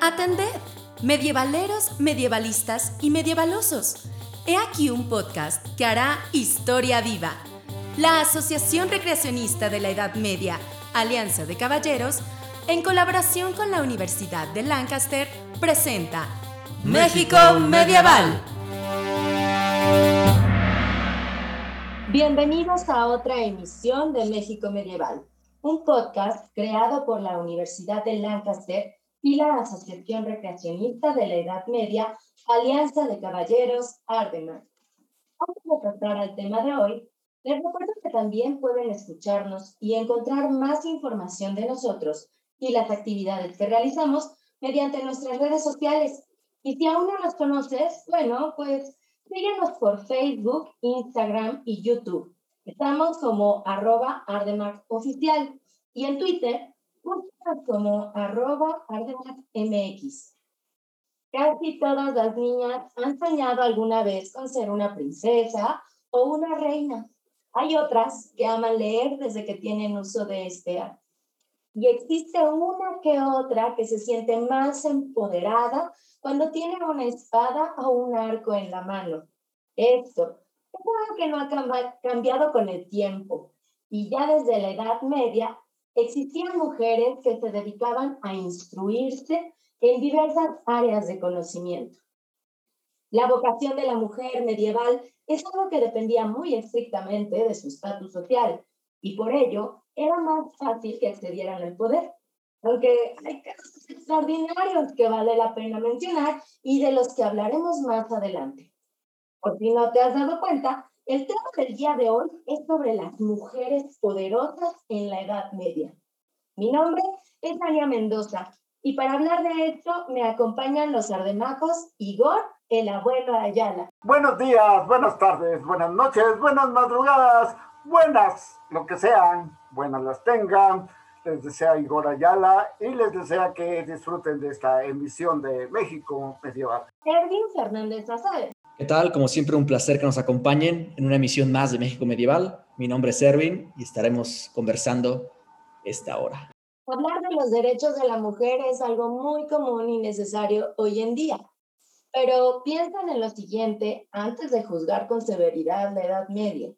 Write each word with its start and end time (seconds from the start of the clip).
Atended, 0.00 0.44
medievaleros, 1.02 1.98
medievalistas 1.98 2.92
y 3.00 3.10
medievalosos. 3.10 4.08
He 4.46 4.56
aquí 4.56 4.90
un 4.90 5.08
podcast 5.08 5.66
que 5.76 5.84
hará 5.84 6.18
historia 6.32 7.00
viva. 7.00 7.32
La 7.96 8.20
Asociación 8.20 8.88
Recreacionista 8.88 9.68
de 9.68 9.80
la 9.80 9.90
Edad 9.90 10.14
Media, 10.14 10.58
Alianza 10.94 11.44
de 11.44 11.56
Caballeros, 11.56 12.20
en 12.68 12.82
colaboración 12.82 13.52
con 13.52 13.70
la 13.70 13.82
Universidad 13.82 14.46
de 14.54 14.62
Lancaster, 14.62 15.28
presenta 15.60 16.26
México 16.84 17.36
Medieval. 17.60 18.40
Bienvenidos 22.10 22.88
a 22.88 23.06
otra 23.08 23.44
emisión 23.44 24.14
de 24.14 24.24
México 24.24 24.70
Medieval, 24.70 25.26
un 25.60 25.84
podcast 25.84 26.50
creado 26.54 27.04
por 27.04 27.20
la 27.20 27.38
Universidad 27.38 28.02
de 28.02 28.18
Lancaster 28.18 28.94
y 29.20 29.36
la 29.36 29.56
Asociación 29.56 30.24
Recreacionista 30.24 31.12
de 31.12 31.26
la 31.26 31.34
Edad 31.34 31.66
Media, 31.66 32.16
Alianza 32.46 33.06
de 33.06 33.20
Caballeros 33.20 34.00
Ardeman. 34.06 34.66
Antes 35.38 35.62
de 35.64 35.80
tratar 35.82 36.16
al 36.16 36.34
tema 36.34 36.64
de 36.64 36.74
hoy, 36.74 37.10
les 37.42 37.56
recuerdo 37.56 37.92
que 38.02 38.08
también 38.08 38.58
pueden 38.58 38.88
escucharnos 38.88 39.76
y 39.78 39.94
encontrar 39.94 40.50
más 40.50 40.86
información 40.86 41.54
de 41.56 41.66
nosotros 41.66 42.30
y 42.58 42.72
las 42.72 42.90
actividades 42.90 43.58
que 43.58 43.66
realizamos 43.66 44.32
mediante 44.62 45.04
nuestras 45.04 45.38
redes 45.38 45.62
sociales. 45.62 46.24
Y 46.62 46.76
si 46.76 46.86
aún 46.86 47.06
no 47.06 47.18
nos 47.18 47.34
conoces, 47.34 48.04
bueno, 48.08 48.54
pues 48.56 48.97
síguenos 49.28 49.72
por 49.78 50.04
Facebook, 50.06 50.70
Instagram 50.80 51.62
y 51.64 51.82
YouTube. 51.82 52.34
Estamos 52.64 53.18
como 53.18 53.62
arroba 53.66 54.24
Oficial 54.88 55.60
y 55.92 56.04
en 56.04 56.18
Twitter 56.18 56.74
como 57.66 58.12
arroba 58.14 58.84
MX. 59.54 60.34
Casi 61.32 61.78
todas 61.78 62.14
las 62.14 62.36
niñas 62.36 62.92
han 62.96 63.18
soñado 63.18 63.62
alguna 63.62 64.02
vez 64.02 64.32
con 64.32 64.48
ser 64.48 64.70
una 64.70 64.94
princesa 64.94 65.82
o 66.10 66.24
una 66.34 66.56
reina. 66.56 67.08
Hay 67.52 67.76
otras 67.76 68.32
que 68.36 68.46
aman 68.46 68.78
leer 68.78 69.18
desde 69.18 69.44
que 69.44 69.54
tienen 69.54 69.96
uso 69.96 70.24
de 70.26 70.46
este 70.46 70.78
arte. 70.80 71.02
Y 71.74 71.86
existe 71.86 72.42
una 72.42 73.00
que 73.02 73.20
otra 73.20 73.74
que 73.76 73.86
se 73.86 73.98
siente 73.98 74.38
más 74.40 74.84
empoderada 74.84 75.92
cuando 76.20 76.50
tiene 76.50 76.76
una 76.84 77.04
espada 77.04 77.74
o 77.78 77.90
un 77.90 78.16
arco 78.16 78.54
en 78.54 78.70
la 78.70 78.82
mano. 78.82 79.24
Esto 79.76 80.38
es 80.72 80.80
algo 80.80 81.16
que 81.16 81.28
no 81.28 81.40
ha 81.40 81.98
cambiado 82.02 82.52
con 82.52 82.68
el 82.68 82.88
tiempo. 82.88 83.52
Y 83.88 84.10
ya 84.10 84.26
desde 84.26 84.60
la 84.60 84.70
Edad 84.70 85.02
Media 85.02 85.58
existían 85.94 86.58
mujeres 86.58 87.18
que 87.22 87.40
se 87.40 87.50
dedicaban 87.50 88.18
a 88.22 88.34
instruirse 88.34 89.54
en 89.80 90.00
diversas 90.00 90.56
áreas 90.66 91.06
de 91.08 91.18
conocimiento. 91.18 91.98
La 93.10 93.26
vocación 93.26 93.76
de 93.76 93.86
la 93.86 93.94
mujer 93.94 94.44
medieval 94.44 95.00
es 95.26 95.42
algo 95.46 95.70
que 95.70 95.80
dependía 95.80 96.26
muy 96.26 96.54
estrictamente 96.54 97.36
de 97.36 97.54
su 97.54 97.68
estatus 97.68 98.12
social 98.12 98.62
y 99.00 99.16
por 99.16 99.32
ello 99.32 99.82
era 99.94 100.18
más 100.18 100.54
fácil 100.56 100.98
que 100.98 101.08
accedieran 101.08 101.62
al 101.62 101.76
poder. 101.76 102.12
Aunque 102.62 103.16
hay 103.24 103.42
casos 103.42 103.88
extraordinarios 103.88 104.92
que 104.96 105.08
vale 105.08 105.36
la 105.36 105.54
pena 105.54 105.78
mencionar 105.78 106.42
y 106.62 106.82
de 106.82 106.92
los 106.92 107.14
que 107.14 107.24
hablaremos 107.24 107.80
más 107.80 108.10
adelante. 108.10 108.72
Por 109.40 109.56
si 109.58 109.72
no 109.72 109.92
te 109.92 110.00
has 110.00 110.14
dado 110.14 110.40
cuenta, 110.40 110.90
el 111.06 111.26
tema 111.26 111.40
del 111.56 111.76
día 111.76 111.96
de 111.96 112.10
hoy 112.10 112.28
es 112.46 112.66
sobre 112.66 112.94
las 112.94 113.18
mujeres 113.20 113.98
poderosas 114.00 114.74
en 114.88 115.08
la 115.08 115.20
Edad 115.22 115.52
Media. 115.52 115.94
Mi 116.56 116.72
nombre 116.72 117.02
es 117.40 117.58
Tania 117.58 117.86
Mendoza 117.86 118.52
y 118.82 118.94
para 118.94 119.12
hablar 119.12 119.42
de 119.42 119.68
esto 119.68 120.06
me 120.08 120.24
acompañan 120.24 120.92
los 120.92 121.10
ardemacos 121.10 121.94
Igor, 121.98 122.40
el 122.68 122.88
abuelo 122.88 123.38
Ayala. 123.38 123.88
Buenos 124.02 124.36
días, 124.38 124.86
buenas 124.86 125.16
tardes, 125.18 125.64
buenas 125.64 125.90
noches, 125.90 126.24
buenas 126.38 126.68
madrugadas, 126.70 127.56
buenas, 127.84 128.58
lo 128.70 128.84
que 128.84 128.96
sean, 128.96 129.56
buenas 129.70 130.02
las 130.02 130.22
tengan. 130.24 130.88
Les 131.24 131.42
desea 131.42 131.78
Igor 131.78 132.06
Ayala 132.06 132.68
y 132.80 132.88
les 132.88 133.12
desea 133.12 133.52
que 133.52 133.82
disfruten 133.82 134.40
de 134.40 134.48
esta 134.48 134.84
emisión 134.84 135.42
de 135.42 135.68
México 135.68 136.38
Medieval. 136.42 136.82
Erwin 137.04 137.50
Fernández 137.54 138.08
Azar. 138.08 138.52
¿Qué 138.78 138.84
tal? 138.84 139.10
Como 139.10 139.26
siempre, 139.26 139.56
un 139.56 139.66
placer 139.66 139.98
que 139.98 140.06
nos 140.06 140.18
acompañen 140.18 140.94
en 140.96 141.04
una 141.04 141.16
emisión 141.16 141.50
más 141.50 141.72
de 141.72 141.78
México 141.78 142.06
Medieval. 142.06 142.64
Mi 142.76 142.86
nombre 142.86 143.10
es 143.10 143.20
Erwin 143.20 143.72
y 143.76 143.82
estaremos 143.82 144.50
conversando 144.54 145.32
esta 145.84 146.18
hora. 146.18 146.52
Hablar 146.86 147.20
de 147.20 147.34
los 147.34 147.50
derechos 147.50 147.96
de 148.00 148.06
la 148.06 148.18
mujer 148.18 148.60
es 148.70 148.80
algo 148.80 149.08
muy 149.08 149.46
común 149.48 149.88
y 149.88 149.98
necesario 149.98 150.74
hoy 150.76 151.02
en 151.02 151.14
día. 151.14 151.38
Pero 152.12 152.62
piensen 152.64 153.08
en 153.10 153.20
lo 153.20 153.28
siguiente 153.30 154.08
antes 154.12 154.50
de 154.50 154.62
juzgar 154.62 155.08
con 155.08 155.20
severidad 155.20 155.92
la 155.92 156.04
Edad 156.04 156.28
Media. 156.28 156.72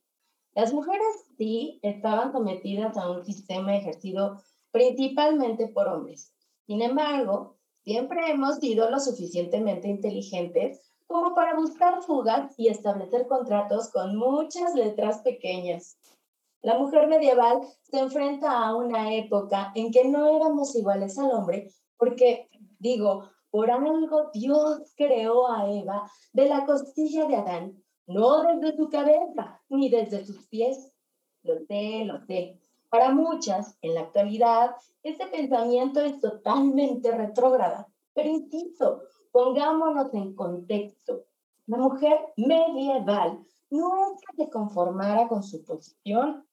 Las 0.60 0.74
mujeres 0.74 1.24
sí 1.38 1.80
estaban 1.80 2.32
sometidas 2.32 2.94
a 2.98 3.10
un 3.10 3.24
sistema 3.24 3.74
ejercido 3.74 4.42
principalmente 4.70 5.68
por 5.68 5.88
hombres. 5.88 6.34
Sin 6.66 6.82
embargo, 6.82 7.56
siempre 7.82 8.30
hemos 8.30 8.56
sido 8.56 8.90
lo 8.90 9.00
suficientemente 9.00 9.88
inteligentes 9.88 10.82
como 11.06 11.34
para 11.34 11.54
buscar 11.54 12.02
fugas 12.02 12.52
y 12.58 12.68
establecer 12.68 13.26
contratos 13.26 13.90
con 13.90 14.16
muchas 14.16 14.74
letras 14.74 15.22
pequeñas. 15.22 15.96
La 16.60 16.76
mujer 16.76 17.08
medieval 17.08 17.62
se 17.84 17.98
enfrenta 17.98 18.62
a 18.62 18.76
una 18.76 19.14
época 19.14 19.72
en 19.74 19.90
que 19.90 20.04
no 20.08 20.26
éramos 20.26 20.76
iguales 20.76 21.18
al 21.18 21.30
hombre, 21.30 21.70
porque, 21.96 22.50
digo, 22.78 23.30
por 23.50 23.70
algo 23.70 24.28
Dios 24.34 24.92
creó 24.94 25.50
a 25.50 25.72
Eva 25.72 26.10
de 26.34 26.50
la 26.50 26.66
costilla 26.66 27.24
de 27.24 27.36
Adán, 27.36 27.79
no 28.10 28.42
desde 28.42 28.76
su 28.76 28.88
cabeza 28.88 29.60
ni 29.68 29.88
desde 29.88 30.24
sus 30.24 30.46
pies. 30.48 30.92
Lo 31.42 31.58
sé, 31.66 32.04
lo 32.04 32.20
sé. 32.26 32.60
Para 32.90 33.12
muchas, 33.12 33.78
en 33.82 33.94
la 33.94 34.02
actualidad, 34.02 34.74
este 35.02 35.26
pensamiento 35.28 36.00
es 36.00 36.20
totalmente 36.20 37.10
retrógrada. 37.16 37.88
Pero 38.12 38.28
insisto, 38.28 39.02
Pongámonos 39.32 40.12
en 40.12 40.34
contexto. 40.34 41.24
La 41.66 41.78
mujer 41.78 42.18
medieval 42.36 43.46
no 43.70 43.88
es 44.06 44.20
que 44.20 44.44
se 44.44 44.50
conformara 44.50 45.28
con 45.28 45.44
su 45.44 45.64
posición, 45.64 46.44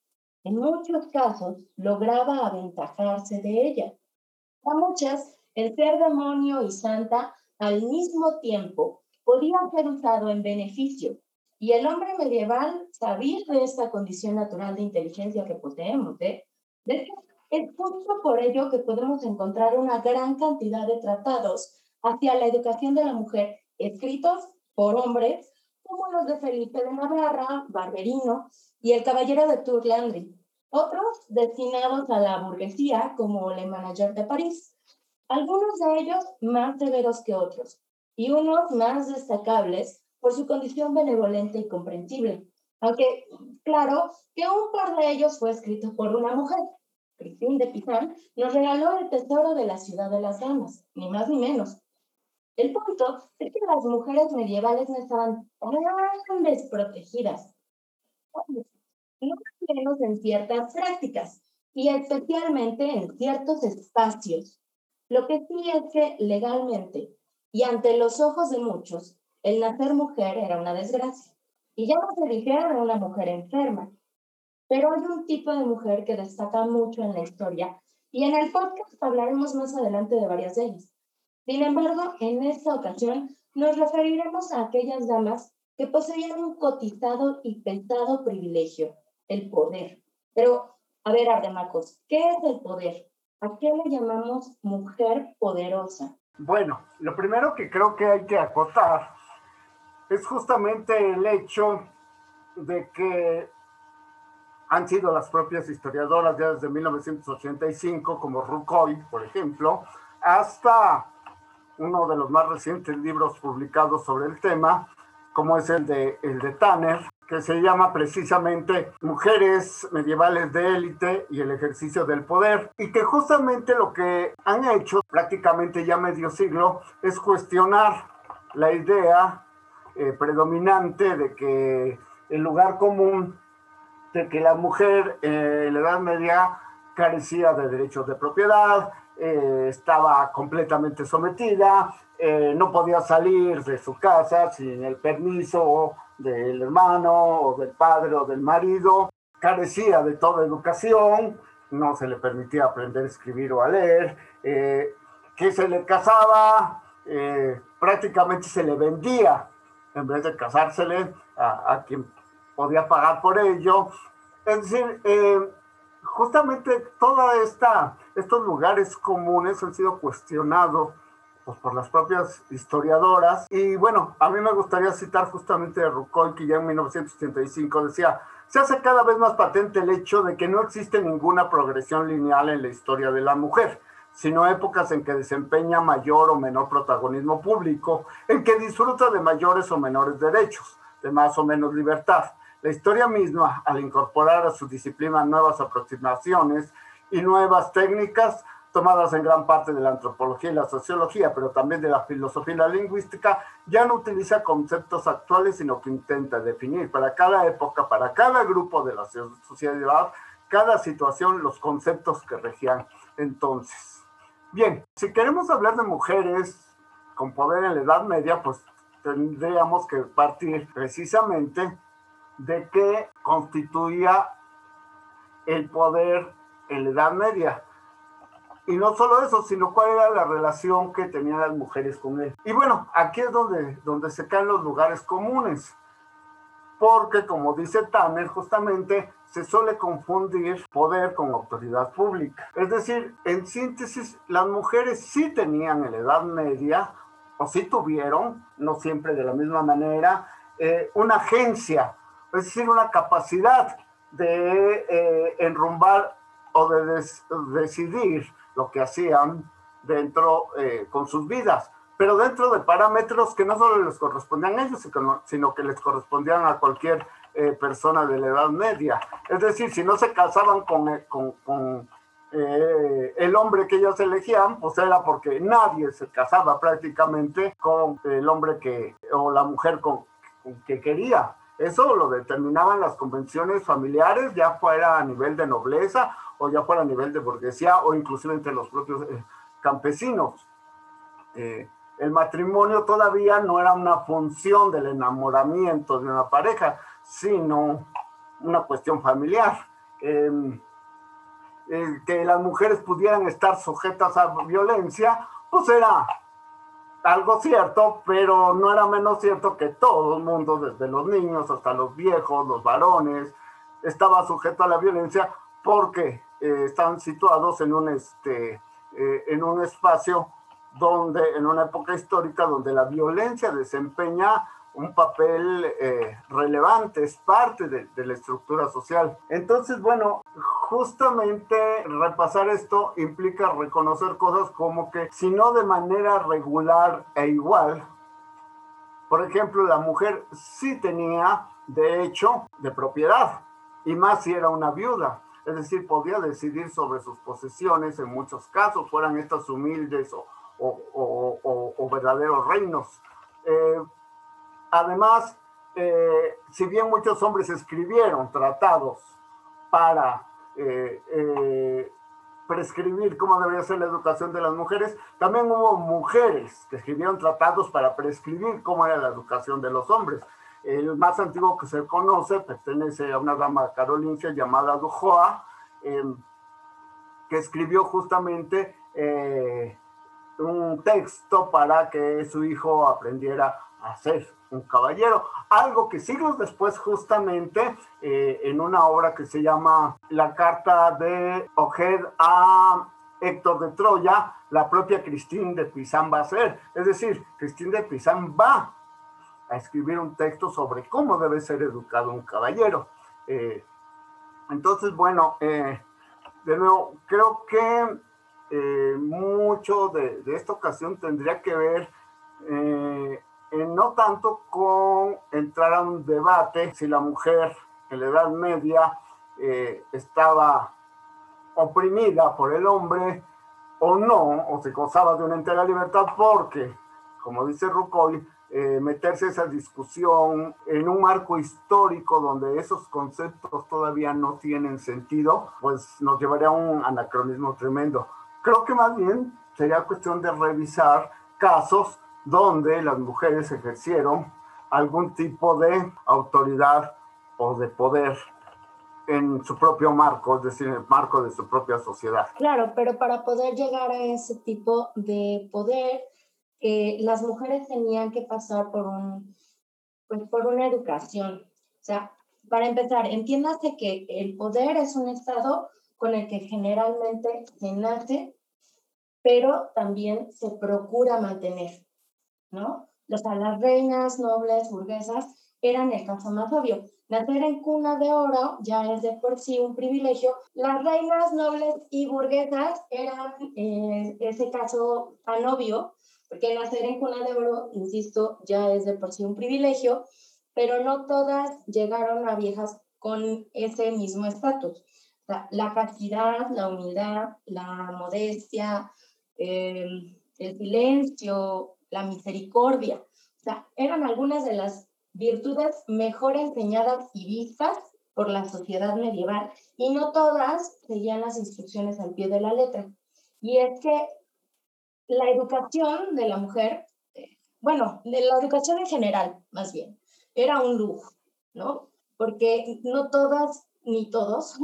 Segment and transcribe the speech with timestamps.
[0.44, 3.94] en muchos casos lograba aventajarse de ella.
[4.64, 11.18] A muchas, el ser demonio y santa al mismo tiempo podía ser usado en beneficio,
[11.58, 16.20] y el hombre medieval sabía de esta condición natural de inteligencia que poseemos.
[16.20, 16.44] ¿eh?
[16.86, 22.94] Es justo por ello que podemos encontrar una gran cantidad de tratados hacia la educación
[22.94, 25.52] de la mujer, escritos por hombres
[25.82, 30.34] como los de Felipe de Navarra, Barberino y el Caballero de Tour Landry,
[30.70, 34.76] otros destinados a la burguesía como Le Manager de París,
[35.28, 37.80] algunos de ellos más severos que otros,
[38.16, 42.46] y unos más destacables por su condición benevolente y comprensible,
[42.80, 43.26] aunque
[43.64, 46.60] claro que un par de ellos fue escrito por una mujer.
[47.16, 51.28] Cristín de Pizan nos regaló el tesoro de la ciudad de las damas, ni más
[51.28, 51.80] ni menos,
[52.58, 57.54] el punto es que las mujeres medievales no estaban tan desprotegidas,
[59.20, 59.36] no
[59.68, 61.40] menos en ciertas prácticas
[61.72, 64.60] y especialmente en ciertos espacios.
[65.08, 67.14] Lo que sí es que legalmente
[67.52, 71.32] y ante los ojos de muchos, el nacer mujer era una desgracia.
[71.74, 73.90] Y ya no se dijera una mujer enferma.
[74.68, 77.80] Pero hay un tipo de mujer que destaca mucho en la historia
[78.10, 80.94] y en el podcast hablaremos más adelante de varias de ellas.
[81.46, 87.62] Sin embargo, en esta ocasión nos referiremos a aquellas damas que poseían un cotizado y
[87.62, 88.94] pesado privilegio,
[89.28, 90.02] el poder.
[90.34, 90.74] Pero
[91.04, 93.06] A ver, Ardemacos, ¿qué es el poder?
[93.40, 96.18] ¿A qué le llamamos mujer poderosa?
[96.38, 99.17] Bueno, lo primero que creo que hay que acotar
[100.08, 101.82] es justamente el hecho
[102.56, 103.50] de que
[104.70, 109.84] han sido las propias historiadoras ya desde 1985, como Rucoy, por ejemplo,
[110.20, 111.06] hasta
[111.78, 114.88] uno de los más recientes libros publicados sobre el tema,
[115.32, 121.26] como es el de, el de Tanner, que se llama precisamente Mujeres medievales de élite
[121.30, 126.30] y el ejercicio del poder, y que justamente lo que han hecho prácticamente ya medio
[126.30, 128.06] siglo es cuestionar
[128.54, 129.46] la idea
[130.00, 131.98] eh, predominante de que
[132.28, 133.36] el lugar común
[134.14, 136.60] de que la mujer eh, en la Edad Media
[136.94, 141.92] carecía de derechos de propiedad, eh, estaba completamente sometida,
[142.54, 148.24] no podía salir de su casa sin el permiso del hermano o del padre o
[148.24, 149.10] del marido,
[149.40, 151.40] carecía de toda educación,
[151.72, 156.82] no se le permitía aprender a escribir o a leer, que se le casaba,
[157.78, 159.48] prácticamente se le vendía
[159.94, 162.10] en vez de casársele a, quien
[162.56, 163.88] podía pagar por ello.
[164.44, 165.52] Es decir, eh,
[166.02, 167.32] justamente todos
[168.14, 170.94] estos lugares comunes han sido cuestionados
[171.44, 173.46] pues, por las propias historiadoras.
[173.50, 178.20] Y bueno, a mí me gustaría citar justamente a Rucoy, que ya en 1985 decía,
[178.48, 182.48] se hace cada vez más patente el hecho de que no existe ninguna progresión lineal
[182.48, 183.80] en la historia de la mujer
[184.18, 189.70] sino épocas en que desempeña mayor o menor protagonismo público, en que disfruta de mayores
[189.70, 192.32] o menores derechos, de más o menos libertad.
[192.60, 196.74] La historia misma, al incorporar a su disciplina nuevas aproximaciones
[197.12, 201.80] y nuevas técnicas, tomadas en gran parte de la antropología y la sociología, pero también
[201.80, 206.90] de la filosofía y la lingüística, ya no utiliza conceptos actuales, sino que intenta definir
[206.90, 209.04] para cada época, para cada grupo de la
[209.46, 210.12] sociedad,
[210.48, 212.84] cada situación, los conceptos que regían
[213.16, 213.97] entonces.
[214.52, 216.74] Bien, si queremos hablar de mujeres
[217.14, 218.64] con poder en la Edad Media, pues
[219.02, 221.78] tendríamos que partir precisamente
[222.38, 224.26] de qué constituía
[225.44, 226.32] el poder
[226.70, 227.62] en la Edad Media.
[228.66, 232.34] Y no solo eso, sino cuál era la relación que tenían las mujeres con él.
[232.44, 235.76] Y bueno, aquí es donde, donde se caen los lugares comunes.
[236.78, 242.48] Porque, como dice Tanner, justamente se suele confundir poder con autoridad pública.
[242.54, 246.92] Es decir, en síntesis, las mujeres sí tenían en la Edad Media,
[247.38, 250.28] o sí tuvieron, no siempre de la misma manera,
[250.58, 251.94] eh, una agencia
[252.32, 253.76] es decir, una capacidad
[254.10, 256.16] de eh, enrumbar
[256.52, 257.02] o de
[257.60, 259.50] decidir lo que hacían
[259.82, 264.62] dentro eh, con sus vidas, pero dentro de parámetros que no solo les correspondían a
[264.62, 264.88] ellos,
[265.24, 267.04] sino que les correspondían a cualquier
[267.34, 269.00] eh, persona de la Edad Media.
[269.28, 271.88] Es decir, si no se casaban con, con, con
[272.30, 278.58] el hombre que ellos elegían, pues era porque nadie se casaba prácticamente con el hombre
[278.58, 280.04] que, o la mujer con,
[280.66, 281.34] que quería.
[281.58, 286.82] Eso lo determinaban las convenciones familiares, ya fuera a nivel de nobleza o ya fuera
[286.82, 289.24] a nivel de burguesía o inclusive entre los propios eh,
[289.60, 290.46] campesinos.
[291.34, 291.68] Eh,
[291.98, 297.86] el matrimonio todavía no era una función del enamoramiento de una pareja, sino
[298.40, 299.66] una cuestión familiar.
[300.00, 300.60] Em,
[302.06, 306.06] que las mujeres pudieran estar sujetas a violencia, pues era
[307.02, 311.74] algo cierto, pero no era menos cierto que todo el mundo, desde los niños hasta
[311.74, 313.34] los viejos, los varones,
[313.82, 318.62] estaba sujeto a la violencia porque eh, están situados en un, este,
[318.92, 320.28] eh, en un espacio
[320.72, 327.68] donde, en una época histórica donde la violencia desempeña un papel eh, relevante, es parte
[327.68, 329.18] de, de, la estructura social.
[329.28, 337.06] Entonces, bueno, justamente repasar esto implica reconocer cosas como que, si no de manera regular
[337.16, 337.82] e igual,
[339.08, 343.40] por ejemplo, la mujer sí tenía derecho de propiedad,
[343.84, 345.22] y más si era una viuda.
[345.46, 350.26] Es decir, podía decidir sobre sus posesiones en muchos casos, fueran estas humildes o,
[350.58, 353.02] o, verdaderos reinos.
[353.44, 353.82] Eh,
[354.70, 355.38] Además,
[355.76, 358.98] eh, si bien muchos hombres escribieron tratados
[359.70, 361.92] para eh,
[362.46, 367.70] prescribir cómo debería ser la educación de las mujeres, también hubo mujeres que escribieron tratados
[367.70, 370.22] para prescribir cómo era la educación de los hombres.
[370.64, 375.44] El más antiguo que se conoce pertenece a una dama carolingia llamada Dujoa,
[377.30, 378.76] que escribió justamente
[380.38, 385.24] un texto para que su hijo aprendiera a hacer un caballero.
[385.50, 391.48] Algo que siglos después, justamente, eh, en una obra que se llama La carta de
[391.56, 392.88] Ojed a
[393.20, 396.60] Héctor de Troya, la propia Cristín de Pizán va a hacer.
[396.74, 398.74] Es decir, Cristín de Pizán va
[399.48, 402.88] a escribir un texto sobre cómo debe ser educado un caballero.
[403.26, 403.64] Eh,
[404.50, 405.80] entonces, bueno, eh,
[406.44, 407.98] de nuevo, creo que
[408.50, 411.90] eh, mucho de, esta ocasión tendría que ver
[413.52, 417.56] no tanto con entrar a un debate si la mujer
[417.90, 418.98] en la Edad Media
[419.92, 420.72] estaba
[421.56, 423.22] oprimida por el hombre
[423.80, 426.74] o no, o se gozaba de una entera libertad, porque,
[427.22, 434.14] como dice Rucoy, eh, meterse esa discusión en un marco histórico donde esos conceptos todavía
[434.14, 438.08] no tienen sentido, pues nos llevaría a un anacronismo tremendo.
[438.42, 444.32] Creo que más bien sería cuestión de revisar casos donde las mujeres ejercieron
[444.70, 446.94] algún tipo de autoridad
[447.38, 448.16] o de poder
[449.06, 452.26] en su propio marco, es decir, en el marco de su propia sociedad.
[452.36, 456.02] Claro, pero para poder llegar a ese tipo de poder,
[456.60, 459.34] eh, las mujeres tenían que pasar por, un,
[460.08, 461.42] pues, por una educación.
[461.46, 462.12] O sea,
[462.50, 468.34] para empezar, entiéndase que el poder es un estado con el que generalmente se nace,
[469.22, 471.84] pero también se procura mantener,
[472.50, 472.88] ¿no?
[473.10, 475.26] O sea, las reinas, nobles, burguesas
[475.60, 476.84] eran el caso más obvio.
[477.08, 480.34] Nacer en cuna de oro ya es de por sí un privilegio.
[480.54, 485.94] Las reinas nobles y burguesas eran eh, ese caso tan obvio,
[486.28, 490.04] porque nacer en cuna de oro, insisto, ya es de por sí un privilegio,
[490.54, 494.84] pero no todas llegaron a viejas con ese mismo estatus.
[495.50, 498.90] La castidad, la humildad, la modestia,
[499.36, 503.02] em, el silencio, la misericordia,
[503.76, 507.76] eran algunas de las virtudes mejor enseñadas y vistas
[508.14, 512.90] por la sociedad medieval y no todas seguían las instrucciones al pie de la letra.
[513.40, 514.08] Y es que
[515.06, 519.98] la educación de la mujer, eh, bueno, de la educación en general, más bien,
[520.34, 521.12] era un lujo,
[521.54, 521.90] ¿no?
[522.16, 524.58] Porque no todas ni todos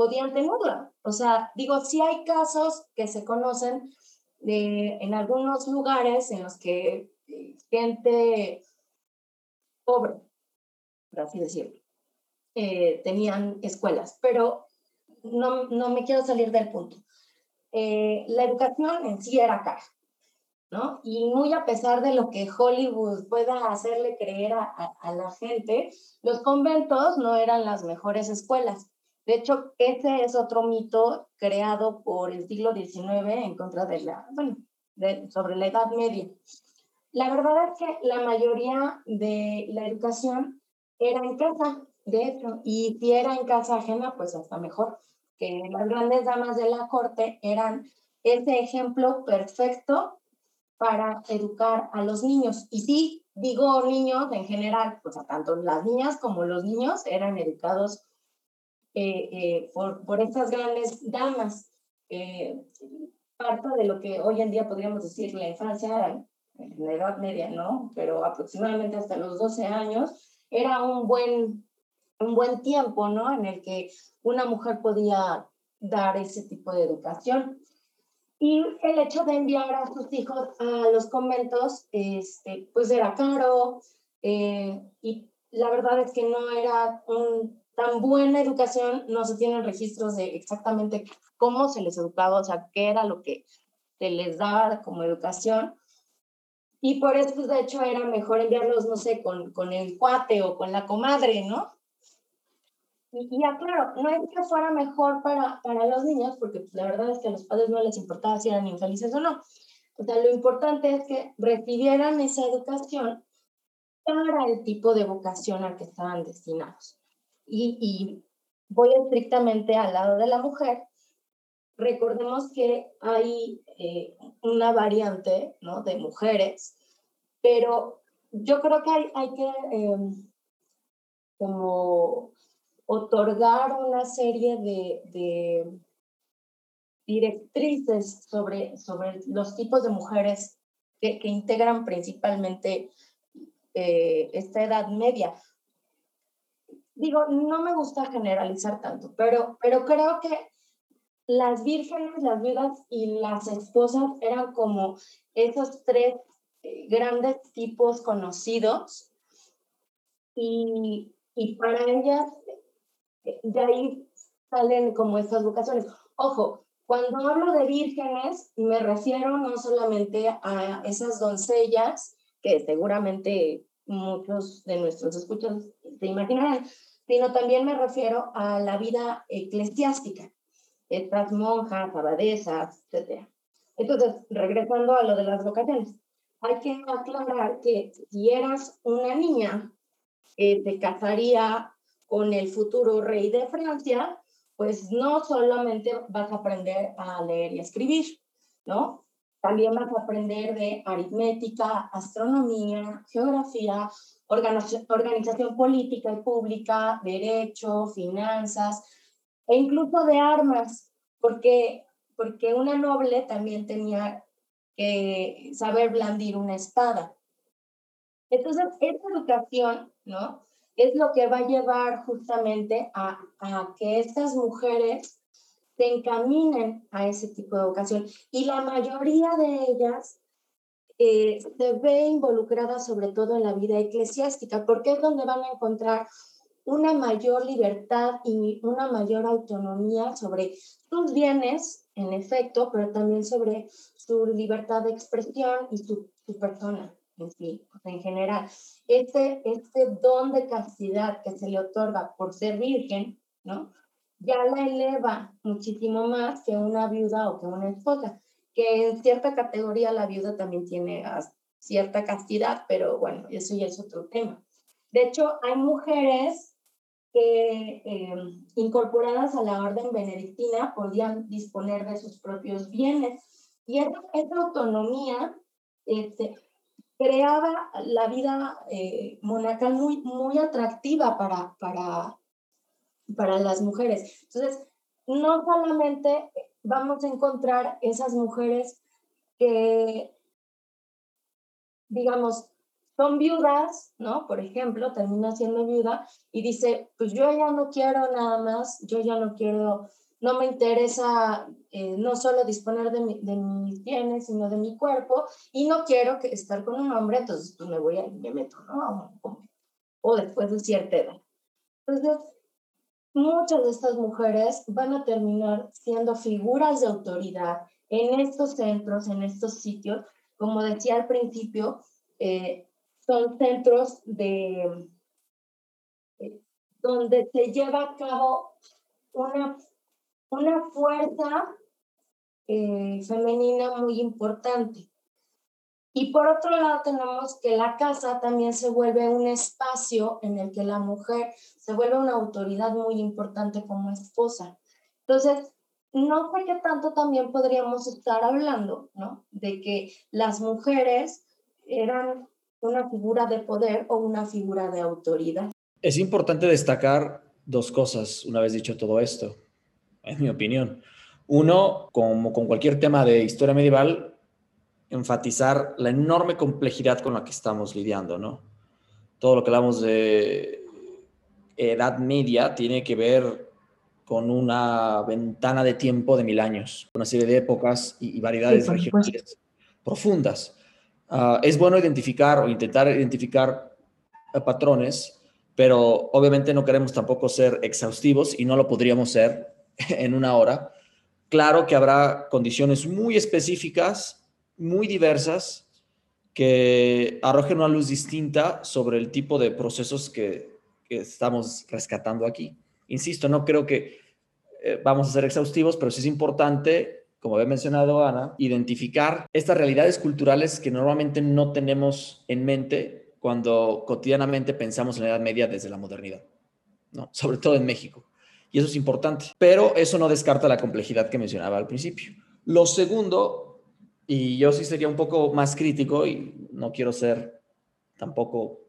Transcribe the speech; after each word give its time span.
podían 0.00 0.32
tenerla. 0.32 0.90
O 1.02 1.12
sea, 1.12 1.52
digo, 1.54 1.78
sí 1.82 2.00
hay 2.00 2.24
casos 2.24 2.86
que 2.94 3.06
se 3.06 3.22
conocen 3.22 3.92
de, 4.38 4.96
en 5.02 5.12
algunos 5.12 5.68
lugares 5.68 6.30
en 6.30 6.42
los 6.42 6.58
que 6.58 7.12
eh, 7.26 7.58
gente 7.68 8.62
pobre, 9.84 10.14
por 11.10 11.20
así 11.20 11.38
decirlo. 11.38 11.78
Eh, 12.54 13.02
tenían 13.04 13.58
escuelas, 13.60 14.18
pero 14.22 14.64
no, 15.22 15.64
no, 15.64 15.90
me 15.90 16.04
quiero 16.04 16.24
salir 16.24 16.50
del 16.50 16.70
punto. 16.70 16.96
Eh, 17.70 18.24
la 18.28 18.44
educación 18.44 19.04
en 19.04 19.22
sí 19.22 19.38
era 19.38 19.62
cara, 19.62 19.84
¿no? 20.70 21.00
Y 21.04 21.26
muy 21.26 21.52
a 21.52 21.66
pesar 21.66 22.00
de 22.00 22.14
lo 22.14 22.30
que 22.30 22.48
Hollywood 22.50 23.28
pueda 23.28 23.70
hacerle 23.70 24.16
creer 24.16 24.54
a, 24.54 24.62
a, 24.98 25.14
la 25.14 25.30
gente, 25.32 25.90
los 26.22 26.40
conventos 26.40 27.18
no 27.18 27.36
eran 27.36 27.66
las 27.66 27.84
mejores 27.84 28.30
escuelas. 28.30 28.89
De 29.26 29.34
hecho, 29.34 29.74
ese 29.78 30.24
es 30.24 30.34
otro 30.34 30.62
mito 30.64 31.28
creado 31.36 32.02
por 32.02 32.32
el 32.32 32.46
siglo 32.48 32.74
XIX 32.74 33.44
en 33.44 33.56
contra 33.56 33.84
de 33.86 34.00
la, 34.00 34.26
bueno, 34.32 34.56
sobre 35.28 35.56
la 35.56 35.66
Edad 35.66 35.90
Media. 35.96 36.28
La 37.12 37.30
verdad 37.30 37.68
es 37.68 37.78
que 37.78 38.06
la 38.06 38.20
mayoría 38.20 39.02
de 39.04 39.66
la 39.70 39.88
educación 39.88 40.60
era 40.98 41.20
en 41.20 41.36
casa, 41.36 41.82
de 42.04 42.22
hecho, 42.24 42.60
y 42.64 42.98
si 43.00 43.12
era 43.12 43.34
en 43.34 43.46
casa 43.46 43.76
ajena, 43.76 44.14
pues 44.16 44.34
hasta 44.34 44.58
mejor, 44.58 44.98
que 45.38 45.62
las 45.70 45.88
grandes 45.88 46.24
damas 46.24 46.56
de 46.56 46.68
la 46.68 46.88
corte 46.88 47.38
eran 47.42 47.90
ese 48.22 48.60
ejemplo 48.60 49.24
perfecto 49.24 50.18
para 50.76 51.22
educar 51.28 51.90
a 51.92 52.02
los 52.02 52.22
niños. 52.22 52.66
Y 52.70 52.82
sí, 52.82 53.26
digo 53.34 53.82
niños 53.86 54.28
en 54.32 54.44
general, 54.44 55.00
pues 55.02 55.16
a 55.16 55.26
tanto 55.26 55.56
las 55.56 55.84
niñas 55.84 56.18
como 56.18 56.44
los 56.44 56.64
niños 56.64 57.02
eran 57.06 57.38
educados 57.38 58.02
eh, 58.94 59.28
eh, 59.32 59.70
por, 59.72 60.04
por 60.04 60.20
estas 60.20 60.50
grandes 60.50 61.10
damas. 61.10 61.72
Eh, 62.08 62.60
parte 63.36 63.68
de 63.76 63.84
lo 63.84 64.00
que 64.00 64.20
hoy 64.20 64.40
en 64.42 64.50
día 64.50 64.68
podríamos 64.68 65.02
decir 65.02 65.34
la 65.34 65.48
infancia 65.48 66.22
en 66.58 66.74
la 66.84 66.92
Edad 66.92 67.18
Media, 67.18 67.48
¿no? 67.48 67.92
Pero 67.94 68.24
aproximadamente 68.24 68.96
hasta 68.96 69.16
los 69.16 69.38
12 69.38 69.66
años, 69.66 70.40
era 70.50 70.82
un 70.82 71.06
buen, 71.06 71.66
un 72.18 72.34
buen 72.34 72.60
tiempo, 72.62 73.08
¿no? 73.08 73.32
En 73.32 73.46
el 73.46 73.62
que 73.62 73.90
una 74.22 74.44
mujer 74.44 74.80
podía 74.82 75.46
dar 75.78 76.16
ese 76.16 76.42
tipo 76.48 76.72
de 76.72 76.84
educación. 76.84 77.60
Y 78.38 78.64
el 78.82 78.98
hecho 78.98 79.24
de 79.24 79.36
enviar 79.36 79.74
a 79.74 79.86
sus 79.86 80.12
hijos 80.12 80.48
a 80.58 80.90
los 80.92 81.08
conventos, 81.08 81.86
este, 81.92 82.70
pues 82.72 82.90
era 82.90 83.14
caro 83.14 83.80
eh, 84.22 84.80
y 85.02 85.30
la 85.50 85.70
verdad 85.70 86.00
es 86.00 86.12
que 86.12 86.22
no 86.22 86.50
era 86.50 87.02
un, 87.06 87.59
tan 87.80 88.02
buena 88.02 88.42
educación, 88.42 89.04
no 89.08 89.24
se 89.24 89.36
tienen 89.36 89.64
registros 89.64 90.16
de 90.16 90.36
exactamente 90.36 91.04
cómo 91.38 91.68
se 91.68 91.80
les 91.80 91.96
educaba, 91.96 92.40
o 92.40 92.44
sea, 92.44 92.68
qué 92.72 92.90
era 92.90 93.04
lo 93.04 93.22
que 93.22 93.46
se 93.98 94.10
les 94.10 94.36
daba 94.36 94.82
como 94.82 95.02
educación. 95.02 95.74
Y 96.82 97.00
por 97.00 97.16
eso, 97.16 97.34
pues, 97.34 97.48
de 97.48 97.60
hecho, 97.60 97.82
era 97.82 98.00
mejor 98.00 98.40
enviarlos, 98.40 98.86
no 98.86 98.96
sé, 98.96 99.22
con, 99.22 99.52
con 99.52 99.72
el 99.72 99.98
cuate 99.98 100.42
o 100.42 100.56
con 100.56 100.72
la 100.72 100.86
comadre, 100.86 101.44
¿no? 101.46 101.72
Y, 103.12 103.28
ya, 103.40 103.56
claro, 103.56 103.94
no 103.96 104.08
es 104.10 104.28
que 104.30 104.42
fuera 104.44 104.70
mejor 104.70 105.22
para, 105.22 105.60
para 105.62 105.86
los 105.86 106.04
niños, 106.04 106.36
porque 106.38 106.60
pues, 106.60 106.74
la 106.74 106.84
verdad 106.84 107.10
es 107.10 107.18
que 107.18 107.28
a 107.28 107.32
los 107.32 107.44
padres 107.44 107.70
no 107.70 107.82
les 107.82 107.96
importaba 107.96 108.38
si 108.38 108.50
eran 108.50 108.66
infelices 108.66 109.14
o 109.14 109.20
no. 109.20 109.40
O 109.96 110.04
sea, 110.04 110.16
lo 110.16 110.30
importante 110.30 110.94
es 110.94 111.04
que 111.06 111.34
recibieran 111.38 112.20
esa 112.20 112.42
educación 112.46 113.24
para 114.04 114.46
el 114.46 114.62
tipo 114.64 114.94
de 114.94 115.04
vocación 115.04 115.64
al 115.64 115.76
que 115.76 115.84
estaban 115.84 116.24
destinados. 116.24 116.99
Y, 117.50 118.24
voy 118.68 118.94
estrictamente 118.94 119.74
al 119.74 119.92
lado 119.92 120.16
de 120.16 120.28
la 120.28 120.38
mujer. 120.38 120.84
Recordemos 121.76 122.52
que 122.52 122.88
hay 123.00 123.62
eh, 123.78 124.16
una 124.42 124.72
variante 124.72 125.56
¿no? 125.60 125.82
de 125.82 125.96
mujeres, 125.96 126.76
pero 127.42 128.02
yo 128.30 128.60
creo 128.60 128.82
que 128.82 128.90
hay, 128.90 129.10
hay 129.14 129.34
que 129.34 129.52
em, 129.72 130.30
como 131.38 132.32
otorgar 132.86 133.72
una 133.72 134.04
serie 134.04 134.56
de, 134.56 135.00
de, 135.12 135.78
directrices 137.06 138.24
sobre, 138.28 138.76
sobre 138.76 139.20
los 139.26 139.56
tipos 139.56 139.82
de 139.82 139.90
mujeres 139.90 140.58
que, 141.00 141.18
que 141.18 141.28
integran 141.28 141.84
principalmente 141.84 142.90
eh, 143.74 144.30
esta 144.32 144.62
edad 144.62 144.88
media. 144.88 145.34
Digo, 147.00 147.28
no 147.28 147.62
me 147.62 147.74
gusta 147.74 148.12
generalizar 148.12 148.82
tanto, 148.82 149.14
pero, 149.16 149.56
pero 149.62 149.86
creo 149.86 150.20
que 150.20 150.52
las 151.26 151.64
vírgenes, 151.64 152.22
las 152.22 152.42
viudas 152.42 152.84
y 152.90 153.18
las 153.20 153.48
esposas 153.48 154.10
eran 154.20 154.52
como 154.52 154.98
esos 155.34 155.82
tres 155.84 156.16
eh, 156.62 156.88
grandes 156.90 157.40
tipos 157.54 158.02
conocidos 158.02 159.10
y, 160.34 161.14
y 161.34 161.56
para 161.56 161.84
ellas, 161.90 162.26
eh, 163.24 163.40
de 163.44 163.60
ahí 163.60 164.08
salen 164.50 164.92
como 164.92 165.16
estas 165.16 165.42
vocaciones. 165.42 165.86
Ojo, 166.16 166.66
cuando 166.84 167.26
hablo 167.26 167.52
de 167.52 167.64
vírgenes, 167.64 168.52
me 168.56 168.78
refiero 168.78 169.38
no 169.38 169.56
solamente 169.56 170.28
a 170.42 170.82
esas 170.84 171.18
doncellas, 171.18 172.14
que 172.42 172.60
seguramente 172.60 173.64
muchos 173.86 174.64
de 174.64 174.78
nuestros 174.78 175.16
escuchas 175.16 175.64
se 175.98 176.06
imaginarán, 176.06 176.64
sino 177.10 177.32
también 177.32 177.64
me 177.64 177.74
refiero 177.74 178.30
a 178.36 178.60
la 178.60 178.78
vida 178.78 179.24
eclesiástica, 179.28 180.30
estas 180.88 181.32
monjas, 181.32 181.92
abadesas, 181.92 182.84
etc. 182.92 183.26
Entonces, 183.76 184.14
regresando 184.30 184.94
a 184.94 185.02
lo 185.02 185.16
de 185.16 185.24
las 185.24 185.42
vocaciones, 185.42 185.92
hay 186.40 186.60
que 186.60 186.84
aclarar 186.86 187.58
que 187.62 187.90
si 188.08 188.30
eras 188.30 188.78
una 188.84 189.16
niña 189.16 189.72
que 190.36 190.62
te 190.64 190.78
casaría 190.78 191.74
con 192.06 192.32
el 192.32 192.46
futuro 192.46 193.00
rey 193.00 193.28
de 193.32 193.48
Francia, 193.48 194.16
pues 194.54 194.92
no 194.92 195.24
solamente 195.24 195.90
vas 196.10 196.30
a 196.30 196.36
aprender 196.36 196.94
a 196.96 197.24
leer 197.24 197.54
y 197.54 197.58
escribir, 197.58 198.06
¿no? 198.64 199.04
También 199.40 199.74
vas 199.74 199.90
a 199.90 200.02
aprender 200.02 200.54
de 200.54 200.84
aritmética, 200.86 201.90
astronomía, 201.92 203.04
geografía, 203.10 203.90
organización 204.30 205.56
política 205.56 206.12
y 206.12 206.22
pública, 206.22 207.00
derecho, 207.02 207.88
finanzas 207.88 208.82
e 209.48 209.56
incluso 209.56 210.04
de 210.04 210.18
armas, 210.18 210.92
porque, 211.20 211.84
porque 212.16 212.54
una 212.54 212.78
noble 212.78 213.22
también 213.22 213.66
tenía 213.66 214.24
que 214.76 215.50
saber 215.54 215.90
blandir 215.90 216.36
una 216.36 216.54
espada. 216.54 217.12
Entonces, 218.30 218.66
esta 218.80 219.08
educación, 219.12 219.92
¿no? 220.04 220.46
Es 220.76 220.94
lo 220.94 221.10
que 221.12 221.26
va 221.26 221.38
a 221.38 221.48
llevar 221.48 222.04
justamente 222.06 222.90
a, 222.94 223.18
a 223.40 223.74
que 223.76 223.98
estas 223.98 224.36
mujeres 224.36 225.20
se 225.76 225.92
encaminen 225.92 226.86
a 226.92 227.08
ese 227.08 227.28
tipo 227.28 227.56
de 227.56 227.62
educación. 227.62 228.06
Y 228.30 228.44
la 228.44 228.60
mayoría 228.60 229.30
de 229.36 229.64
ellas 229.72 230.19
eh, 231.02 231.38
se 231.56 231.72
ve 231.78 232.08
involucrada 232.08 232.78
sobre 232.78 233.08
todo 233.08 233.36
en 233.36 233.44
la 233.44 233.54
vida 233.54 233.78
eclesiástica, 233.78 234.66
porque 234.66 234.92
es 234.92 235.00
donde 235.00 235.24
van 235.24 235.42
a 235.42 235.52
encontrar 235.54 236.06
una 236.66 236.92
mayor 236.92 237.46
libertad 237.46 238.16
y 238.22 238.60
una 238.62 238.92
mayor 238.92 239.24
autonomía 239.24 240.14
sobre 240.14 240.54
sus 240.90 241.14
bienes, 241.14 241.88
en 241.94 242.12
efecto, 242.12 242.68
pero 242.70 242.92
también 242.92 243.24
sobre 243.24 243.70
su 243.96 244.26
libertad 244.26 244.82
de 244.82 244.90
expresión 244.90 245.68
y 245.70 245.78
su, 245.78 246.10
su 246.26 246.38
persona 246.38 246.94
en 247.16 247.30
sí, 247.30 247.66
en 247.84 248.00
general. 248.00 248.50
Este, 248.86 249.40
este 249.50 249.96
don 250.02 250.32
de 250.32 250.48
castidad 250.48 251.22
que 251.22 251.30
se 251.30 251.48
le 251.48 251.60
otorga 251.60 252.14
por 252.18 252.34
ser 252.34 252.58
virgen, 252.58 253.18
¿no? 253.42 253.72
Ya 254.18 254.44
la 254.44 254.66
eleva 254.66 255.32
muchísimo 255.44 256.08
más 256.08 256.44
que 256.44 256.58
una 256.58 256.88
viuda 256.88 257.30
o 257.30 257.40
que 257.40 257.46
una 257.46 257.70
esposa 257.70 258.20
que 258.60 258.88
en 258.88 259.02
cierta 259.02 259.34
categoría 259.34 259.90
la 259.90 260.06
viuda 260.06 260.36
también 260.36 260.66
tiene 260.66 261.02
cierta 261.58 262.04
castidad, 262.04 262.66
pero 262.68 262.98
bueno, 262.98 263.26
eso 263.30 263.56
ya 263.56 263.64
es 263.64 263.80
otro 263.80 264.08
tema. 264.08 264.44
De 264.92 265.04
hecho, 265.04 265.38
hay 265.42 265.56
mujeres 265.56 266.54
que 267.10 267.82
eh, 267.86 268.14
incorporadas 268.56 269.34
a 269.34 269.42
la 269.42 269.62
orden 269.62 269.92
benedictina 269.92 270.74
podían 270.74 271.26
disponer 271.30 271.86
de 271.88 271.96
sus 271.96 272.20
propios 272.20 272.68
bienes 272.68 273.22
y 273.64 273.78
esa, 273.78 274.36
autonomía 274.36 275.34
este, 275.86 276.34
creaba 276.98 277.70
la 277.86 278.08
vida 278.08 278.58
eh, 278.70 279.18
monacal 279.22 279.72
muy, 279.72 280.02
muy 280.02 280.36
atractiva 280.36 281.16
para, 281.16 281.56
para, 281.58 282.18
para 283.16 283.38
las 283.38 283.62
mujeres. 283.62 284.22
Entonces, 284.24 284.66
no 285.06 285.44
solamente 285.46 286.30
vamos 286.62 287.04
a 287.04 287.08
encontrar 287.08 287.78
esas 287.82 288.12
mujeres 288.12 288.82
que, 289.38 290.14
digamos, 291.88 292.50
son 292.96 293.18
viudas, 293.18 293.94
¿no? 293.96 294.26
Por 294.26 294.40
ejemplo, 294.40 294.92
termina 294.92 295.34
siendo 295.34 295.66
viuda 295.66 296.06
y 296.32 296.42
dice, 296.42 296.90
pues 296.98 297.14
yo 297.14 297.32
ya 297.32 297.50
no 297.50 297.70
quiero 297.70 298.12
nada 298.12 298.42
más, 298.42 298.84
yo 298.86 299.00
ya 299.00 299.18
no 299.18 299.34
quiero, 299.34 299.88
no 300.20 300.38
me 300.38 300.44
interesa 300.44 301.48
eh, 301.70 301.96
no 301.96 302.14
solo 302.14 302.44
disponer 302.44 302.90
de, 302.90 303.20
de, 303.22 303.36
mis 303.36 303.82
bienes, 303.82 304.26
sino 304.26 304.50
de 304.50 304.58
mi 304.58 304.76
cuerpo, 304.76 305.24
y 305.50 305.66
no 305.66 305.84
quiero 305.84 306.18
que 306.18 306.28
estar 306.28 306.62
con 306.62 306.78
un 306.78 306.92
hombre, 306.92 307.18
entonces 307.18 307.54
pues 307.56 307.70
me 307.70 307.78
voy 307.78 307.96
a, 307.96 308.06
me 308.06 308.30
meto, 308.32 308.58
¿no? 308.68 309.18
O 310.02 310.16
después 310.16 310.50
de 310.50 310.60
cierta 310.60 310.96
edad. 310.96 311.22
Entonces, 311.86 312.18
muchas 313.14 313.64
de 313.64 313.70
estas 313.70 313.94
mujeres 313.96 314.64
van 314.68 314.94
a 314.94 315.04
terminar 315.04 315.70
siendo 315.72 316.14
figuras 316.14 316.80
de 316.80 316.88
autoridad 316.88 317.62
en 317.88 318.20
estos 318.20 318.56
centros, 318.56 319.08
en 319.08 319.22
estos 319.22 319.60
sitios. 319.60 320.04
Como 320.36 320.62
decía 320.62 320.96
al 320.96 321.06
principio, 321.06 321.82
eh, 322.18 322.68
son 323.00 323.38
centros 323.38 324.02
de, 324.04 324.88
eh, 326.18 326.40
donde 326.78 327.28
se 327.32 327.52
lleva 327.52 327.82
a 327.82 327.96
cabo 327.96 328.52
una, 329.12 329.56
una 330.30 330.70
fuerza 330.70 331.56
eh, 332.46 333.00
femenina 333.06 333.76
muy 333.76 334.00
importante. 334.00 334.89
Y 335.92 336.12
por 336.12 336.28
otro 336.28 336.50
lado 336.50 336.82
tenemos 336.84 337.40
que 337.42 337.56
la 337.56 337.76
casa 337.76 338.20
también 338.20 338.52
se 338.52 338.70
vuelve 338.70 339.08
un 339.08 339.26
espacio 339.26 340.20
en 340.22 340.38
el 340.38 340.52
que 340.52 340.62
la 340.62 340.78
mujer 340.78 341.32
se 341.58 341.72
vuelve 341.72 341.98
una 341.98 342.12
autoridad 342.12 342.72
muy 342.72 343.00
importante 343.00 343.64
como 343.66 343.90
esposa. 343.90 344.58
Entonces, 345.06 345.52
no 345.92 346.30
sé 346.30 346.44
qué 346.46 346.60
tanto 346.62 346.92
también 346.92 347.32
podríamos 347.32 347.88
estar 347.88 348.22
hablando, 348.22 348.90
¿no? 348.94 349.24
De 349.32 349.60
que 349.60 349.92
las 350.12 350.40
mujeres 350.40 351.26
eran 351.66 352.28
una 352.60 352.88
figura 352.88 353.26
de 353.26 353.40
poder 353.40 353.86
o 353.88 353.96
una 353.96 354.26
figura 354.26 354.70
de 354.70 354.80
autoridad. 354.80 355.50
Es 355.82 355.98
importante 355.98 356.46
destacar 356.46 357.24
dos 357.46 357.72
cosas 357.72 358.24
una 358.24 358.40
vez 358.40 358.52
dicho 358.52 358.76
todo 358.76 359.00
esto, 359.00 359.36
en 360.02 360.20
mi 360.22 360.28
opinión. 360.28 360.82
Uno, 361.26 361.88
como 361.92 362.32
con 362.32 362.46
cualquier 362.46 362.78
tema 362.78 363.04
de 363.04 363.24
historia 363.24 363.54
medieval, 363.54 364.18
enfatizar 364.90 365.74
la 365.78 365.90
enorme 365.90 366.36
complejidad 366.36 367.00
con 367.00 367.14
la 367.14 367.24
que 367.24 367.30
estamos 367.30 367.74
lidiando, 367.74 368.18
¿no? 368.18 368.42
Todo 369.18 369.36
lo 369.36 369.44
que 369.44 369.50
hablamos 369.50 369.80
de 369.80 370.64
Edad 371.56 371.98
Media 371.98 372.54
tiene 372.54 372.82
que 372.82 372.96
ver 372.96 373.50
con 374.04 374.30
una 374.30 375.02
ventana 375.02 375.62
de 375.62 375.74
tiempo 375.74 376.16
de 376.16 376.24
mil 376.24 376.40
años, 376.40 376.90
una 376.94 377.04
serie 377.04 377.26
de 377.26 377.36
épocas 377.36 377.96
y, 378.00 378.20
variedades 378.20 378.66
regionales 378.66 379.38
profundas. 379.84 380.56
Ah, 381.08 381.38
es 381.42 381.56
bueno 381.56 381.78
identificar 381.78 382.40
o 382.40 382.48
intentar 382.48 382.88
identificar 382.88 383.76
patrones, 384.44 385.20
pero 385.54 386.10
obviamente 386.12 386.52
no 386.54 386.64
queremos 386.64 386.92
tampoco 386.92 387.28
ser 387.28 387.60
exhaustivos 387.62 388.38
y 388.38 388.44
no 388.44 388.56
lo 388.56 388.66
podríamos 388.66 389.10
ser 389.12 389.54
en 389.88 390.14
una 390.14 390.36
hora. 390.36 390.72
Claro 391.28 391.66
que 391.66 391.76
habrá 391.76 392.28
condiciones 392.28 392.86
muy 392.86 393.16
específicas 393.16 394.19
muy 394.60 394.86
diversas 394.86 395.66
que 396.34 397.18
arrojen 397.22 397.56
una 397.56 397.68
luz 397.68 397.88
distinta 397.88 398.62
sobre 398.62 398.98
el 398.98 399.10
tipo 399.10 399.38
de 399.38 399.50
procesos 399.50 400.10
que, 400.10 400.50
estamos 400.88 401.66
rescatando 401.68 402.26
aquí. 402.26 402.56
Insisto, 402.88 403.28
no 403.28 403.44
creo 403.44 403.64
que 403.64 404.00
eh, 404.60 404.80
vamos 404.82 405.08
a 405.08 405.12
ser 405.12 405.24
exhaustivos, 405.24 405.76
pero 405.76 405.92
sí 405.92 406.00
es 406.00 406.06
importante, 406.06 407.04
como 407.20 407.36
había 407.36 407.46
mencionado 407.46 408.04
Ana, 408.04 408.34
identificar 408.38 409.28
estas 409.32 409.56
realidades 409.56 410.00
culturales 410.00 410.58
que 410.58 410.72
normalmente 410.72 411.22
no 411.22 411.52
tenemos 411.52 412.24
en 412.26 412.44
mente 412.44 413.12
cuando 413.20 413.84
cotidianamente 413.86 414.52
pensamos 414.52 414.96
en 414.96 415.04
la 415.04 415.10
Edad 415.10 415.20
Media 415.20 415.46
desde 415.46 415.70
la 415.70 415.76
modernidad, 415.76 416.24
¿no? 416.90 417.08
sobre 417.12 417.36
todo 417.36 417.54
en 417.54 417.66
México. 417.66 418.06
Y 418.50 418.58
eso 418.58 418.66
es 418.66 418.74
importante, 418.74 419.26
pero 419.38 419.76
eso 419.76 419.96
no 419.96 420.08
descarta 420.08 420.48
la 420.48 420.56
complejidad 420.56 421.08
que 421.08 421.18
mencionaba 421.18 421.56
al 421.56 421.68
principio. 421.68 422.12
Lo 422.46 422.66
segundo 422.66 423.49
y 424.12 424.38
yo 424.38 424.50
sí 424.50 424.64
sería 424.64 424.88
un 424.88 424.96
poco 424.96 425.32
más 425.32 425.54
crítico 425.54 426.04
y 426.04 426.48
no 426.50 426.72
quiero 426.72 426.92
ser 426.92 427.40
tampoco 427.96 428.66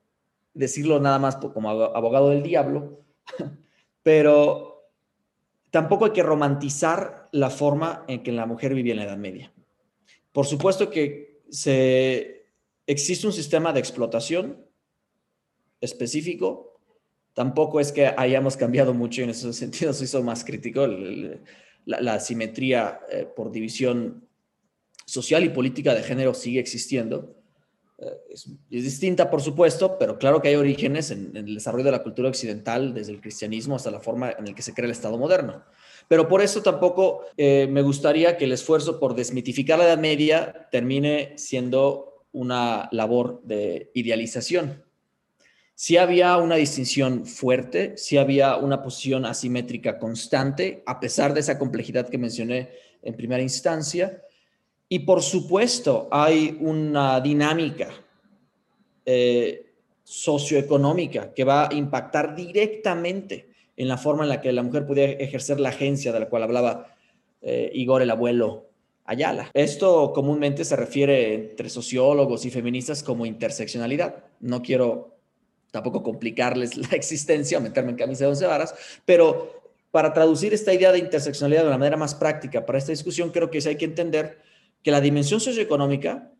decirlo 0.54 1.00
nada 1.00 1.18
más 1.18 1.38
como 1.38 1.72
abogado 1.72 2.30
del 2.30 2.44
diablo, 2.44 3.04
pero 4.04 4.92
tampoco 5.72 6.06
hay 6.06 6.12
que 6.12 6.22
romantizar 6.22 7.28
la 7.32 7.50
forma 7.50 8.06
en 8.08 8.22
que 8.22 8.32
la 8.32 8.46
mujer 8.46 8.76
vivía 8.76 8.94
en 8.94 9.00
la 9.00 9.06
Edad 9.06 9.18
Media. 9.18 9.52
Por 10.32 10.46
supuesto 10.46 10.92
que 10.92 11.42
se, 11.50 12.46
existe 12.86 13.26
un 13.26 13.34
sistema 13.34 13.74
de 13.74 13.80
explotación 13.80 14.64
específico, 15.80 16.80
tampoco 17.34 17.80
es 17.80 17.92
que 17.92 18.14
hayamos 18.16 18.58
cambiado 18.58 18.94
mucho 18.94 19.24
en 19.24 19.32
ese 19.32 19.52
sentido, 19.54 19.92
soy 19.92 20.22
más 20.22 20.46
crítico, 20.46 20.86
la, 20.86 22.00
la, 22.00 22.20
simetría 22.20 23.00
eh, 23.10 23.26
por 23.26 23.52
división 23.52 24.30
social 25.12 25.44
y 25.44 25.50
política 25.50 25.94
de 25.94 26.04
género 26.04 26.34
sigue 26.34 26.60
existiendo. 26.62 27.36
eh, 28.00 28.18
es, 28.30 28.48
distinta, 28.70 29.30
por 29.30 29.42
supuesto, 29.42 29.98
pero 30.00 30.18
claro 30.18 30.42
que 30.42 30.48
hay 30.48 30.56
orígenes 30.56 31.12
en, 31.12 31.36
el 31.36 31.56
desarrollo 31.56 31.84
de 31.84 31.92
la 31.92 32.02
cultura 32.02 32.30
occidental, 32.30 32.94
desde 32.94 33.12
el 33.12 33.20
cristianismo 33.20 33.76
hasta 33.76 33.92
la 33.92 34.00
forma 34.00 34.32
en 34.32 34.46
la 34.46 34.56
que 34.56 34.62
se 34.62 34.74
crea 34.74 34.86
el 34.86 34.92
Estado 34.92 35.18
moderno. 35.18 35.64
Pero 36.08 36.28
por 36.30 36.42
eso 36.42 36.64
tampoco 36.64 37.26
eh, 37.36 37.68
me 37.70 37.82
gustaría 37.82 38.38
que 38.38 38.46
el 38.46 38.54
esfuerzo 38.54 39.00
por 39.00 39.16
desmitificar 39.16 39.78
la 39.78 39.86
Edad 39.86 39.98
Media 39.98 40.70
termine 40.72 41.34
siendo 41.38 42.26
una 42.32 42.88
labor 42.94 43.42
de 43.44 43.92
idealización. 43.94 44.84
Si 45.76 45.98
había 45.98 46.38
una 46.38 46.56
distinción 46.56 47.26
fuerte, 47.26 47.98
si 47.98 48.18
había 48.18 48.56
una 48.56 48.82
posición 48.82 49.26
asimétrica 49.26 50.00
constante, 50.00 50.84
a 50.86 51.02
pesar 51.02 51.34
de 51.34 51.42
esa 51.42 51.60
complejidad 51.60 52.08
que 52.08 52.18
mencioné 52.18 52.70
en 53.02 53.16
primera 53.16 53.44
instancia, 53.44 54.24
y 54.94 55.00
por 55.00 55.24
supuesto, 55.24 56.10
hay 56.12 56.58
una 56.60 57.22
dinámica 57.22 57.88
eh, 59.06 59.72
socioeconómica 60.04 61.34
que 61.34 61.46
va 61.46 61.70
a 61.70 61.74
impactar 61.74 62.36
directamente 62.36 63.48
en 63.78 63.88
la 63.88 63.96
forma 63.96 64.24
en 64.24 64.30
la 64.30 64.42
que 64.42 64.52
la 64.52 64.64
mujer 64.64 64.86
pudiera 64.86 65.14
ejercer 65.14 65.62
la 65.62 65.70
agencia 65.70 66.12
de 66.12 66.20
la 66.20 66.28
cual 66.28 66.44
hablaba 66.44 66.94
eh, 67.42 67.72
Igor, 67.74 68.02
el 68.02 68.12
abuelo 68.12 68.66
Ayala. 69.06 69.50
Esto 69.54 70.12
comúnmente 70.12 70.66
se 70.66 70.76
refiere 70.76 71.36
entre 71.36 71.70
sociólogos 71.70 72.44
y 72.44 72.52
feministas 72.52 73.02
como 73.02 73.26
interseccionalidad. 73.26 74.26
No 74.42 74.62
quiero 74.62 75.16
tampoco 75.72 76.04
complicarles 76.04 76.76
la 76.76 76.90
existencia 76.92 77.62
meterme 77.62 77.92
en 77.92 77.98
camisa 77.98 78.26
de 78.26 78.32
once 78.32 78.46
varas, 78.46 78.76
pero 79.06 79.72
para 79.90 80.12
traducir 80.12 80.54
esta 80.54 80.74
idea 80.74 80.92
de 80.92 81.00
interseccionalidad 81.00 81.64
de 81.64 81.70
la 81.70 81.78
manera 81.78 81.96
más 81.96 82.14
práctica 82.14 82.66
para 82.66 82.78
esta 82.78 82.92
discusión, 82.92 83.30
creo 83.30 83.50
que 83.50 83.62
sí 83.62 83.70
hay 83.70 83.78
que 83.78 83.86
entender 83.86 84.51
que 84.84 84.92
la 84.92 85.02
dimensión 85.02 85.40
socioeconómica 85.40 86.32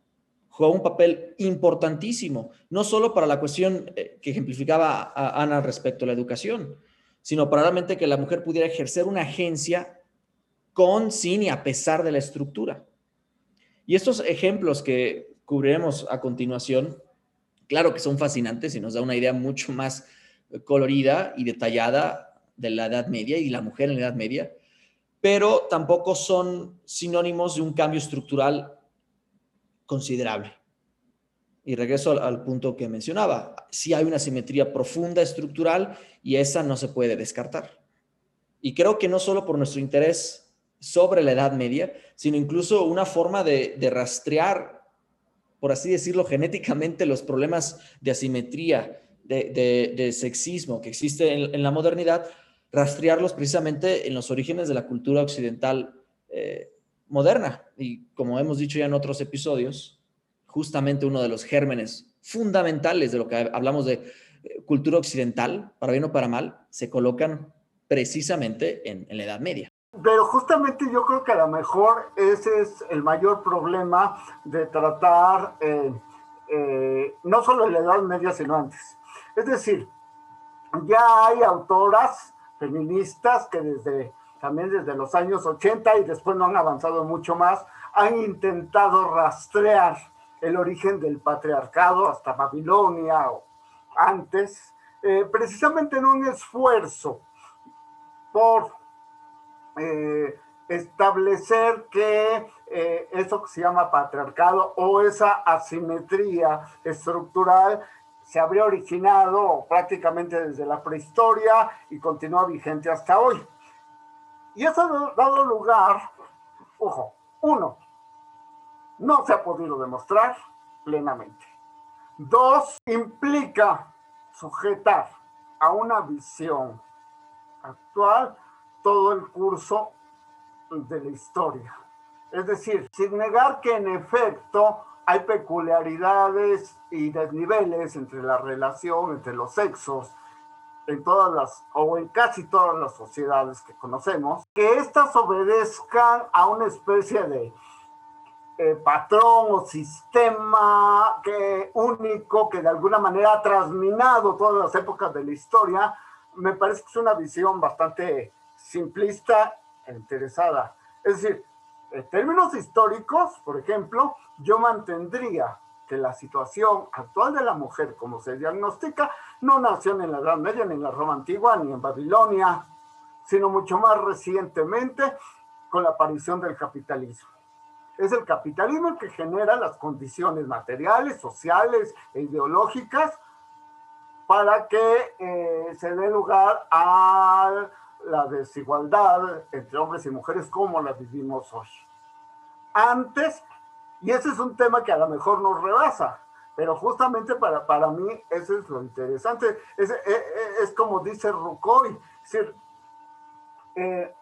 juega 0.48 0.74
un 0.74 0.82
papel 0.82 1.34
importantísimo, 1.38 2.50
no 2.68 2.84
solo 2.84 3.14
para 3.14 3.26
la 3.26 3.40
cuestión 3.40 3.90
eh, 3.96 4.18
que 4.20 4.30
ejemplificaba 4.30 5.12
Ana 5.14 5.60
respecto 5.60 6.04
a 6.04 6.08
la 6.08 6.12
educación, 6.12 6.76
sino 7.22 7.48
para 7.48 7.62
realmente 7.62 7.96
que 7.96 8.06
la 8.06 8.16
mujer 8.16 8.44
pudiera 8.44 8.66
ejercer 8.66 9.04
una 9.04 9.22
agencia 9.22 9.98
con, 10.72 11.10
sin 11.10 11.42
y 11.44 11.48
a 11.48 11.62
pesar 11.62 12.02
de 12.02 12.12
la 12.12 12.18
estructura. 12.18 12.84
Y 13.86 13.94
estos 13.94 14.20
ejemplos 14.20 14.82
que 14.82 15.32
cubriremos 15.44 16.06
a 16.10 16.20
continuación, 16.20 16.98
claro 17.66 17.94
que 17.94 18.00
son 18.00 18.18
fascinantes 18.18 18.74
y 18.74 18.80
nos 18.80 18.94
da 18.94 19.02
una 19.02 19.16
idea 19.16 19.32
mucho 19.32 19.72
más 19.72 20.06
colorida 20.64 21.32
y 21.36 21.44
detallada 21.44 22.40
de 22.56 22.70
la 22.70 22.86
Edad 22.86 23.06
Media 23.06 23.38
y 23.38 23.48
la 23.48 23.62
mujer 23.62 23.88
en 23.90 23.96
la 23.96 24.02
Edad 24.02 24.14
Media, 24.14 24.52
pero 25.22 25.68
tampoco 25.70 26.16
son 26.16 26.80
sinónimos 26.84 27.54
de 27.54 27.62
un 27.62 27.72
cambio 27.72 27.98
estructural 27.98 28.76
considerable. 29.86 30.52
Y 31.64 31.76
regreso 31.76 32.20
al, 32.20 32.42
punto 32.42 32.76
que 32.76 32.88
mencionaba, 32.88 33.54
sí 33.70 33.94
hay 33.94 34.04
una 34.04 34.18
simetría 34.18 34.72
profunda 34.72 35.22
estructural 35.22 35.96
y 36.24 36.36
esa 36.36 36.64
no 36.64 36.76
se 36.76 36.88
puede 36.88 37.14
descartar. 37.14 37.78
Y 38.60 38.74
creo 38.74 38.98
que 38.98 39.06
no 39.06 39.20
solo 39.20 39.46
por 39.46 39.56
nuestro 39.56 39.80
interés 39.80 40.52
sobre 40.80 41.22
la 41.22 41.30
Edad 41.30 41.52
Media, 41.52 41.92
sino 42.16 42.36
incluso 42.36 42.84
una 42.84 43.06
forma 43.06 43.44
de, 43.44 43.78
rastrear, 43.92 44.82
por 45.60 45.70
así 45.70 45.88
decirlo, 45.88 46.24
genéticamente 46.24 47.06
los 47.06 47.22
problemas 47.22 47.78
de 48.00 48.10
asimetría, 48.10 49.00
de, 49.22 50.10
sexismo 50.12 50.80
que 50.80 50.88
existe 50.88 51.32
en 51.32 51.62
la 51.62 51.70
modernidad, 51.70 52.28
rastrearlos 52.72 53.34
precisamente 53.34 54.08
en 54.08 54.14
los 54.14 54.30
orígenes 54.30 54.66
de 54.66 54.74
la 54.74 54.86
cultura 54.86 55.22
occidental 55.22 55.94
eh, 56.28 56.72
moderna. 57.08 57.62
Y 57.76 58.06
como 58.14 58.38
hemos 58.38 58.58
dicho 58.58 58.78
ya 58.78 58.86
en 58.86 58.94
otros 58.94 59.20
episodios, 59.20 60.00
justamente 60.46 61.04
uno 61.06 61.20
de 61.20 61.28
los 61.28 61.44
gérmenes 61.44 62.14
fundamentales 62.22 63.12
de 63.12 63.18
lo 63.18 63.28
que 63.28 63.50
hablamos 63.52 63.84
de 63.84 64.12
eh, 64.42 64.62
cultura 64.64 64.98
occidental, 64.98 65.72
para 65.78 65.92
bien 65.92 66.04
o 66.04 66.12
para 66.12 66.28
mal, 66.28 66.66
se 66.70 66.88
colocan 66.88 67.52
precisamente 67.88 68.90
en, 68.90 69.06
la 69.10 69.24
Edad 69.24 69.40
Media. 69.40 69.68
Pero 70.02 70.24
justamente 70.24 70.86
yo 70.90 71.04
creo 71.04 71.22
que 71.22 71.32
a 71.32 71.46
lo 71.46 71.48
mejor 71.48 72.12
ese 72.16 72.62
es 72.62 72.82
el 72.88 73.02
mayor 73.02 73.42
problema 73.42 74.16
de 74.46 74.64
tratar 74.66 75.56
eh, 75.60 75.92
no 77.24 77.42
solo 77.42 77.66
en 77.66 77.74
la 77.74 77.78
Edad 77.80 78.00
Media, 78.00 78.32
sino 78.32 78.56
antes. 78.56 78.96
Es 79.36 79.44
decir, 79.44 79.86
ya 80.86 81.26
hay 81.26 81.42
autoras 81.42 82.32
feministas 82.62 83.48
que 83.48 83.60
desde 83.60 84.12
también 84.40 84.70
desde 84.70 84.96
los 84.96 85.14
años 85.14 85.46
80 85.46 85.98
y 85.98 86.04
después 86.04 86.36
no 86.36 86.46
han 86.46 86.56
avanzado 86.56 87.04
mucho 87.04 87.36
más, 87.36 87.64
han 87.92 88.18
intentado 88.18 89.14
rastrear 89.14 89.96
el 90.40 90.56
origen 90.56 90.98
del 90.98 91.20
patriarcado 91.20 92.08
hasta 92.08 92.32
Babilonia 92.32 93.30
o 93.30 93.44
antes, 93.96 94.74
eh, 95.02 95.28
precisamente 95.30 95.98
en 95.98 96.06
un 96.06 96.26
esfuerzo 96.26 97.20
por 98.32 98.72
eh, 99.76 100.40
establecer 100.68 101.86
que 101.90 102.46
eh, 102.66 103.08
eso 103.12 103.42
que 103.42 103.48
se 103.48 103.60
llama 103.60 103.92
patriarcado 103.92 104.74
o 104.76 105.02
esa 105.02 105.34
asimetría 105.34 106.62
estructural 106.82 107.80
se 108.32 108.40
habría 108.40 108.64
originado 108.64 109.66
prácticamente 109.68 110.48
desde 110.48 110.64
la 110.64 110.82
prehistoria 110.82 111.70
y 111.90 112.00
continúa 112.00 112.46
vigente 112.46 112.90
hasta 112.90 113.18
hoy. 113.18 113.46
Y 114.54 114.64
eso 114.64 114.80
ha 114.80 115.14
dado 115.14 115.44
lugar, 115.44 116.00
ojo, 116.78 117.14
uno, 117.42 117.76
no 119.00 119.26
se 119.26 119.34
ha 119.34 119.44
podido 119.44 119.78
demostrar 119.78 120.34
plenamente. 120.82 121.44
Dos, 122.16 122.78
implica 122.86 123.92
sujetar 124.30 125.10
a 125.58 125.72
una 125.72 126.00
visión 126.00 126.80
actual 127.62 128.34
todo 128.82 129.12
el 129.12 129.30
curso 129.30 129.92
de 130.70 131.00
la 131.04 131.10
historia. 131.10 131.78
Es 132.30 132.46
decir, 132.46 132.88
sin 132.94 133.18
negar 133.18 133.60
que 133.60 133.76
en 133.76 133.88
efecto 133.88 134.86
hay 135.06 135.20
peculiaridades 135.20 136.78
y 136.90 137.10
desniveles 137.10 137.96
entre 137.96 138.22
la 138.22 138.38
relación, 138.38 139.12
entre 139.12 139.34
los 139.34 139.52
sexos, 139.52 140.12
en 140.86 141.02
todas 141.02 141.32
las, 141.32 141.64
o 141.72 141.98
en 141.98 142.08
casi 142.08 142.44
todas 142.44 142.76
las 142.76 142.94
sociedades 142.94 143.62
que 143.62 143.74
conocemos, 143.74 144.44
que 144.54 144.78
éstas 144.78 145.14
obedezcan 145.14 146.24
a 146.32 146.46
una 146.48 146.66
especie 146.66 147.22
de 147.24 147.54
eh, 148.58 148.76
patrón 148.76 149.46
o 149.50 149.66
sistema 149.66 151.20
que, 151.22 151.70
único 151.74 152.48
que 152.48 152.60
de 152.60 152.68
alguna 152.68 152.98
manera 152.98 153.34
ha 153.34 153.42
trasminado 153.42 154.36
todas 154.36 154.54
las 154.54 154.74
épocas 154.74 155.12
de 155.14 155.24
la 155.24 155.32
historia, 155.32 155.94
me 156.34 156.54
parece 156.54 156.82
que 156.82 156.88
es 156.90 156.96
una 156.96 157.14
visión 157.14 157.60
bastante 157.60 158.32
simplista 158.54 159.58
e 159.86 159.94
interesada. 159.94 160.76
Es 161.02 161.22
decir, 161.22 161.44
en 161.92 162.08
términos 162.08 162.54
históricos, 162.54 163.38
por 163.44 163.58
ejemplo, 163.58 164.16
yo 164.38 164.58
mantendría 164.58 165.58
que 165.86 165.96
la 165.96 166.12
situación 166.14 166.88
actual 166.92 167.34
de 167.34 167.44
la 167.44 167.54
mujer, 167.54 167.96
como 167.96 168.20
se 168.20 168.36
diagnostica, 168.36 169.10
no 169.42 169.60
nació 169.60 169.94
ni 169.94 170.04
en 170.04 170.12
la 170.12 170.18
Edad 170.18 170.36
Media, 170.38 170.64
ni 170.64 170.74
en 170.74 170.82
la 170.82 170.90
Roma 170.90 171.14
Antigua, 171.14 171.56
ni 171.56 171.72
en 171.72 171.82
Babilonia, 171.82 172.66
sino 173.24 173.50
mucho 173.50 173.78
más 173.78 173.98
recientemente 173.98 175.02
con 175.68 175.82
la 175.82 175.90
aparición 175.90 176.40
del 176.40 176.56
capitalismo. 176.56 177.28
Es 177.98 178.10
el 178.12 178.24
capitalismo 178.24 178.88
el 178.88 178.98
que 178.98 179.10
genera 179.10 179.56
las 179.56 179.76
condiciones 179.76 180.46
materiales, 180.46 181.20
sociales 181.20 181.94
e 182.14 182.22
ideológicas 182.22 183.18
para 184.26 184.66
que 184.66 185.14
eh, 185.18 185.76
se 185.78 185.94
dé 185.94 186.08
lugar 186.08 186.66
a 186.70 187.68
la 188.04 188.26
desigualdad 188.26 189.44
entre 189.52 189.78
hombres 189.78 190.04
y 190.06 190.10
mujeres 190.10 190.48
como 190.48 190.80
la 190.80 190.92
vivimos 190.92 191.52
hoy. 191.52 191.68
Antes, 192.74 193.44
y 194.00 194.10
ese 194.10 194.30
es 194.30 194.38
un 194.38 194.56
tema 194.56 194.82
que 194.82 194.92
a 194.92 194.96
lo 194.96 195.08
mejor 195.08 195.40
nos 195.40 195.62
rebasa, 195.62 196.20
pero 196.56 196.76
justamente 196.76 197.34
para, 197.36 197.66
para 197.66 197.88
mí 197.88 198.22
eso 198.30 198.58
es 198.58 198.68
lo 198.68 198.82
interesante. 198.82 199.58
Es, 199.76 199.90
es, 199.90 200.06
e, 200.06 200.10
e, 200.10 200.62
es 200.62 200.74
como 200.74 201.00
dice 201.00 201.30
Rucoy, 201.30 201.98
es 202.24 202.32
decir, 202.32 202.56
eh, 203.74 204.14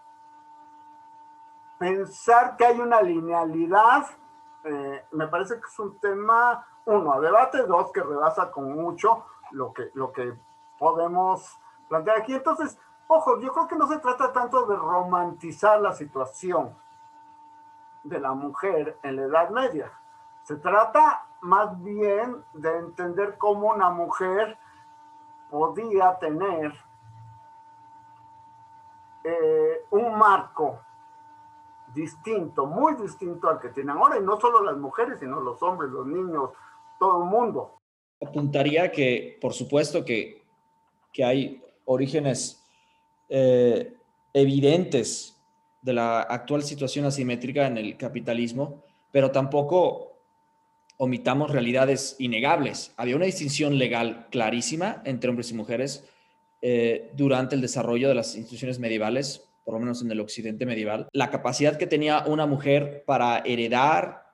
pensar 1.79 2.57
que 2.57 2.67
hay 2.67 2.79
una 2.79 3.01
linealidad, 3.01 4.07
eh, 4.65 5.07
me 5.13 5.27
parece 5.29 5.55
que 5.55 5.67
es 5.67 5.79
un 5.79 5.99
tema, 5.99 6.67
uno, 6.85 7.15
a 7.15 7.21
debate, 7.21 7.63
dos, 7.63 7.91
que 7.91 8.03
rebasa 8.03 8.51
con 8.51 8.73
mucho 8.75 9.25
lo 9.53 9.73
que, 9.73 9.91
lo 9.95 10.13
que 10.13 10.39
podemos 10.79 11.59
plantear 11.89 12.19
aquí. 12.19 12.35
Entonces, 12.35 12.79
ojo, 13.11 13.41
yo 13.41 13.53
creo 13.53 13.67
que 13.67 13.77
no 13.77 13.89
se 13.89 13.99
trata 13.99 14.33
tanto 14.33 14.67
de 14.67 14.77
romantizar 14.77 15.81
la 15.81 15.93
situación 15.93 16.77
de 18.05 18.21
la 18.21 18.33
mujer 18.35 18.99
en 19.03 19.17
la 19.17 19.23
Edad 19.23 19.51
Media. 19.51 19.93
Se 20.45 20.57
trata 20.57 21.27
más 21.41 21.83
bien 21.83 22.45
de 22.55 22.77
entender 22.77 23.37
cómo 23.37 23.71
una 23.71 23.91
mujer 23.91 24.57
podía 25.51 26.17
tener 26.21 26.73
eh, 29.25 29.85
un 29.91 30.17
marco 30.17 30.79
distinto, 31.93 32.65
muy 32.67 32.95
distinto 32.95 33.49
al 33.49 33.59
que 33.59 33.71
tienen 33.71 33.97
ahora, 33.97 34.19
y 34.19 34.23
no 34.23 34.39
solo 34.39 34.63
las 34.63 34.77
mujeres, 34.77 35.19
sino 35.19 35.41
los 35.41 35.61
hombres, 35.65 35.91
los 35.91 36.07
niños, 36.07 36.51
todo 37.01 37.25
el 37.25 37.29
mundo. 37.29 37.81
Apuntaría 38.25 38.93
que, 38.93 39.37
por 39.41 39.53
supuesto, 39.53 40.05
que, 40.05 40.47
que 41.13 41.25
hay 41.25 41.65
orígenes 41.87 42.60
eh, 43.31 43.95
evidentes 44.35 45.37
de 45.83 45.93
la 45.95 46.21
actual 46.21 46.63
situación 46.63 47.07
asimétrica 47.07 47.67
en 47.67 47.79
el 47.79 47.97
capitalismo, 47.97 48.83
pero 49.11 49.31
tampoco 49.31 50.19
omitamos 50.99 51.51
realidades 51.51 52.17
innegables. 52.19 52.93
Había 52.97 53.17
una 53.17 53.25
distinción 53.25 53.79
legal 53.79 54.27
clarísima 54.31 55.01
entre 55.07 55.31
hombres 55.31 55.51
y 55.51 55.55
mujeres 55.55 56.05
eh, 56.61 57.11
durante 57.17 57.55
el 57.55 57.63
desarrollo 57.63 58.09
de 58.09 58.15
las 58.15 58.37
instituciones 58.37 58.79
medievales, 58.79 59.49
por 59.65 59.75
lo 59.75 59.81
menos 59.81 60.03
en 60.03 60.11
el 60.11 60.21
occidente 60.21 60.67
medieval. 60.67 61.09
La 61.13 61.31
capacidad 61.31 61.79
que 61.79 61.87
tenía 61.87 62.25
una 62.27 62.45
mujer 62.45 63.05
para 63.07 63.39
heredar 63.39 64.30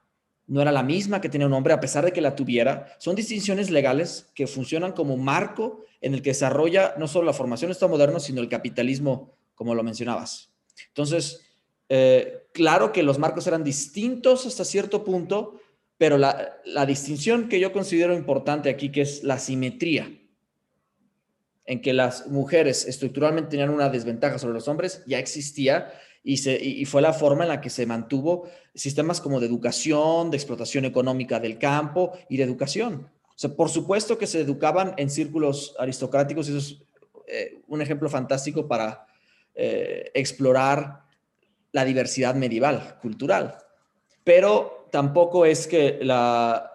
no 0.47 0.63
era 0.63 0.73
la 0.73 0.83
misma 0.83 1.21
que 1.21 1.29
tenía 1.29 1.47
un 1.47 1.53
hombre, 1.53 1.73
a 1.73 1.81
pesar 1.81 2.05
de 2.05 2.13
que 2.13 2.21
la 2.21 2.37
tuviera. 2.37 2.95
Son 2.99 3.17
distinciones 3.17 3.71
legales 3.71 4.31
que 4.35 4.47
funcionan 4.47 4.93
como 4.93 5.17
marco 5.17 5.85
en 6.01 6.15
el 6.15 6.23
que 6.23 6.31
desarrolla 6.31 6.95
no 6.99 7.09
solo 7.09 7.27
la 7.27 7.33
formación 7.33 7.71
estado 7.71 7.91
moderno, 7.91 8.21
sino 8.21 8.41
el 8.41 8.49
capitalismo, 8.49 9.35
como 9.55 9.75
lo 9.75 9.83
mencionabas. 9.83 10.53
Entonces, 10.89 11.41
eh, 11.89 12.47
claro 12.53 12.93
que 12.93 13.03
los 13.03 13.19
marcos 13.19 13.47
eran 13.47 13.65
distintos 13.65 14.47
hasta 14.47 14.65
cierto 14.65 15.05
punto, 15.05 15.61
pero 15.99 16.19
la, 16.19 16.59
distinción 16.87 17.49
que 17.49 17.59
yo 17.59 17.73
considero 17.73 18.15
importante 18.15 18.69
aquí, 18.69 18.91
que 18.91 19.03
es 19.03 19.25
la 19.25 19.39
simetría, 19.39 20.11
en 21.65 21.81
que 21.81 21.93
las 21.93 22.29
mujeres 22.29 22.87
estructuralmente 22.87 23.51
tenían 23.51 23.71
una 23.71 23.89
desventaja 23.89 24.39
sobre 24.39 24.55
los 24.55 24.69
hombres, 24.69 25.03
ya 25.07 25.19
existía 25.19 25.93
y, 26.29 26.85
fue 26.87 27.03
la 27.03 27.12
forma 27.12 27.45
en 27.45 27.51
la 27.51 27.61
que 27.61 27.71
se 27.71 27.87
mantuvo 27.87 28.49
sistemas 28.75 29.21
como 29.21 29.39
de 29.39 29.47
educación, 29.47 30.29
de 30.29 30.37
explotación 30.37 30.85
económica 30.85 31.39
del 31.39 31.57
campo 31.57 32.19
y 32.29 32.37
de 32.37 32.43
educación. 32.43 33.09
Por 33.57 33.69
supuesto 33.69 34.19
que 34.19 34.27
se 34.27 34.41
educaban 34.41 34.95
en 34.97 35.09
círculos 35.09 35.77
aristocráticos, 35.79 36.49
y 36.49 36.57
eso 36.57 36.59
es 36.59 36.83
eh, 37.29 37.62
un 37.69 37.81
ejemplo 37.81 38.09
fantástico 38.09 38.67
para 38.67 39.07
eh, 39.55 40.11
explorar 40.15 41.05
la 41.71 41.85
diversidad 41.85 42.35
medieval, 42.35 42.99
cultural. 43.01 43.59
Pero 44.25 44.89
tampoco 44.91 45.47
es 45.47 45.69
que 45.69 46.01
la, 46.03 46.73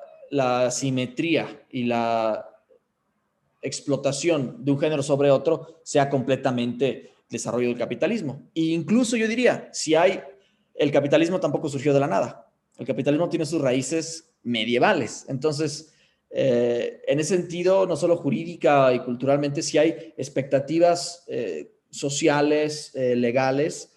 simetría 0.72 1.66
y 1.70 1.84
la 1.84 2.48
explotación 3.62 4.64
de 4.64 4.72
un 4.72 4.80
género 4.80 5.04
sobre 5.04 5.30
otro 5.30 5.82
sea 5.84 6.10
completamente 6.10 7.12
desarrollo 7.32 7.70
del 7.70 7.78
capitalismo. 7.78 8.50
E 8.54 8.65
incluso 8.65 9.17
yo 9.17 9.28
diría, 9.28 9.70
si 9.72 9.96
hay, 9.96 10.22
el 10.76 10.91
capitalismo 10.91 11.39
tampoco 11.39 11.70
surgió 11.70 11.94
de 11.94 12.00
la 12.00 12.08
nada. 12.08 12.52
El 12.78 12.86
capitalismo 12.86 13.30
tiene 13.30 13.46
sus 13.46 13.62
raíces 13.62 14.34
medievales. 14.44 15.26
Entonces, 15.30 15.94
eh, 16.30 17.02
en 17.08 17.20
ese 17.20 17.38
sentido, 17.38 17.88
no 17.88 17.96
solo 17.96 18.17
jurídica 18.17 18.94
y 18.94 19.00
culturalmente, 19.00 19.62
si 19.62 19.78
hay 19.78 20.13
expectativas 20.17 21.24
eh, 21.28 21.74
sociales, 21.89 22.91
eh, 22.96 23.15
legales, 23.15 23.94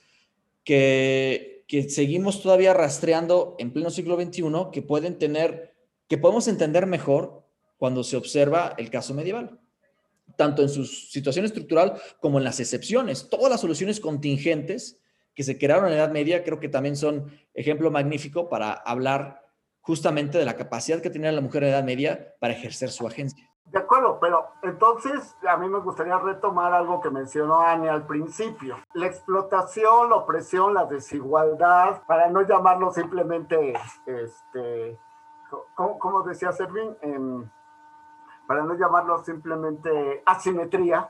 que, 0.62 1.64
que 1.66 1.88
seguimos 1.90 2.42
todavía 2.42 2.72
rastreando 2.72 3.56
en 3.58 3.72
pleno 3.72 3.90
siglo 3.90 4.20
XXI, 4.20 4.42
que 4.72 4.82
pueden 4.82 5.18
tener, 5.18 5.74
que 6.08 6.18
podemos 6.18 6.48
entender 6.48 6.86
mejor 6.86 7.44
cuando 7.76 8.04
se 8.04 8.16
observa 8.16 8.74
el 8.78 8.90
caso 8.90 9.14
medieval, 9.14 9.58
tanto 10.36 10.62
en 10.62 10.68
su 10.68 10.84
situación 10.84 11.44
estructural 11.44 12.00
como 12.20 12.38
en 12.38 12.44
las 12.44 12.60
excepciones. 12.60 13.28
Todas 13.28 13.50
las 13.50 13.60
soluciones 13.60 14.00
contingentes 14.00 15.00
que 15.34 15.42
se 15.42 15.58
crearon 15.58 15.86
en 15.86 15.92
la 15.92 15.98
Edad 15.98 16.12
Media 16.12 16.44
creo 16.44 16.60
que 16.60 16.68
también 16.68 16.96
son 16.96 17.30
ejemplo 17.54 17.90
magnífico 17.90 18.48
para 18.48 18.72
hablar 18.72 19.42
justamente 19.80 20.38
de 20.38 20.44
la 20.44 20.56
capacidad 20.56 21.00
que 21.00 21.10
tenía 21.10 21.32
la 21.32 21.40
mujer 21.40 21.64
en 21.64 21.70
la 21.70 21.76
Edad 21.78 21.84
Media 21.84 22.34
para 22.40 22.54
ejercer 22.54 22.90
su 22.90 23.06
agencia. 23.06 23.50
De 23.66 23.78
acuerdo, 23.78 24.18
pero 24.20 24.50
entonces 24.62 25.36
a 25.48 25.56
mí 25.56 25.68
me 25.68 25.80
gustaría 25.80 26.18
retomar 26.18 26.72
algo 26.72 27.00
que 27.00 27.10
mencionó 27.10 27.60
Ani 27.60 27.88
al 27.88 28.06
principio. 28.06 28.76
La 28.92 29.06
explotación, 29.06 30.10
la 30.10 30.16
opresión, 30.16 30.74
la 30.74 30.84
desigualdad, 30.84 32.02
para 32.06 32.28
no 32.28 32.42
llamarlo 32.42 32.92
simplemente, 32.92 33.74
este, 34.06 34.98
como, 35.74 36.22
decía 36.22 36.52
Servín, 36.52 36.96
em, 37.00 37.50
para 38.46 38.62
no 38.62 38.74
llamarlo 38.74 39.22
simplemente 39.24 40.22
asimetría, 40.26 41.08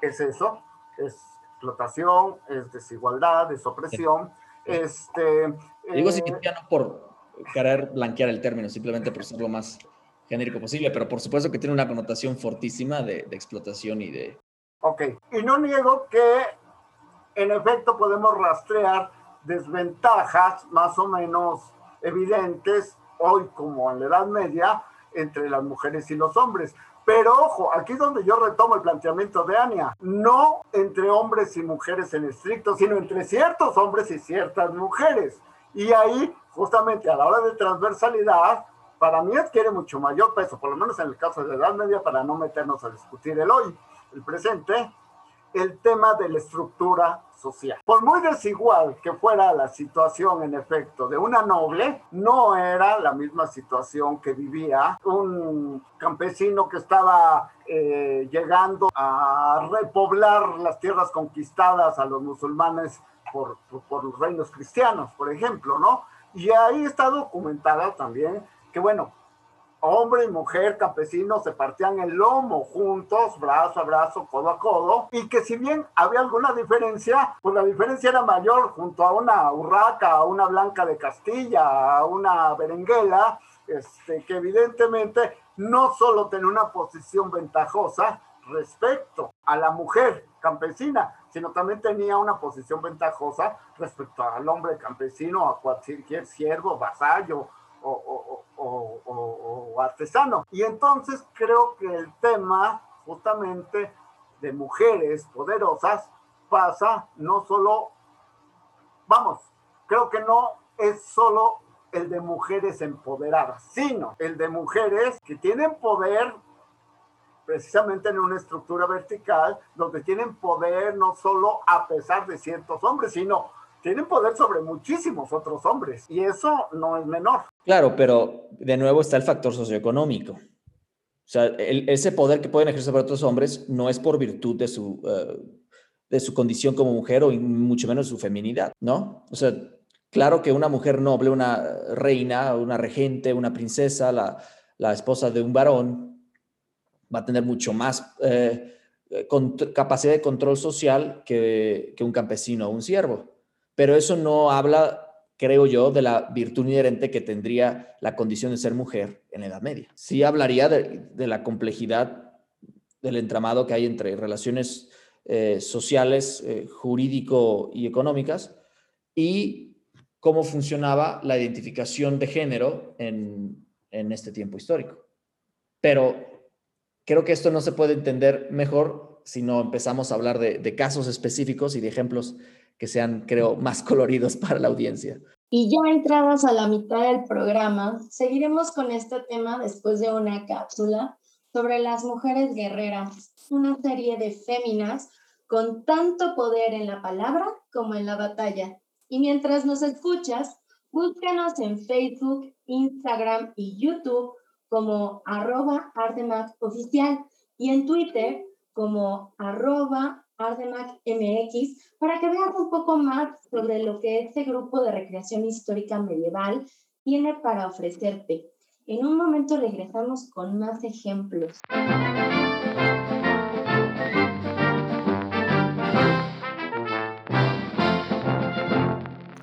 es 0.00 0.20
eso, 0.20 0.62
es 0.98 1.16
explotación, 1.52 2.36
es 2.48 2.70
desigualdad, 2.72 3.50
es 3.52 3.64
opresión. 3.66 4.32
Este, 4.64 5.54
Digo 5.92 6.08
asimetría 6.08 6.52
no 6.52 6.68
por 6.68 7.10
querer 7.52 7.90
blanquear 7.92 8.28
el 8.28 8.40
término, 8.40 8.68
simplemente 8.68 9.10
por 9.12 9.24
ser 9.24 9.40
lo 9.40 9.48
más 9.48 9.78
genérico 10.28 10.60
posible, 10.60 10.90
pero 10.90 11.08
por 11.08 11.20
supuesto 11.20 11.50
que 11.50 11.58
tiene 11.58 11.72
una 11.72 11.86
connotación 11.86 12.36
fortísima 12.36 13.00
de, 13.02 13.26
explotación 13.30 14.02
y 14.02 14.10
de... 14.10 14.38
Ok, 14.80 15.02
y 15.32 15.42
no 15.42 15.58
niego 15.58 16.06
que 16.10 16.42
en 17.34 17.50
efecto 17.52 17.96
podemos 17.96 18.36
rastrear 18.36 19.10
desventajas 19.44 20.66
más 20.70 20.98
o 20.98 21.08
menos 21.08 21.72
evidentes 22.02 22.96
hoy 23.18 23.46
como 23.54 23.90
en 23.90 24.00
la 24.00 24.06
Edad 24.06 24.26
Media 24.26 24.82
entre 25.16 25.50
las 25.50 25.62
mujeres 25.62 26.10
y 26.10 26.14
los 26.14 26.36
hombres. 26.36 26.74
Pero 27.04 27.32
ojo, 27.32 27.72
aquí 27.72 27.92
es 27.92 27.98
donde 27.98 28.24
yo 28.24 28.36
retomo 28.36 28.74
el 28.74 28.82
planteamiento 28.82 29.44
de 29.44 29.56
Ania, 29.56 29.96
no 30.00 30.62
entre 30.72 31.08
hombres 31.08 31.56
y 31.56 31.62
mujeres 31.62 32.12
en 32.14 32.24
estricto, 32.24 32.76
sino 32.76 32.96
entre 32.96 33.24
ciertos 33.24 33.76
hombres 33.76 34.10
y 34.10 34.18
ciertas 34.18 34.72
mujeres. 34.74 35.40
Y 35.74 35.92
ahí, 35.92 36.34
justamente 36.50 37.10
a 37.10 37.16
la 37.16 37.26
hora 37.26 37.40
de 37.40 37.52
transversalidad, 37.52 38.64
para 38.98 39.22
mí 39.22 39.36
adquiere 39.36 39.70
mucho 39.70 40.00
mayor 40.00 40.34
peso, 40.34 40.58
por 40.58 40.70
lo 40.70 40.76
menos 40.76 40.98
en 40.98 41.08
el 41.08 41.16
caso 41.16 41.44
de 41.44 41.48
la 41.48 41.66
Edad 41.66 41.74
Media, 41.74 42.02
para 42.02 42.24
no 42.24 42.34
meternos 42.34 42.82
a 42.82 42.90
discutir 42.90 43.38
el 43.38 43.50
hoy, 43.50 43.76
el 44.14 44.22
presente, 44.22 44.90
el 45.56 45.78
tema 45.78 46.14
de 46.14 46.28
la 46.28 46.38
estructura 46.38 47.22
social. 47.36 47.78
Por 47.84 48.04
muy 48.04 48.20
desigual 48.20 48.96
que 49.02 49.12
fuera 49.14 49.52
la 49.52 49.68
situación 49.68 50.42
en 50.42 50.54
efecto 50.54 51.08
de 51.08 51.16
una 51.16 51.42
noble, 51.42 52.02
no 52.12 52.56
era 52.56 52.98
la 52.98 53.12
misma 53.12 53.46
situación 53.46 54.20
que 54.20 54.32
vivía 54.32 54.98
un 55.04 55.82
campesino 55.98 56.68
que 56.68 56.78
estaba 56.78 57.52
eh, 57.66 58.28
llegando 58.30 58.88
a 58.94 59.68
repoblar 59.70 60.58
las 60.58 60.78
tierras 60.80 61.10
conquistadas 61.10 61.98
a 61.98 62.04
los 62.04 62.22
musulmanes 62.22 63.00
por, 63.32 63.58
por, 63.88 64.04
los 64.04 64.18
reinos 64.18 64.50
cristianos, 64.50 65.10
por 65.12 65.32
ejemplo, 65.32 65.78
¿no? 65.78 66.04
Y 66.34 66.50
ahí 66.50 66.84
está 66.84 67.10
documentada 67.10 67.94
también 67.96 68.46
que, 68.72 68.80
bueno, 68.80 69.12
hombre 69.86 70.24
y 70.24 70.28
mujer 70.28 70.76
campesinos 70.76 71.44
se 71.44 71.52
partían 71.52 71.98
el 72.00 72.10
lomo 72.10 72.64
juntos, 72.64 73.38
brazo 73.38 73.80
a 73.80 73.84
brazo, 73.84 74.26
codo 74.26 74.50
a 74.50 74.58
codo, 74.58 75.08
y 75.12 75.28
que 75.28 75.42
si 75.42 75.56
bien 75.56 75.86
había 75.94 76.20
alguna 76.20 76.52
diferencia, 76.52 77.36
pues 77.40 77.54
la 77.54 77.64
diferencia 77.64 78.10
era 78.10 78.22
mayor 78.22 78.70
junto 78.70 79.04
a 79.04 79.12
una 79.12 79.52
urraca, 79.52 80.10
a 80.10 80.24
una 80.24 80.46
blanca 80.46 80.84
de 80.84 80.96
Castilla, 80.96 81.96
a 81.96 82.04
una 82.04 82.54
berenguela, 82.54 83.38
este, 83.66 84.24
que 84.24 84.36
evidentemente 84.36 85.38
no 85.56 85.92
solo 85.92 86.28
tenía 86.28 86.48
una 86.48 86.72
posición 86.72 87.30
ventajosa 87.30 88.20
respecto 88.48 89.34
a 89.44 89.56
la 89.56 89.70
mujer 89.70 90.26
campesina, 90.40 91.16
sino 91.30 91.50
también 91.50 91.80
tenía 91.80 92.16
una 92.16 92.38
posición 92.38 92.80
ventajosa 92.80 93.58
respecto 93.78 94.22
al 94.22 94.48
hombre 94.48 94.76
campesino, 94.78 95.48
a 95.48 95.60
cualquier 95.60 96.26
siervo, 96.26 96.78
vasallo 96.78 97.48
o, 97.82 98.44
artesano. 99.82 100.46
Y 100.50 100.62
entonces 100.62 101.24
creo 101.34 101.76
que 101.76 101.86
el 101.86 102.12
tema 102.20 102.82
justamente 103.04 103.92
de 104.40 104.52
mujeres 104.52 105.24
poderosas 105.32 106.08
pasa 106.48 107.08
no 107.16 107.44
solo, 107.46 107.90
vamos, 109.06 109.40
creo 109.86 110.08
que 110.10 110.20
no 110.20 110.52
es 110.76 111.02
solo 111.04 111.60
el 111.92 112.10
de 112.10 112.20
mujeres 112.20 112.80
empoderadas, 112.82 113.62
sino 113.70 114.14
el 114.18 114.36
de 114.36 114.48
mujeres 114.48 115.18
que 115.24 115.36
tienen 115.36 115.76
poder 115.76 116.34
precisamente 117.46 118.08
en 118.08 118.18
una 118.18 118.36
estructura 118.36 118.86
vertical 118.86 119.58
donde 119.74 120.02
tienen 120.02 120.34
poder 120.34 120.96
no 120.96 121.14
solo 121.14 121.60
a 121.66 121.86
pesar 121.86 122.26
de 122.26 122.36
ciertos 122.36 122.82
hombres, 122.82 123.12
sino 123.12 123.50
tienen 123.82 124.06
poder 124.06 124.36
sobre 124.36 124.60
muchísimos 124.60 125.32
otros 125.32 125.64
hombres 125.64 126.04
y 126.10 126.22
eso 126.22 126.68
no 126.72 126.96
es 126.96 127.06
menor. 127.06 127.44
Claro, 127.66 127.94
pero 127.96 128.48
de 128.52 128.76
nuevo 128.78 129.02
está 129.02 129.18
el 129.18 129.22
factor 129.22 129.52
socioeconómico. 129.52 130.32
O 130.32 131.28
sea, 131.28 131.46
ese 131.58 132.12
poder 132.12 132.40
que 132.40 132.48
pueden 132.48 132.68
ejercer 132.68 132.92
sobre 132.92 133.02
otros 133.02 133.22
hombres 133.22 133.68
no 133.68 133.90
es 133.90 133.98
por 133.98 134.16
virtud 134.16 134.56
de 134.56 134.68
su, 134.68 135.02
eh, 135.04 135.36
de 136.08 136.20
su 136.20 136.32
condición 136.32 136.74
como 136.74 136.94
mujer 136.94 137.24
o 137.24 137.30
mucho 137.32 137.88
menos 137.88 138.06
su 138.06 138.16
feminidad, 138.16 138.72
¿no? 138.80 139.26
O 139.30 139.36
sea, 139.36 139.52
claro 140.10 140.40
que 140.40 140.52
una 140.52 140.68
mujer 140.68 141.02
noble, 141.02 141.28
una 141.28 141.62
reina, 141.94 142.54
una 142.54 142.76
regente, 142.78 143.32
una 143.32 143.52
princesa, 143.52 144.12
la, 144.12 144.38
la 144.78 144.92
esposa 144.92 145.30
de 145.30 145.42
un 145.42 145.52
varón, 145.52 146.06
va 147.14 147.20
a 147.20 147.24
tener 147.24 147.42
mucho 147.42 147.72
más 147.72 148.14
eh, 148.20 148.74
capacidad 149.74 150.12
de 150.12 150.20
control 150.20 150.56
social 150.56 151.22
que, 151.24 151.94
un 152.00 152.12
campesino 152.12 152.68
o 152.68 152.70
un 152.70 152.82
siervo. 152.82 153.36
Pero 153.74 153.94
eso 153.94 154.16
no 154.16 154.50
habla 154.50 155.05
creo 155.36 155.66
yo, 155.66 155.90
de 155.90 156.02
la 156.02 156.30
virtud 156.32 156.66
inherente 156.66 157.10
que 157.10 157.20
tendría 157.20 157.96
la 158.00 158.16
condición 158.16 158.52
de 158.52 158.56
ser 158.56 158.74
mujer 158.74 159.22
en 159.30 159.42
la 159.42 159.48
Edad 159.48 159.62
Media. 159.62 159.88
Sí 159.94 160.22
hablaría 160.22 160.68
de, 160.68 161.26
la 161.26 161.42
complejidad 161.42 162.32
del 163.02 163.16
entramado 163.16 163.66
que 163.66 163.74
hay 163.74 163.86
entre 163.86 164.16
relaciones 164.16 164.88
eh, 165.26 165.60
sociales, 165.60 166.42
eh, 166.46 166.66
jurídico 166.66 167.70
y 167.74 167.86
económicas, 167.86 168.56
y 169.14 169.76
cómo 170.20 170.42
funcionaba 170.42 171.20
la 171.22 171.38
identificación 171.38 172.18
de 172.18 172.26
género 172.26 172.96
en, 172.98 173.64
este 173.90 174.30
tiempo 174.30 174.58
histórico. 174.58 175.06
Pero 175.80 176.16
creo 177.06 177.24
que 177.24 177.32
esto 177.32 177.50
no 177.50 177.62
se 177.62 177.72
puede 177.72 177.94
entender 177.94 178.48
mejor 178.50 179.22
si 179.24 179.40
no 179.40 179.62
empezamos 179.62 180.12
a 180.12 180.16
hablar 180.16 180.38
de, 180.38 180.58
de 180.58 180.74
casos 180.74 181.06
específicos 181.06 181.76
y 181.76 181.80
de 181.80 181.88
ejemplos 181.88 182.36
que 182.78 182.86
sean, 182.86 183.24
creo, 183.26 183.56
más 183.56 183.82
coloridos 183.82 184.36
para 184.36 184.58
la 184.58 184.68
audiencia. 184.68 185.20
Y 185.48 185.70
ya 185.70 185.90
entradas 185.90 186.44
a 186.44 186.52
la 186.52 186.66
mitad 186.66 187.02
del 187.02 187.24
programa, 187.24 188.00
seguiremos 188.10 188.72
con 188.72 188.90
este 188.90 189.20
tema 189.28 189.58
después 189.58 190.00
de 190.00 190.12
una 190.12 190.44
cápsula 190.46 191.18
sobre 191.52 191.78
las 191.78 192.04
mujeres 192.04 192.54
guerreras, 192.54 193.32
una 193.50 193.76
serie 193.80 194.18
de 194.18 194.32
féminas 194.32 195.08
con 195.46 195.84
tanto 195.84 196.34
poder 196.34 196.74
en 196.74 196.86
la 196.86 197.00
palabra 197.00 197.46
como 197.72 197.94
en 197.94 198.06
la 198.06 198.16
batalla. 198.16 198.78
Y 199.08 199.20
mientras 199.20 199.64
nos 199.64 199.82
escuchas, 199.82 200.58
búscanos 200.90 201.58
en 201.60 201.78
Facebook, 201.78 202.52
Instagram 202.66 203.52
y 203.54 203.78
YouTube 203.78 204.32
como 204.68 205.22
arroba 205.24 205.92
Oficial 206.58 207.24
y 207.56 207.70
en 207.70 207.86
Twitter 207.86 208.44
como 208.72 209.34
arroba 209.38 210.25
Ardemac 210.38 211.00
MX 211.06 211.96
para 211.98 212.20
que 212.20 212.28
veas 212.28 212.54
un 212.58 212.68
poco 212.68 212.98
más 212.98 213.38
sobre 213.50 213.82
lo 213.82 214.00
que 214.00 214.20
este 214.20 214.44
grupo 214.44 214.82
de 214.82 214.92
recreación 214.92 215.46
histórica 215.46 215.98
medieval 215.98 216.66
tiene 217.04 217.34
para 217.34 217.66
ofrecerte. 217.66 218.50
En 218.86 219.06
un 219.06 219.16
momento 219.16 219.56
regresamos 219.56 220.28
con 220.30 220.58
más 220.58 220.84
ejemplos. 220.84 221.58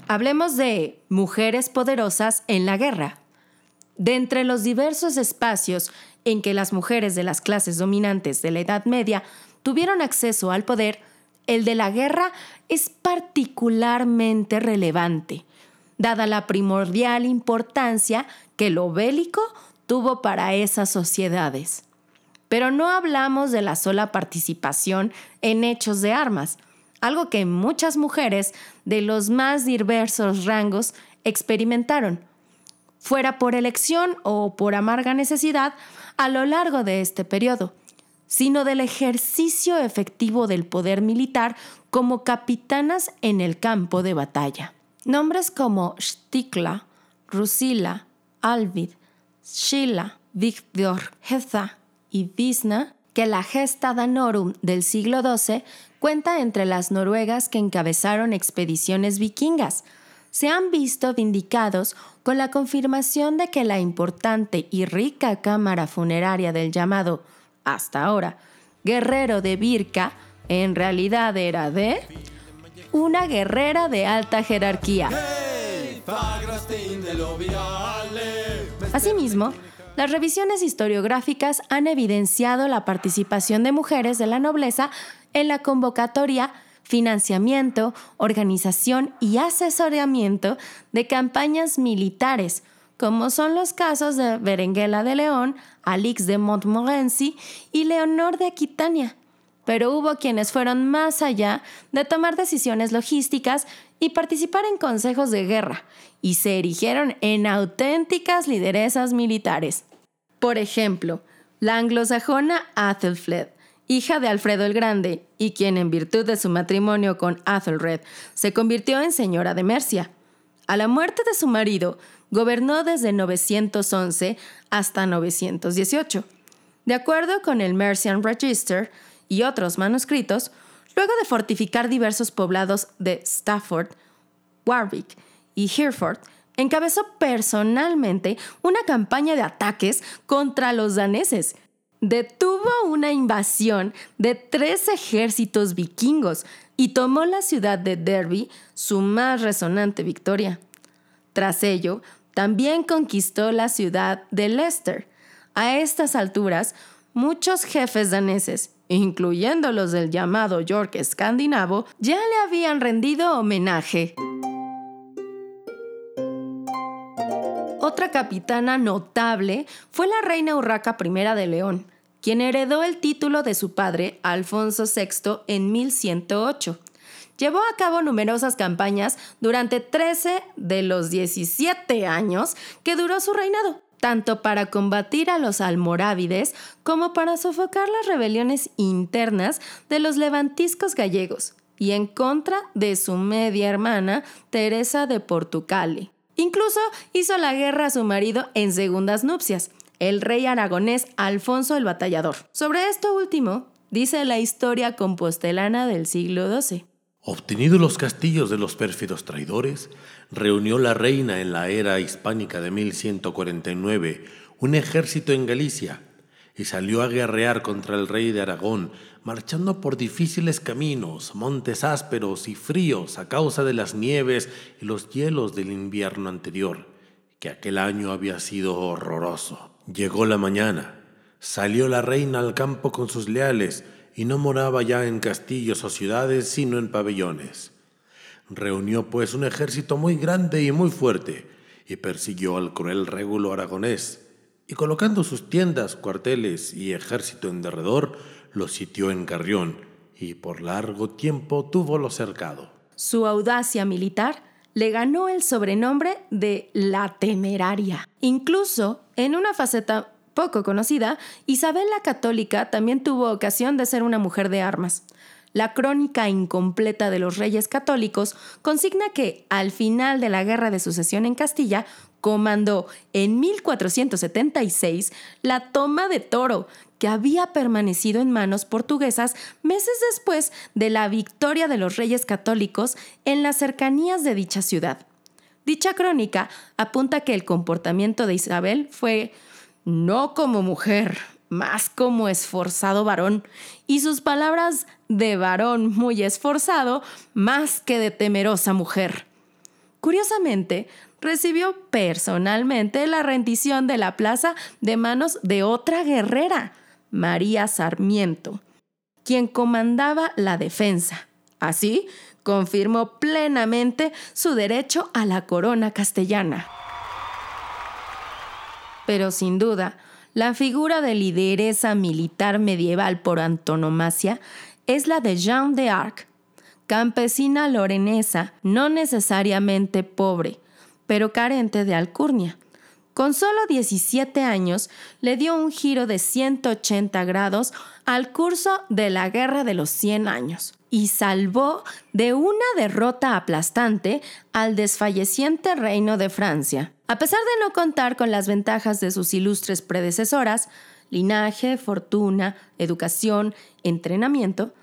Hablemos 0.07 0.57
de 0.57 1.01
mujeres 1.09 1.69
poderosas 1.69 2.43
en 2.47 2.67
la 2.67 2.77
guerra. 2.77 3.17
De 3.97 4.15
entre 4.15 4.43
los 4.43 4.63
diversos 4.63 5.17
espacios 5.17 5.91
en 6.23 6.41
que 6.41 6.53
las 6.53 6.71
mujeres 6.71 7.15
de 7.15 7.23
las 7.23 7.41
clases 7.41 7.79
dominantes 7.79 8.41
de 8.41 8.51
la 8.51 8.59
Edad 8.59 8.85
Media 8.85 9.23
tuvieron 9.63 10.01
acceso 10.01 10.51
al 10.51 10.63
poder, 10.63 10.99
el 11.47 11.65
de 11.65 11.75
la 11.75 11.89
guerra 11.89 12.31
es 12.69 12.89
particularmente 12.89 14.59
relevante, 14.59 15.45
dada 15.97 16.27
la 16.27 16.47
primordial 16.47 17.25
importancia 17.25 18.27
que 18.55 18.69
lo 18.69 18.91
bélico 18.91 19.41
tuvo 19.85 20.21
para 20.21 20.53
esas 20.53 20.89
sociedades. 20.89 21.83
Pero 22.49 22.71
no 22.71 22.87
hablamos 22.89 23.51
de 23.51 23.61
la 23.61 23.75
sola 23.75 24.11
participación 24.11 25.11
en 25.41 25.63
hechos 25.63 26.01
de 26.01 26.13
armas, 26.13 26.57
algo 27.01 27.29
que 27.29 27.45
muchas 27.45 27.97
mujeres 27.97 28.53
de 28.85 29.01
los 29.01 29.29
más 29.29 29.65
diversos 29.65 30.45
rangos 30.45 30.93
experimentaron, 31.23 32.19
fuera 32.99 33.39
por 33.39 33.55
elección 33.55 34.15
o 34.23 34.55
por 34.55 34.75
amarga 34.75 35.13
necesidad, 35.13 35.73
a 36.15 36.29
lo 36.29 36.45
largo 36.45 36.83
de 36.83 37.01
este 37.01 37.25
periodo 37.25 37.73
sino 38.33 38.63
del 38.63 38.79
ejercicio 38.79 39.77
efectivo 39.77 40.47
del 40.47 40.65
poder 40.65 41.03
militar 41.03 41.55
como 41.91 42.23
capitanas 42.23 43.11
en 43.21 43.41
el 43.41 43.59
campo 43.59 44.01
de 44.01 44.15
batalla. 44.15 44.73
Nombres 45.05 45.51
como 45.51 45.93
Stikla, 46.01 46.87
Rusila, 47.27 48.07
Alvid, 48.41 48.89
Shila, 49.45 50.17
Vigdor, 50.33 51.11
Heza 51.29 51.77
y 52.09 52.23
Visna, 52.35 52.95
que 53.13 53.27
la 53.27 53.43
gesta 53.43 53.93
danorum 53.93 54.53
del 54.63 54.81
siglo 54.81 55.21
XII 55.21 55.63
cuenta 55.99 56.39
entre 56.39 56.65
las 56.65 56.89
noruegas 56.89 57.49
que 57.49 57.59
encabezaron 57.59 58.33
expediciones 58.33 59.19
vikingas, 59.19 59.83
se 60.31 60.49
han 60.49 60.71
visto 60.71 61.13
vindicados 61.13 61.95
con 62.23 62.39
la 62.39 62.49
confirmación 62.49 63.37
de 63.37 63.49
que 63.49 63.63
la 63.63 63.79
importante 63.79 64.67
y 64.71 64.85
rica 64.85 65.39
cámara 65.41 65.85
funeraria 65.85 66.51
del 66.51 66.71
llamado 66.71 67.21
hasta 67.63 68.03
ahora, 68.03 68.37
guerrero 68.83 69.41
de 69.41 69.55
Birka, 69.55 70.13
en 70.49 70.75
realidad 70.75 71.35
era 71.37 71.71
de 71.71 72.01
una 72.91 73.27
guerrera 73.27 73.89
de 73.89 74.05
alta 74.05 74.43
jerarquía. 74.43 75.09
Asimismo, 78.91 79.53
las 79.95 80.11
revisiones 80.11 80.63
historiográficas 80.63 81.61
han 81.69 81.87
evidenciado 81.87 82.67
la 82.67 82.83
participación 82.83 83.63
de 83.63 83.71
mujeres 83.71 84.17
de 84.17 84.27
la 84.27 84.39
nobleza 84.39 84.89
en 85.33 85.47
la 85.47 85.59
convocatoria, 85.59 86.51
financiamiento, 86.83 87.93
organización 88.17 89.13
y 89.19 89.37
asesoramiento 89.37 90.57
de 90.91 91.07
campañas 91.07 91.79
militares, 91.79 92.63
como 93.03 93.29
son 93.31 93.53
los 93.53 93.73
casos 93.73 94.15
de 94.15 94.37
Berenguela 94.37 95.03
de 95.03 95.15
León, 95.15 95.57
Alix 95.81 96.25
de 96.25 96.37
Montmorency 96.37 97.35
y 97.73 97.83
Leonor 97.83 98.37
de 98.37 98.45
Aquitania. 98.45 99.17
Pero 99.65 99.91
hubo 99.91 100.15
quienes 100.15 100.53
fueron 100.53 100.89
más 100.89 101.21
allá 101.21 101.63
de 101.91 102.05
tomar 102.05 102.37
decisiones 102.37 102.93
logísticas 102.93 103.67
y 103.99 104.11
participar 104.11 104.63
en 104.63 104.77
consejos 104.77 105.31
de 105.31 105.45
guerra, 105.45 105.83
y 106.21 106.35
se 106.35 106.59
erigieron 106.59 107.17
en 107.19 107.45
auténticas 107.45 108.47
lideresas 108.47 109.11
militares. 109.11 109.83
Por 110.39 110.57
ejemplo, 110.57 111.19
la 111.59 111.75
anglosajona 111.79 112.61
Athelflaed, 112.75 113.49
hija 113.89 114.21
de 114.21 114.29
Alfredo 114.29 114.63
el 114.63 114.73
Grande, 114.73 115.25
y 115.37 115.51
quien 115.51 115.75
en 115.75 115.91
virtud 115.91 116.25
de 116.25 116.37
su 116.37 116.47
matrimonio 116.47 117.17
con 117.17 117.41
Athelred 117.43 117.99
se 118.33 118.53
convirtió 118.53 119.01
en 119.01 119.11
señora 119.11 119.53
de 119.55 119.63
Mercia. 119.63 120.09
A 120.67 120.77
la 120.77 120.87
muerte 120.87 121.23
de 121.25 121.33
su 121.33 121.47
marido, 121.47 121.97
gobernó 122.33 122.83
desde 122.83 123.13
911 123.13 124.37
hasta 124.71 125.05
918. 125.05 126.23
De 126.85 126.93
acuerdo 126.95 127.41
con 127.43 127.61
el 127.61 127.75
Mercian 127.75 128.23
Register 128.23 128.91
y 129.29 129.43
otros 129.43 129.77
manuscritos, 129.77 130.51
luego 130.95 131.13
de 131.21 131.27
fortificar 131.27 131.89
diversos 131.89 132.31
poblados 132.31 132.87
de 132.97 133.21
Stafford, 133.23 133.89
Warwick 134.65 135.15
y 135.53 135.71
Hereford, 135.77 136.17
encabezó 136.57 137.05
personalmente 137.19 138.39
una 138.63 138.79
campaña 138.87 139.35
de 139.35 139.43
ataques 139.43 140.01
contra 140.25 140.73
los 140.73 140.95
daneses. 140.95 141.55
Detuvo 142.01 142.69
una 142.87 143.11
invasión 143.11 143.93
de 144.17 144.33
tres 144.33 144.87
ejércitos 144.87 145.75
vikingos 145.75 146.47
y 146.77 146.89
tomó 146.89 147.25
la 147.25 147.43
ciudad 147.43 147.77
de 147.77 147.95
Derby, 147.95 148.49
su 148.73 149.01
más 149.01 149.41
resonante 149.41 150.01
victoria. 150.01 150.59
Tras 151.33 151.63
ello, 151.63 152.01
también 152.33 152.83
conquistó 152.83 153.51
la 153.51 153.69
ciudad 153.69 154.23
de 154.31 154.49
Leicester. 154.49 155.07
A 155.53 155.77
estas 155.77 156.15
alturas, 156.15 156.73
muchos 157.13 157.63
jefes 157.63 158.09
daneses, 158.09 158.71
incluyendo 158.87 159.71
los 159.71 159.91
del 159.91 160.09
llamado 160.09 160.61
York 160.61 160.95
escandinavo, 160.95 161.85
ya 161.99 162.15
le 162.15 162.47
habían 162.47 162.81
rendido 162.81 163.39
homenaje. 163.39 164.15
Otra 167.79 168.11
capitana 168.11 168.77
notable 168.77 169.67
fue 169.91 170.07
la 170.07 170.21
reina 170.23 170.55
Urraca 170.55 170.97
I 171.03 171.09
de 171.09 171.47
León, 171.47 171.85
quien 172.21 172.41
heredó 172.41 172.83
el 172.83 172.97
título 172.97 173.43
de 173.43 173.53
su 173.53 173.75
padre, 173.75 174.19
Alfonso 174.23 174.85
VI, 174.85 175.41
en 175.47 175.71
1108 175.71 176.79
Llevó 177.37 177.59
a 177.59 177.75
cabo 177.77 178.01
numerosas 178.01 178.55
campañas 178.55 179.17
durante 179.41 179.79
13 179.79 180.43
de 180.55 180.83
los 180.83 181.09
17 181.09 182.05
años 182.05 182.55
que 182.83 182.95
duró 182.95 183.19
su 183.19 183.33
reinado, 183.33 183.81
tanto 183.99 184.41
para 184.41 184.67
combatir 184.67 185.29
a 185.29 185.39
los 185.39 185.61
almorávides 185.61 186.53
como 186.83 187.13
para 187.13 187.37
sofocar 187.37 187.87
las 187.89 188.05
rebeliones 188.05 188.69
internas 188.77 189.61
de 189.89 189.99
los 189.99 190.17
levantiscos 190.17 190.93
gallegos 190.93 191.55
y 191.79 191.91
en 191.91 192.07
contra 192.07 192.57
de 192.75 192.95
su 192.95 193.15
media 193.15 193.69
hermana 193.69 194.23
Teresa 194.49 195.07
de 195.07 195.19
Portucali. 195.19 196.11
Incluso 196.35 196.79
hizo 197.13 197.37
la 197.37 197.53
guerra 197.53 197.87
a 197.87 197.89
su 197.89 198.03
marido 198.03 198.49
en 198.53 198.73
segundas 198.73 199.23
nupcias, 199.23 199.71
el 199.99 200.21
rey 200.21 200.45
aragonés 200.45 201.07
Alfonso 201.17 201.77
el 201.77 201.83
Batallador. 201.83 202.35
Sobre 202.51 202.89
esto 202.89 203.15
último, 203.15 203.67
dice 203.89 204.25
la 204.25 204.39
historia 204.39 204.95
compostelana 204.95 205.87
del 205.87 206.07
siglo 206.07 206.61
XII. 206.61 206.85
Obtenidos 207.25 207.79
los 207.79 207.97
castillos 207.97 208.49
de 208.49 208.57
los 208.57 208.75
pérfidos 208.75 209.23
traidores, 209.23 209.89
reunió 210.29 210.77
la 210.77 210.93
reina 210.93 211.39
en 211.39 211.53
la 211.53 211.69
era 211.69 212.01
hispánica 212.01 212.59
de 212.59 212.69
1149 212.69 214.25
un 214.59 214.75
ejército 214.75 215.31
en 215.31 215.45
Galicia 215.45 216.01
y 216.55 216.65
salió 216.65 217.01
a 217.01 217.07
guerrear 217.07 217.61
contra 217.61 217.95
el 217.95 218.07
rey 218.07 218.31
de 218.31 218.41
Aragón, 218.41 218.91
marchando 219.23 219.81
por 219.81 219.97
difíciles 219.97 220.59
caminos, 220.59 221.33
montes 221.33 221.83
ásperos 221.83 222.47
y 222.47 222.55
fríos 222.55 223.17
a 223.17 223.27
causa 223.27 223.63
de 223.63 223.73
las 223.73 223.95
nieves 223.95 224.49
y 224.81 224.85
los 224.85 225.09
hielos 225.09 225.55
del 225.55 225.71
invierno 225.71 226.29
anterior, 226.29 226.87
que 227.39 227.49
aquel 227.49 227.77
año 227.77 228.11
había 228.11 228.39
sido 228.39 228.77
horroroso. 228.77 229.71
Llegó 229.93 230.25
la 230.25 230.37
mañana, 230.37 230.99
salió 231.39 231.87
la 231.87 232.01
reina 232.01 232.39
al 232.39 232.53
campo 232.53 232.91
con 232.91 233.09
sus 233.09 233.27
leales, 233.27 233.83
y 234.15 234.25
no 234.25 234.37
moraba 234.37 234.81
ya 234.81 235.05
en 235.05 235.19
castillos 235.19 235.83
o 235.83 235.89
ciudades, 235.89 236.49
sino 236.49 236.77
en 236.77 236.91
pabellones. 236.91 237.71
Reunió 238.49 239.09
pues 239.09 239.33
un 239.33 239.43
ejército 239.43 239.97
muy 239.97 240.15
grande 240.15 240.63
y 240.63 240.71
muy 240.71 240.91
fuerte, 240.91 241.47
y 241.87 241.95
persiguió 241.95 242.57
al 242.57 242.73
cruel 242.73 243.07
régulo 243.07 243.53
aragonés, 243.53 244.27
y 244.67 244.75
colocando 244.75 245.23
sus 245.23 245.49
tiendas, 245.49 245.95
cuarteles 245.95 246.73
y 246.73 246.93
ejército 246.93 247.49
en 247.49 247.61
derredor, 247.61 248.17
lo 248.53 248.67
sitió 248.67 249.11
en 249.11 249.25
Carrión, 249.25 249.77
y 250.15 250.35
por 250.35 250.61
largo 250.61 251.09
tiempo 251.09 251.69
túvolo 251.69 252.09
cercado. 252.09 252.71
Su 252.95 253.25
audacia 253.25 253.85
militar 253.85 254.43
le 254.73 254.91
ganó 254.91 255.29
el 255.29 255.43
sobrenombre 255.43 256.17
de 256.31 256.69
la 256.73 257.17
temeraria. 257.19 258.07
Incluso, 258.21 259.01
en 259.15 259.35
una 259.35 259.53
faceta 259.53 260.13
poco 260.33 260.63
conocida, 260.63 261.17
Isabel 261.45 261.85
la 261.89 262.01
Católica 262.01 262.69
también 262.69 263.03
tuvo 263.03 263.31
ocasión 263.31 263.77
de 263.77 263.85
ser 263.85 264.03
una 264.03 264.19
mujer 264.19 264.49
de 264.49 264.61
armas. 264.61 265.03
La 265.53 265.73
crónica 265.73 266.29
incompleta 266.29 267.11
de 267.11 267.19
los 267.19 267.37
reyes 267.37 267.67
católicos 267.67 268.35
consigna 268.63 269.09
que, 269.13 269.45
al 269.49 269.71
final 269.71 270.19
de 270.19 270.29
la 270.29 270.43
Guerra 270.43 270.71
de 270.71 270.79
Sucesión 270.79 271.27
en 271.27 271.35
Castilla, 271.35 271.85
comandó 272.21 272.87
en 273.11 273.39
1476 273.39 275.11
la 275.41 275.71
toma 275.71 276.07
de 276.07 276.19
Toro, 276.19 276.67
que 276.97 277.07
había 277.07 277.47
permanecido 277.47 278.21
en 278.21 278.31
manos 278.31 278.65
portuguesas 278.65 279.35
meses 279.61 279.93
después 280.09 280.53
de 280.73 280.89
la 280.89 281.07
victoria 281.09 281.67
de 281.67 281.77
los 281.77 281.97
reyes 281.97 282.25
católicos 282.25 282.95
en 283.25 283.43
las 283.43 283.57
cercanías 283.57 284.23
de 284.23 284.35
dicha 284.35 284.61
ciudad. 284.61 285.05
Dicha 285.65 285.93
crónica 285.93 286.49
apunta 286.77 287.21
que 287.21 287.33
el 287.33 287.45
comportamiento 287.45 288.25
de 288.25 288.35
Isabel 288.35 288.87
fue 288.89 289.33
no 289.85 290.33
como 290.33 290.61
mujer, 290.61 291.17
más 291.49 291.89
como 291.89 292.27
esforzado 292.29 293.03
varón, 293.03 293.43
y 293.87 293.99
sus 293.99 294.21
palabras 294.21 294.87
de 295.07 295.37
varón 295.37 295.91
muy 295.91 296.23
esforzado 296.23 297.03
más 297.33 297.79
que 297.79 297.99
de 297.99 298.11
temerosa 298.11 298.73
mujer. 298.73 299.25
Curiosamente, 299.99 300.87
recibió 301.21 301.75
personalmente 301.89 303.07
la 303.07 303.23
rendición 303.23 303.87
de 303.87 303.97
la 303.97 304.17
plaza 304.17 304.55
de 304.81 304.97
manos 304.97 305.39
de 305.43 305.63
otra 305.63 306.03
guerrera, 306.03 306.73
María 307.11 307.67
Sarmiento, 307.67 308.59
quien 309.23 309.47
comandaba 309.47 310.33
la 310.35 310.57
defensa. 310.57 311.27
Así, 311.59 312.07
confirmó 312.43 313.19
plenamente 313.19 314.11
su 314.33 314.55
derecho 314.55 315.09
a 315.13 315.25
la 315.25 315.45
corona 315.45 315.91
castellana. 315.91 316.67
Pero 319.05 319.31
sin 319.31 319.59
duda, 319.59 319.97
la 320.33 320.53
figura 320.53 321.01
de 321.01 321.15
lideresa 321.15 321.95
militar 321.95 322.59
medieval 322.59 323.21
por 323.21 323.39
antonomasia 323.39 324.39
es 324.87 325.07
la 325.07 325.19
de 325.19 325.37
Jeanne 325.37 325.75
d'Arc, 325.75 326.27
campesina 326.87 327.67
lorenesa, 327.67 328.53
no 328.63 328.89
necesariamente 328.89 330.03
pobre, 330.03 330.59
pero 331.07 331.33
carente 331.33 331.85
de 331.85 331.95
alcurnia. 331.95 332.57
Con 333.13 333.35
solo 333.35 333.59
17 333.69 334.41
años 334.41 334.89
le 335.21 335.37
dio 335.37 335.55
un 335.55 335.71
giro 335.71 336.07
de 336.07 336.17
180 336.17 337.23
grados 337.25 337.71
al 338.05 338.31
curso 338.31 338.81
de 338.89 339.11
la 339.11 339.29
Guerra 339.29 339.63
de 339.63 339.75
los 339.75 339.91
100 339.91 340.27
años 340.27 340.73
y 340.89 341.07
salvó 341.07 341.83
de 342.11 342.33
una 342.33 342.65
derrota 342.75 343.35
aplastante 343.35 344.21
al 344.51 344.75
desfalleciente 344.75 345.75
reino 345.75 346.17
de 346.17 346.29
Francia. 346.29 346.91
A 347.07 347.19
pesar 347.19 347.39
de 347.39 347.65
no 347.65 347.71
contar 347.71 348.15
con 348.15 348.31
las 348.31 348.47
ventajas 348.47 348.99
de 348.99 349.11
sus 349.11 349.33
ilustres 349.35 349.83
predecesoras, 349.83 350.69
linaje, 351.11 351.77
fortuna, 351.77 352.55
educación, 352.79 353.53
entrenamiento, 353.83 354.73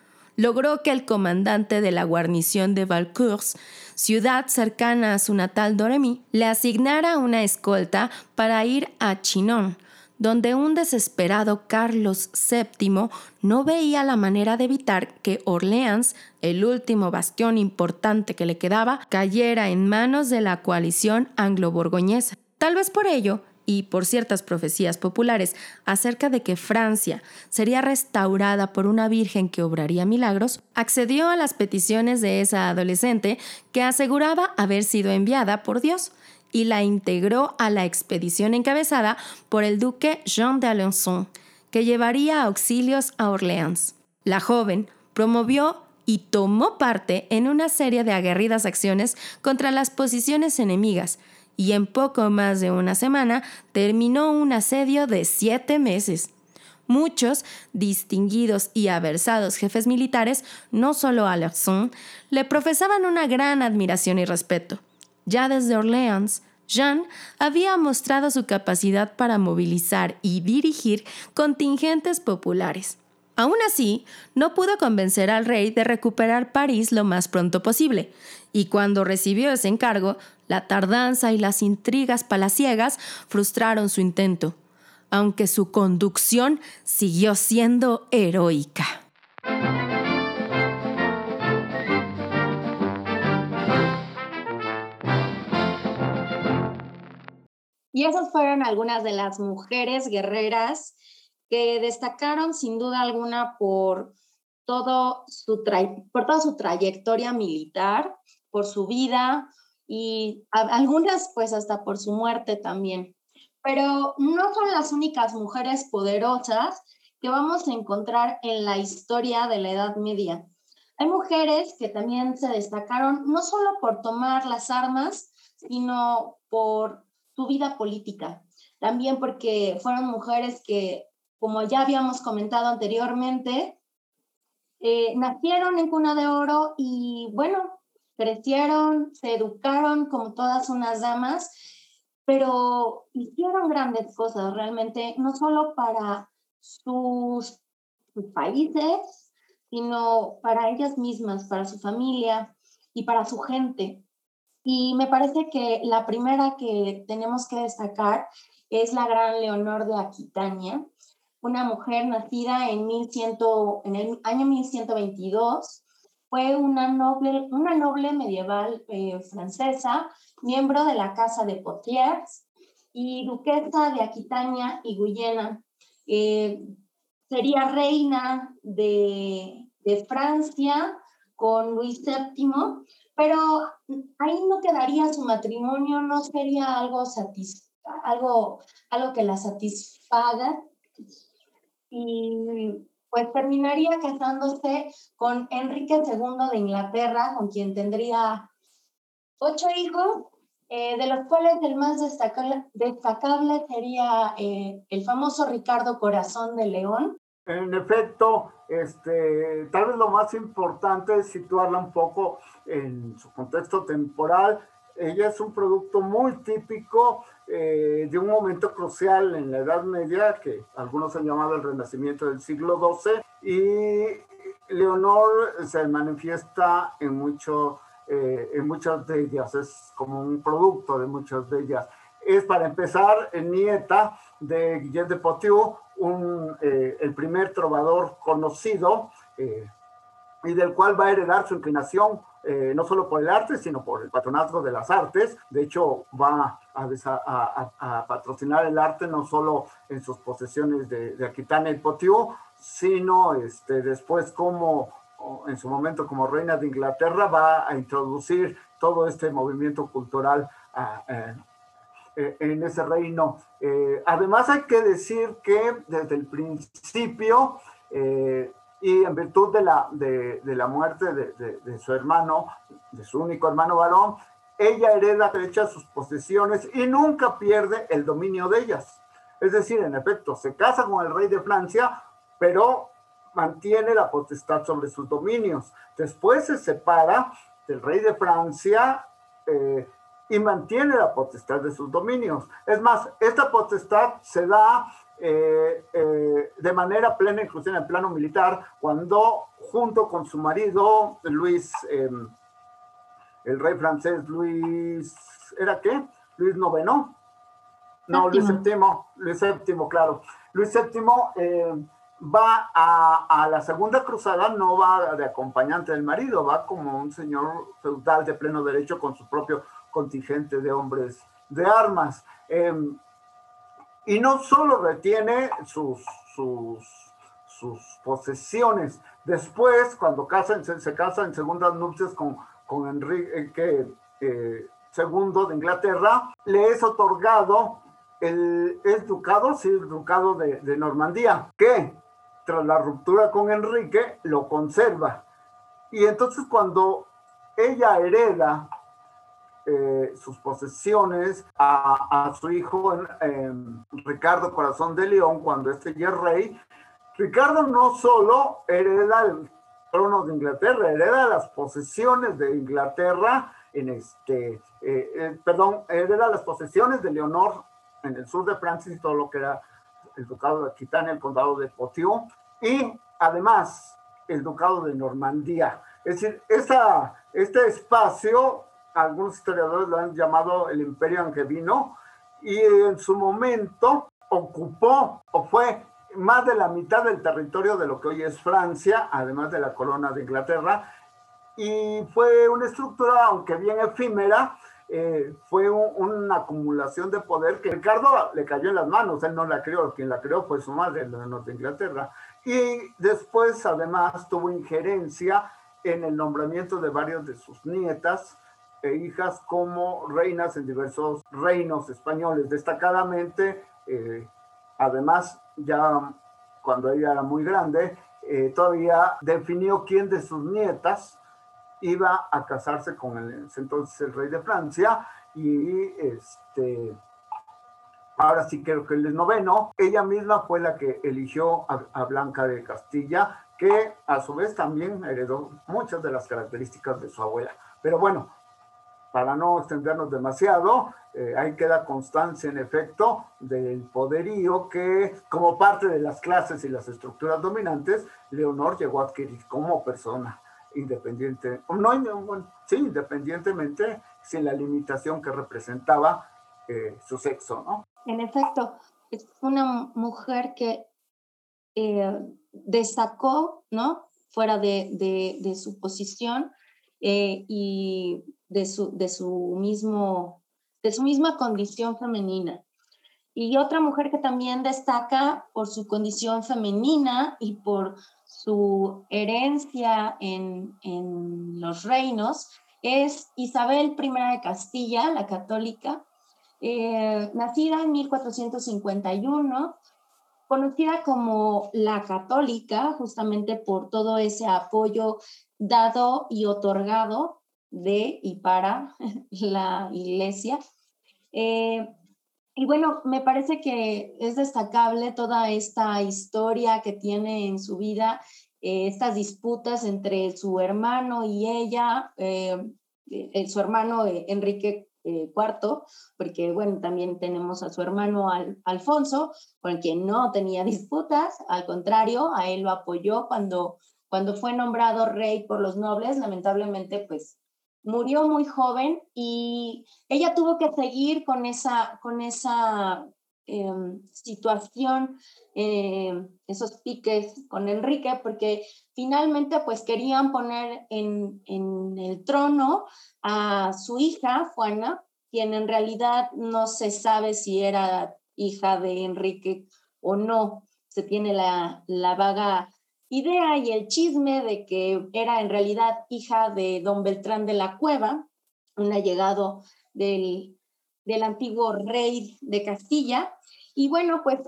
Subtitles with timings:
[0.41, 3.59] logró que el comandante de la guarnición de Valcours,
[3.95, 9.77] ciudad cercana a su natal Doremi, le asignara una escolta para ir a Chinon,
[10.17, 13.11] donde un desesperado Carlos VII
[13.43, 19.01] no veía la manera de evitar que Orleans, el último bastión importante que le quedaba,
[19.11, 22.37] cayera en manos de la coalición anglo-borgoñesa.
[22.57, 25.55] Tal vez por ello, y por ciertas profecías populares
[25.85, 31.55] acerca de que Francia sería restaurada por una virgen que obraría milagros, accedió a las
[31.55, 33.39] peticiones de esa adolescente
[33.71, 36.11] que aseguraba haber sido enviada por Dios
[36.51, 39.17] y la integró a la expedición encabezada
[39.49, 41.29] por el duque Jean d'Alençon,
[41.71, 43.95] que llevaría auxilios a Orleans.
[44.25, 50.59] La joven promovió y tomó parte en una serie de aguerridas acciones contra las posiciones
[50.59, 51.21] enemigas,
[51.61, 53.43] y en poco más de una semana
[53.73, 56.31] terminó un asedio de siete meses.
[56.87, 57.45] Muchos
[57.75, 61.93] distinguidos y aversados jefes militares, no solo Alençon,
[62.31, 64.79] le profesaban una gran admiración y respeto.
[65.27, 67.03] Ya desde Orleans, Jean
[67.39, 71.05] había mostrado su capacidad para movilizar y dirigir
[71.35, 72.97] contingentes populares.
[73.37, 74.05] Aún así,
[74.35, 78.13] no pudo convencer al rey de recuperar París lo más pronto posible,
[78.53, 80.17] y cuando recibió ese encargo,
[80.49, 82.99] la tardanza y las intrigas palaciegas
[83.29, 84.55] frustraron su intento,
[85.11, 88.85] aunque su conducción siguió siendo heroica.
[97.93, 100.95] Y esas fueron algunas de las mujeres guerreras
[101.49, 104.15] que destacaron sin duda alguna por,
[104.71, 105.65] todo su
[106.13, 108.15] por toda su trayectoria militar,
[108.51, 109.49] por su vida
[109.87, 113.17] y algunas pues hasta por su muerte también.
[113.63, 116.83] Pero no son las únicas mujeres poderosas
[117.21, 120.47] que vamos a encontrar en la historia de la Edad Media.
[120.97, 127.05] Hay mujeres que también se destacaron no solo por tomar las armas, sino por
[127.49, 128.43] vida política.
[128.79, 131.07] También porque fueron mujeres que,
[131.39, 133.79] como ya habíamos comentado anteriormente,
[134.81, 137.80] eh, nacieron en cuna de oro y bueno,
[138.21, 141.51] crecieron, se educaron como todas unas damas,
[142.27, 146.29] pero hicieron grandes cosas realmente, no solo para
[146.61, 147.59] sus,
[148.35, 149.33] países,
[149.71, 152.55] sino para ellas mismas, para su familia
[152.93, 154.05] y para su gente.
[154.65, 158.29] Y me parece que la primera que tenemos que destacar
[158.69, 160.85] es la gran Leonor de Aquitania.
[161.41, 163.39] una mujer nacida en, 1100,
[163.85, 165.85] en el año 1122.
[166.31, 170.09] Fue una noble, una noble medieval eh, francesa,
[170.43, 172.47] miembro de la Casa de Potiers
[172.93, 175.61] y duquesa de Aquitania y Guyena.
[176.07, 176.65] Eh,
[177.29, 180.97] sería reina de, de Francia
[181.35, 182.53] con Luis VII,
[183.17, 183.37] pero
[184.19, 187.03] ahí no quedaría su matrimonio, no sería algo,
[188.05, 188.61] algo,
[188.91, 190.63] algo que la satisfaga.
[191.91, 198.49] Y pues terminaría casándose con Enrique II de Inglaterra, con quien tendría
[199.39, 200.25] ocho hijos,
[200.69, 206.67] eh, de los cuales el más destacable, destacable sería eh, el famoso Ricardo Corazón de
[206.67, 213.33] León, en efecto, este, tal vez lo más importante es situarla un poco en su
[213.33, 214.61] contexto temporal.
[214.95, 220.35] Ella es un producto muy típico eh, de un momento crucial en la Edad Media,
[220.41, 224.23] que algunos han llamado el Renacimiento del siglo XII, y
[224.69, 231.07] Leonor se manifiesta en, mucho, eh, en muchas de ellas, es como un producto de
[231.07, 231.89] muchas de ellas.
[232.25, 239.69] Es para empezar nieta de Guillaume de Poitou, un, eh, el primer trovador conocido eh,
[240.45, 243.85] y del cual va a heredar su inclinación eh, no solo por el arte, sino
[243.85, 245.37] por el patronazgo de las artes.
[245.51, 251.79] De hecho, va a, patrocinar el arte no solo en sus posesiones de, Aquitania y
[251.79, 255.01] Potiú, sino este, después como
[255.47, 260.49] en su momento como reina de Inglaterra va a introducir todo este movimiento cultural
[262.17, 263.39] eh, en ese reino.
[263.61, 267.61] Eh, además hay que decir que desde el principio
[267.91, 272.47] eh, y en virtud de la, de, la muerte de, su hermano,
[272.93, 274.17] de su único hermano varón,
[274.57, 279.01] ella hereda derecha sus posesiones y nunca pierde el dominio de ellas.
[279.41, 282.03] Es decir, en efecto, se casa con el rey de Francia,
[282.39, 282.91] pero
[283.35, 285.73] mantiene la potestad sobre sus dominios.
[285.97, 287.33] Después se separa
[287.67, 289.07] del rey de Francia
[290.29, 292.49] y mantiene la potestad de sus dominios.
[292.65, 294.87] Es más, esta potestad se da
[295.21, 301.19] eh, eh, de manera plena, incluso en el plano militar, cuando junto con su marido,
[301.25, 302.29] Luis, em,
[303.45, 305.15] el rey francés Luis,
[305.59, 306.07] ¿era qué?
[306.37, 307.15] Luis noveno.
[308.09, 310.23] No, Luis séptimo, Luis séptimo, claro.
[310.53, 311.87] Luis séptimo em,
[312.23, 317.13] va a, a, la segunda cruzada, no va de acompañante del marido, va como un
[317.13, 322.25] señor feudal de pleno derecho con su propio contingente de hombres de armas.
[324.07, 327.13] Y no solo retiene sus, sus,
[327.47, 333.87] sus posesiones, después cuando se, casa en segundas nupcias con, con Enrique
[334.21, 337.81] eh, II de Inglaterra, le es otorgado
[338.21, 341.95] el es ducado, sí, el ducado de Normandía, que
[342.45, 345.25] tras la ruptura con Enrique lo conserva.
[345.91, 347.07] Y entonces cuando
[347.57, 348.69] ella hereda
[349.67, 352.99] eh, sus posesiones a, su hijo
[354.05, 356.61] Ricardo Corazón de León cuando este ya es rey.
[357.17, 359.51] Ricardo no solo hereda el
[359.93, 366.43] trono de Inglaterra, hereda las posesiones de Inglaterra en este, eh, eh, perdón, hereda las
[366.43, 367.65] posesiones de Leonor
[368.03, 369.61] en el sur de Francia y todo lo que era
[370.17, 372.23] el ducado de Aquitania, el condado de Poitiers
[372.61, 375.83] y además el ducado de Normandía.
[376.05, 378.65] Es decir, esa, este espacio
[378.95, 381.97] algunos historiadores lo han llamado el imperio angevino,
[382.43, 385.85] y en su momento ocupó o fue
[386.17, 389.75] más de la mitad del territorio de lo que hoy es Francia, además de la
[389.75, 390.93] corona de Inglaterra,
[391.57, 394.57] y fue una estructura, aunque bien efímera,
[394.89, 399.47] eh, fue una acumulación de poder que Ricardo le cayó en las manos, él no
[399.47, 402.11] la creó, quien la creó fue su madre, la de Inglaterra,
[402.45, 405.53] y después además tuvo injerencia
[405.85, 408.37] en el nombramiento de varios de sus nietas,
[408.83, 412.49] e hijas como reinas en diversos reinos españoles.
[412.49, 414.29] Destacadamente, eh,
[414.79, 416.13] además, ya
[416.63, 421.19] cuando ella era muy grande, eh, todavía definió quién de sus nietas
[421.81, 426.95] iba a casarse con el, entonces el rey de Francia y este
[428.21, 432.63] ahora sí creo que el noveno, ella misma fue la que eligió a, Blanca de
[432.63, 437.53] Castilla, que a su vez también heredó muchas de las características de su abuela.
[437.81, 438.29] Pero bueno,
[439.13, 445.89] para no extendernos demasiado, eh, ahí queda constancia en efecto del poderío que como parte
[445.89, 450.41] de las clases y las estructuras dominantes, Leonor llegó a adquirir como persona
[450.77, 456.29] independiente, no, sí, independientemente sin la limitación que representaba
[456.69, 457.85] eh, su sexo, ¿no?
[458.07, 458.77] En efecto,
[459.11, 460.85] es una mujer que
[461.75, 462.19] eh,
[462.53, 464.09] destacó, ¿no?
[464.31, 464.91] Fuera de,
[465.41, 466.53] de, su posición
[467.01, 470.43] eh, y de su, de, su mismo,
[470.83, 472.63] de su misma condición femenina.
[473.33, 477.95] Y otra mujer que también destaca por su condición femenina y por
[478.25, 482.49] su herencia en, en los reinos
[482.83, 486.05] es Isabel I de Castilla, la católica,
[486.61, 489.77] eh, nacida en 1451,
[490.49, 495.19] conocida como la católica, justamente por todo ese apoyo
[495.59, 497.40] dado y otorgado
[497.71, 498.97] de y para
[499.31, 500.59] la iglesia.
[501.33, 501.89] Eh,
[502.55, 508.21] y bueno, me parece que es destacable toda esta historia que tiene en su vida,
[508.61, 512.13] eh, estas disputas entre su hermano y ella,
[513.47, 515.87] su hermano Enrique eh, cuarto,
[516.19, 518.29] porque bueno, también tenemos a su hermano
[518.65, 523.79] Alfonso, con que no tenía disputas, al contrario, a él lo apoyó cuando,
[524.11, 527.40] cuando fue nombrado rey por los nobles, lamentablemente pues
[527.83, 533.07] murió muy joven y ella tuvo que seguir con esa, con esa
[533.47, 535.19] em, situación,
[535.55, 542.85] em, esos piques con Enrique, porque finalmente pues querían poner en, en el trono
[543.23, 549.67] a su hija, Juana, quien en realidad no se sabe si era hija de Enrique
[550.01, 550.67] o no.
[550.89, 552.69] Se tiene la, la vaga
[553.11, 557.77] idea y el chisme de que era en realidad hija de don Beltrán de la
[557.77, 558.27] Cueva,
[558.77, 560.57] un allegado del,
[561.05, 563.35] del antiguo rey de Castilla.
[563.75, 564.39] Y bueno, pues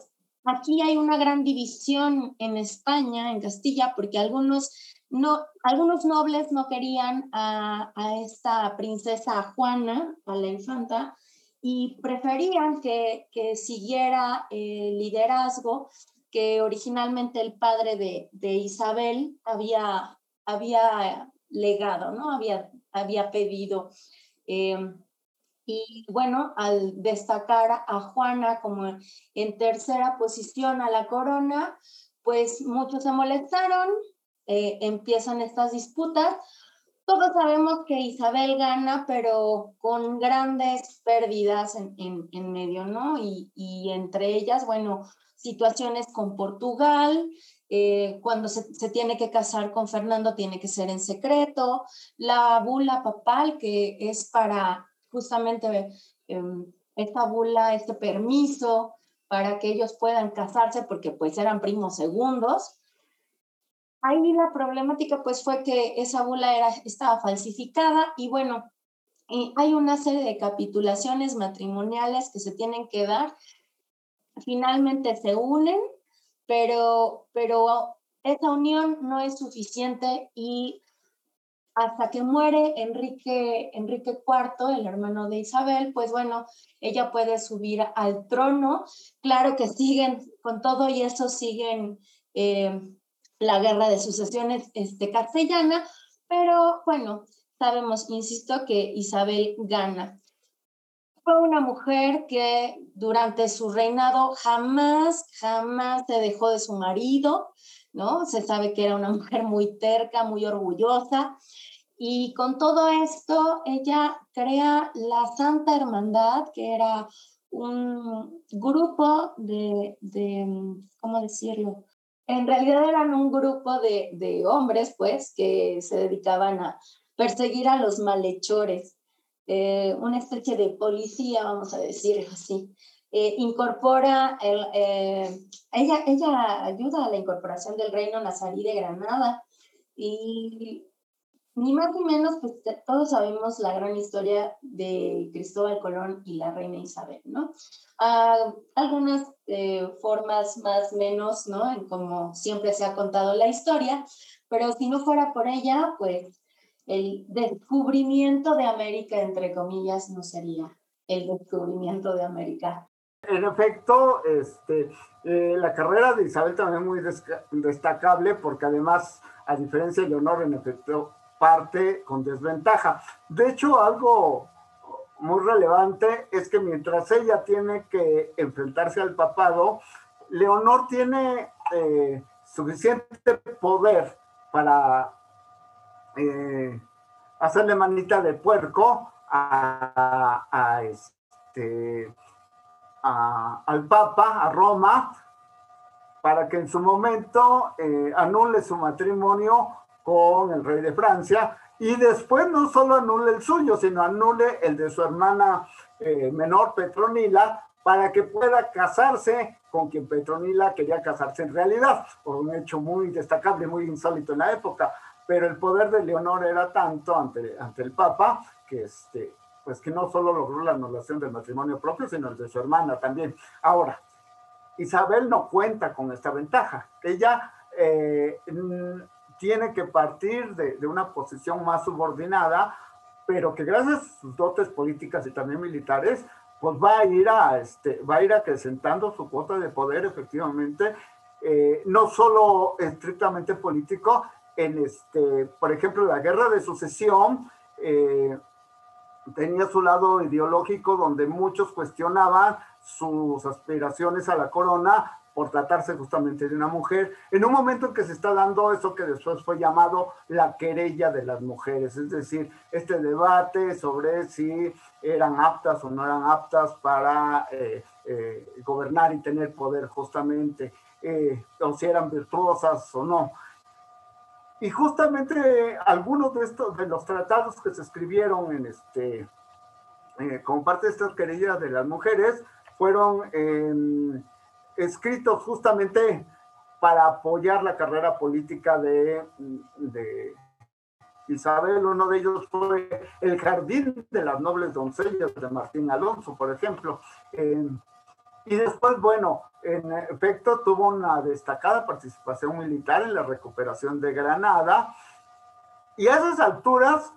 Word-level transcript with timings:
aquí 0.45 0.81
hay 0.81 0.97
una 0.97 1.19
gran 1.19 1.45
división 1.45 2.35
en 2.39 2.57
España, 2.57 3.33
en 3.33 3.43
Castilla, 3.43 3.93
porque 3.95 4.19
algunos 4.19 4.71
no, 5.13 5.41
algunos 5.63 6.07
nobles 6.07 6.51
no 6.53 6.69
querían 6.69 7.29
a, 7.33 7.93
esta 8.25 8.75
princesa 8.79 9.53
Juana, 9.55 10.17
a 10.25 10.35
la 10.35 10.47
infanta, 10.47 11.17
y 11.61 11.99
preferían 12.03 12.81
que, 12.81 13.29
siguiera 13.55 14.47
el 14.51 14.99
liderazgo 14.99 15.91
que 16.33 16.63
originalmente 16.63 17.41
el 17.41 17.53
padre 17.53 17.97
de, 18.33 18.55
Isabel 18.55 19.39
había, 19.45 20.19
había 20.47 21.31
legado, 21.51 22.13
¿no? 22.13 22.31
Había, 22.35 22.71
había 22.91 23.31
pedido. 23.31 23.91
Eh, 24.47 24.79
y 25.67 26.07
bueno, 26.11 26.55
al 26.57 27.03
destacar 27.03 27.85
a 27.87 28.01
Juana 28.01 28.61
como 28.61 28.99
en 29.35 29.59
tercera 29.59 30.17
posición 30.19 30.81
a 30.81 30.91
la 30.91 31.07
corona, 31.07 31.79
pues 32.23 32.63
muchos 32.63 33.03
se 33.05 33.13
molestaron, 33.13 33.89
eh, 34.47 34.79
empiezan 34.81 35.41
estas 35.41 35.73
disputas. 35.73 36.35
Todos 37.05 37.33
sabemos 37.35 37.81
que 37.87 37.99
Isabel 37.99 38.57
gana, 38.57 39.05
pero 39.07 39.75
con 39.79 40.19
grandes 40.19 41.01
pérdidas 41.05 41.75
en, 41.75 42.29
en, 42.33 42.53
medio, 42.53 42.87
¿no? 42.87 43.19
Y, 43.19 43.53
y, 43.55 43.91
entre 43.91 44.35
ellas, 44.35 44.67
bueno, 44.67 45.03
situaciones 45.43 46.07
con 46.13 46.37
Portugal, 46.37 47.29
eh, 47.69 48.21
cuando 48.23 48.49
se, 48.49 48.75
se, 48.75 48.91
tiene 48.91 49.17
que 49.17 49.31
casar 49.31 49.73
con 49.73 49.89
Fernando 49.89 50.35
tiene 50.35 50.61
que 50.61 50.69
ser 50.69 50.91
en 50.91 51.01
secreto, 51.01 51.85
la 52.17 52.61
bula 52.61 53.03
papal 53.03 53.59
que 53.59 53.97
es 54.01 54.31
para 54.31 54.87
justamente 55.11 55.89
em, 56.29 56.67
esta 56.97 57.25
bula, 57.25 57.75
este 57.75 57.95
permiso 57.95 58.95
para 59.29 59.59
que 59.59 59.69
ellos 59.69 59.97
puedan 59.99 60.31
casarse 60.31 60.83
porque 60.83 61.11
pues 61.11 61.39
eran 61.39 61.61
primos 61.61 61.97
segundos, 61.97 62.79
Ahí 64.05 64.33
la 64.33 64.53
problemática 64.53 65.23
pues 65.23 65.45
fue 65.45 65.63
que 65.63 65.95
esa 66.03 66.25
bula 66.25 66.57
era, 66.57 66.69
estaba 66.85 67.21
falsificada 67.21 68.13
y 68.17 68.29
bueno, 68.29 68.65
hay 69.57 69.75
una 69.75 69.97
serie 69.97 70.25
de 70.25 70.39
capitulaciones 70.39 71.37
matrimoniales 71.37 72.31
que 72.33 72.41
se 72.41 72.51
tienen 72.51 72.89
que 72.89 73.07
dar. 73.07 73.37
Finalmente 74.45 75.17
se 75.17 75.35
unen, 75.35 75.81
pero, 76.47 77.29
pero 77.33 77.97
esa 78.23 78.51
unión 78.51 78.99
no 79.03 79.21
es 79.21 79.39
suficiente 79.39 80.31
y 80.35 80.83
hasta 81.75 82.11
que 82.11 82.23
muere 82.23 82.75
Enrique, 82.77 83.71
Enrique 83.73 84.23
IV, 84.27 84.79
el 84.79 84.87
hermano 84.87 85.29
de 85.29 85.39
Isabel, 85.39 85.93
pues 85.93 86.11
bueno, 86.11 86.47
ella 86.81 87.11
puede 87.11 87.39
subir 87.39 87.83
al 87.95 88.27
trono. 88.29 88.85
Claro 89.23 89.57
que 89.57 89.69
siguen, 89.69 90.19
con 90.43 90.61
todo 90.61 90.89
y 90.89 91.03
eso 91.03 91.29
siguen 91.29 91.99
eh, 92.35 92.79
la 93.39 93.59
guerra 93.59 93.89
de 93.89 93.99
sucesiones 93.99 94.71
este, 94.75 95.11
castellana, 95.11 95.85
pero 96.29 96.83
bueno, 96.85 97.25
sabemos, 97.59 98.09
insisto, 98.11 98.65
que 98.67 98.93
Isabel 98.95 99.55
gana. 99.59 100.22
Fue 101.25 101.41
una 101.41 101.61
mujer 101.61 102.27
que 102.29 102.77
durante 102.95 103.49
su 103.49 103.71
reinado 103.71 104.33
jamás, 104.37 105.27
jamás 105.41 106.03
se 106.07 106.21
dejó 106.21 106.51
de 106.51 106.59
su 106.59 106.75
marido, 106.75 107.49
¿no? 107.93 108.27
Se 108.27 108.43
sabe 108.43 108.73
que 108.73 108.85
era 108.87 108.97
una 108.97 109.11
mujer 109.13 109.45
muy 109.45 109.79
terca, 109.79 110.25
muy 110.25 110.45
orgullosa. 110.45 111.39
Y 111.97 112.35
con 112.35 112.59
todo 112.59 112.89
esto, 112.89 113.63
ella 113.65 114.17
crea 114.33 114.91
la 114.95 115.27
Santa 115.37 115.77
Hermandad, 115.77 116.47
que 116.53 116.75
era 116.75 117.09
un 117.51 118.43
grupo 118.51 119.33
de, 119.37 119.97
de 120.01 120.47
¿cómo 120.99 121.21
decirlo? 121.21 121.85
En 122.27 122.47
realidad 122.47 122.89
eran 122.89 123.15
un 123.15 123.31
grupo 123.31 123.81
de, 123.81 124.43
hombres, 124.47 124.95
pues, 124.97 125.35
que 125.37 125.83
se 125.83 125.97
dedicaban 125.97 126.61
a 126.61 126.79
perseguir 127.17 127.69
a 127.69 127.77
los 127.77 127.99
malhechores, 127.99 128.97
eh, 129.47 129.95
una 129.99 130.19
especie 130.19 130.57
de 130.57 130.71
policía, 130.71 131.45
vamos 131.45 131.75
a 131.75 131.79
decir 131.79 132.27
así. 132.33 132.75
Eh, 133.11 133.35
incorpora, 133.39 134.39
el, 134.41 134.67
eh, 134.73 135.39
ella, 135.73 136.05
ella 136.07 136.65
ayuda 136.65 137.07
a 137.07 137.11
la 137.11 137.17
incorporación 137.17 137.77
del 137.77 137.93
reino 137.93 138.21
nazarí 138.21 138.63
de 138.63 138.75
Granada 138.75 139.43
y 139.95 140.87
ni 141.55 141.73
más 141.75 141.95
ni 141.95 142.05
menos, 142.05 142.37
pues 142.41 142.55
todos 142.87 143.11
sabemos 143.11 143.59
la 143.59 143.75
gran 143.75 143.97
historia 143.97 144.57
de 144.63 145.29
Cristóbal 145.33 145.81
Colón 145.81 146.23
y 146.25 146.35
la 146.35 146.53
reina 146.53 146.79
Isabel, 146.79 147.21
¿no? 147.25 147.53
Ah, 147.99 148.55
algunas 148.75 149.31
eh, 149.47 149.87
formas 150.01 150.57
más 150.59 150.93
menos, 150.95 151.47
¿no? 151.49 151.71
En 151.71 151.87
como 151.89 152.35
siempre 152.35 152.73
se 152.73 152.87
ha 152.87 152.95
contado 152.95 153.35
la 153.35 153.49
historia, 153.49 154.05
pero 154.49 154.73
si 154.73 154.89
no 154.89 155.01
fuera 155.01 155.35
por 155.35 155.47
ella, 155.47 155.95
pues 155.99 156.42
el 156.87 157.25
descubrimiento 157.29 158.57
de 158.57 158.65
América, 158.65 159.21
entre 159.21 159.55
comillas, 159.55 160.11
no 160.11 160.23
sería 160.23 160.71
el 161.07 161.27
descubrimiento 161.27 162.15
de 162.15 162.25
América. 162.25 162.89
En 163.29 163.45
efecto, 163.45 164.25
este, 164.25 164.91
eh, 165.25 165.55
la 165.57 165.73
carrera 165.73 166.15
de 166.15 166.25
Isabel 166.25 166.57
también 166.57 167.07
es 167.07 167.25
muy 167.53 167.63
destacable 167.63 168.35
porque 168.35 168.67
además, 168.67 169.23
a 169.47 169.55
diferencia 169.55 170.03
de 170.03 170.09
Leonor, 170.09 170.43
en 170.43 170.55
efecto, 170.55 171.15
parte 171.39 172.03
con 172.05 172.25
desventaja. 172.25 173.01
De 173.29 173.51
hecho, 173.51 173.81
algo 173.81 174.49
muy 175.21 175.41
relevante 175.41 176.27
es 176.33 176.49
que 176.49 176.59
mientras 176.59 177.11
ella 177.13 177.45
tiene 177.45 177.87
que 177.89 178.33
enfrentarse 178.37 179.01
al 179.01 179.15
papado, 179.15 179.81
Leonor 180.31 180.89
tiene 180.89 181.53
eh, 181.73 182.25
suficiente 182.45 183.37
poder 183.61 184.19
para 184.53 185.13
eh, 186.17 186.81
hacerle 187.41 187.75
manita 187.75 188.21
de 188.21 188.35
puerco 188.35 189.13
a, 189.31 190.81
este, 190.85 192.15
al 193.03 193.85
Papa, 193.89 194.43
a 194.43 194.51
Roma, 194.51 195.17
para 196.21 196.49
que 196.49 196.59
en 196.59 196.69
su 196.69 196.79
momento 196.79 197.75
eh, 197.79 198.13
anule 198.17 198.63
su 198.63 198.77
matrimonio 198.77 199.77
con 200.03 200.53
el 200.53 200.65
rey 200.65 200.81
de 200.81 200.93
Francia 200.93 201.59
y 201.79 201.97
después 201.97 202.49
no 202.49 202.69
solo 202.69 202.97
anule 202.97 203.33
el 203.33 203.43
suyo, 203.43 203.77
sino 203.77 204.03
anule 204.03 204.61
el 204.63 204.77
de 204.77 204.89
su 204.89 205.03
hermana 205.03 205.67
eh, 205.99 206.31
menor 206.31 206.75
Petronila 206.75 207.67
para 207.83 208.13
que 208.13 208.23
pueda 208.23 208.71
casarse 208.71 209.59
con 209.71 209.89
quien 209.89 210.07
Petronila 210.07 210.75
quería 210.75 211.03
casarse 211.03 211.43
en 211.43 211.53
realidad, 211.53 212.07
por 212.23 212.37
un 212.37 212.55
hecho 212.55 212.81
muy 212.81 213.11
destacable, 213.11 213.67
muy 213.67 213.85
insólito 213.85 214.35
en 214.35 214.41
la 214.41 214.53
época. 214.53 214.93
Pero 215.33 215.47
el 215.47 215.57
poder 215.57 215.91
de 215.91 216.05
Leonor 216.05 216.45
era 216.45 216.71
tanto 216.71 217.17
ante, 217.17 217.57
ante 217.59 217.81
el 217.81 217.93
Papa 217.93 218.45
que, 218.67 218.83
este, 218.83 219.35
pues 219.65 219.81
que 219.81 219.91
no 219.91 220.11
solo 220.11 220.31
logró 220.31 220.63
la 220.63 220.73
anulación 220.73 221.19
del 221.19 221.31
matrimonio 221.31 221.81
propio, 221.81 222.07
sino 222.07 222.29
el 222.29 222.37
de 222.37 222.51
su 222.51 222.61
hermana 222.61 223.01
también. 223.01 223.35
Ahora, 223.63 223.99
Isabel 224.77 225.31
no 225.31 225.49
cuenta 225.49 225.95
con 225.95 226.13
esta 226.13 226.31
ventaja. 226.33 226.87
Ella 227.03 227.51
eh, 227.79 228.43
tiene 229.39 229.73
que 229.73 229.85
partir 229.85 230.55
de, 230.55 230.77
de, 230.77 230.87
una 230.87 231.15
posición 231.15 231.65
más 231.65 231.83
subordinada, 231.83 232.77
pero 233.27 233.55
que 233.55 233.65
gracias 233.65 234.03
a 234.03 234.21
sus 234.21 234.37
dotes 234.37 234.69
políticas 234.69 235.27
y 235.27 235.31
también 235.31 235.63
militares, 235.63 236.27
pues 236.61 236.77
va 236.77 236.99
a 236.99 237.05
ir 237.07 237.27
a, 237.31 237.59
este, 237.59 238.03
va 238.03 238.17
a 238.17 238.23
ir 238.23 238.35
acrecentando 238.35 239.15
su 239.17 239.31
cuota 239.31 239.59
de 239.59 239.71
poder 239.71 240.05
efectivamente, 240.05 240.95
eh, 241.41 241.83
no 241.87 242.09
solo 242.09 242.77
estrictamente 242.79 243.55
político, 243.55 244.27
en 244.57 244.79
este, 244.85 245.47
por 245.59 245.73
ejemplo, 245.73 246.05
la 246.05 246.19
guerra 246.21 246.49
de 246.49 246.61
sucesión, 246.61 247.51
eh, 247.79 248.39
tenía 249.35 249.67
su 249.67 249.83
lado 249.83 250.21
ideológico 250.21 250.97
donde 250.97 251.27
muchos 251.27 251.73
cuestionaban 251.73 252.57
sus 252.81 253.45
aspiraciones 253.47 254.29
a 254.29 254.37
la 254.37 254.51
corona 254.51 255.19
por 255.35 255.51
tratarse 255.51 255.95
justamente 255.95 256.47
de 256.47 256.55
una 256.55 256.67
mujer, 256.67 257.15
en 257.31 257.43
un 257.45 257.53
momento 257.53 257.87
en 257.87 257.95
que 257.95 258.05
se 258.05 258.13
está 258.13 258.35
dando 258.35 258.71
eso 258.71 258.95
que 258.95 259.05
después 259.05 259.43
fue 259.43 259.59
llamado 259.59 260.13
la 260.29 260.59
querella 260.59 261.11
de 261.11 261.25
las 261.25 261.41
mujeres, 261.41 261.97
es 261.97 262.11
decir, 262.11 262.51
este 262.71 262.99
debate 262.99 263.75
sobre 263.75 264.29
si 264.29 264.75
eran 265.01 265.41
aptas 265.41 265.83
o 265.85 265.91
no 265.91 266.05
eran 266.05 266.25
aptas 266.25 266.75
para 266.83 267.49
eh, 267.51 267.83
eh, 268.05 268.53
gobernar 268.63 269.15
y 269.15 269.23
tener 269.23 269.55
poder 269.55 269.87
justamente, 269.87 270.75
o 271.61 271.73
si 271.73 271.87
eran 271.87 272.11
virtuosas 272.11 272.95
o 272.95 273.03
no. 273.03 273.33
Y 274.63 274.71
justamente 274.71 275.77
algunos 275.87 276.35
de 276.35 276.45
estos, 276.45 276.77
de 276.77 276.87
los 276.87 277.05
tratados 277.05 277.61
que 277.61 277.75
se 277.75 277.83
escribieron 277.83 278.55
en 278.55 278.67
este, 278.67 279.29
como 280.45 280.63
parte 280.63 280.87
de 280.87 280.93
estas 280.93 281.17
querellas 281.17 281.59
de 281.59 281.69
las 281.69 281.85
mujeres, 281.85 282.45
fueron 282.79 284.25
escritos 284.77 285.43
justamente 285.43 286.25
para 286.81 287.07
apoyar 287.07 287.65
la 287.65 287.77
carrera 287.77 288.17
política 288.17 288.79
de, 288.79 289.25
Isabel. 291.27 291.85
Uno 291.85 292.07
de 292.07 292.19
ellos 292.19 292.47
fue 292.49 292.89
El 293.21 293.41
Jardín 293.41 294.07
de 294.13 294.25
las 294.25 294.39
Nobles 294.39 294.73
Doncellas 294.73 295.35
de 295.35 295.51
Martín 295.51 295.91
Alonso, 295.91 296.37
por 296.37 296.53
ejemplo. 296.53 297.01
Eh, 297.33 297.69
y 298.47 298.55
después, 298.55 299.01
bueno, 299.01 299.43
en 299.63 299.93
efecto, 299.93 300.61
tuvo 300.61 300.89
una 300.89 301.21
destacada 301.23 301.87
participación 301.87 302.59
militar 302.59 303.03
en 303.03 303.15
la 303.15 303.23
recuperación 303.23 304.01
de 304.01 304.13
Granada. 304.13 304.95
Y 305.97 306.09
a 306.09 306.17
esas 306.17 306.41
alturas, 306.41 307.13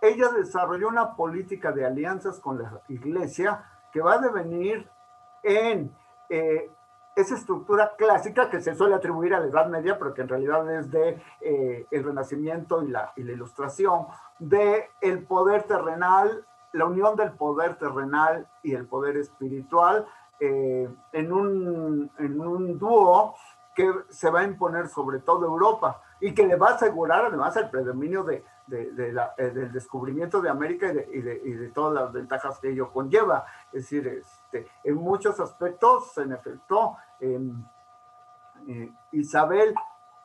ella 0.00 0.28
desarrolló 0.28 0.88
una 0.88 1.14
política 1.16 1.72
de 1.72 1.86
alianzas 1.86 2.38
con 2.40 2.62
la 2.62 2.80
iglesia 2.88 3.64
que 3.92 4.02
va 4.02 4.14
a 4.14 4.18
devenir 4.18 4.88
en 5.42 5.94
eh, 6.28 6.70
esa 7.16 7.34
estructura 7.36 7.94
clásica 7.96 8.50
que 8.50 8.60
se 8.60 8.74
suele 8.74 8.94
atribuir 8.96 9.34
a 9.34 9.40
la 9.40 9.46
Edad 9.46 9.68
Media, 9.68 9.98
pero 9.98 10.12
que 10.12 10.22
en 10.22 10.28
realidad 10.28 10.78
es 10.78 10.90
de 10.90 11.22
eh, 11.40 11.86
el 11.90 12.04
Renacimiento 12.04 12.82
y 12.82 12.88
la, 12.88 13.12
y 13.16 13.22
la 13.22 13.32
Ilustración, 13.32 14.06
de 14.38 14.90
el 15.00 15.24
poder 15.24 15.62
terrenal, 15.62 16.44
la 16.72 16.86
unión 16.86 17.14
del 17.14 17.32
poder 17.32 17.76
terrenal 17.76 18.48
y 18.62 18.74
el 18.74 18.86
poder 18.86 19.16
espiritual 19.16 20.06
eh, 20.40 20.88
en, 21.12 21.32
un, 21.32 22.10
en 22.18 22.40
un 22.40 22.78
dúo 22.78 23.34
que 23.74 23.92
se 24.08 24.30
va 24.30 24.40
a 24.40 24.44
imponer 24.44 24.88
sobre 24.88 25.18
toda 25.20 25.46
Europa 25.46 26.00
y 26.20 26.32
que 26.32 26.46
le 26.46 26.56
va 26.56 26.70
a 26.70 26.74
asegurar 26.74 27.26
además 27.26 27.56
el 27.56 27.68
predominio 27.70 28.22
de, 28.22 28.44
eh, 28.70 28.90
del 29.36 29.72
descubrimiento 29.72 30.40
de 30.40 30.48
América 30.48 30.88
y 30.88 31.20
de, 31.20 31.42
y, 31.44 31.52
de, 31.52 31.68
todas 31.70 31.94
las 31.94 32.12
ventajas 32.12 32.58
que 32.60 32.70
ello 32.70 32.92
conlleva. 32.92 33.44
Es 33.66 33.82
decir, 33.82 34.06
este, 34.06 34.68
en 34.84 34.94
muchos 34.94 35.38
aspectos, 35.40 36.16
en 36.18 36.32
efecto, 36.32 36.96
eh, 37.20 38.90
Isabel 39.12 39.74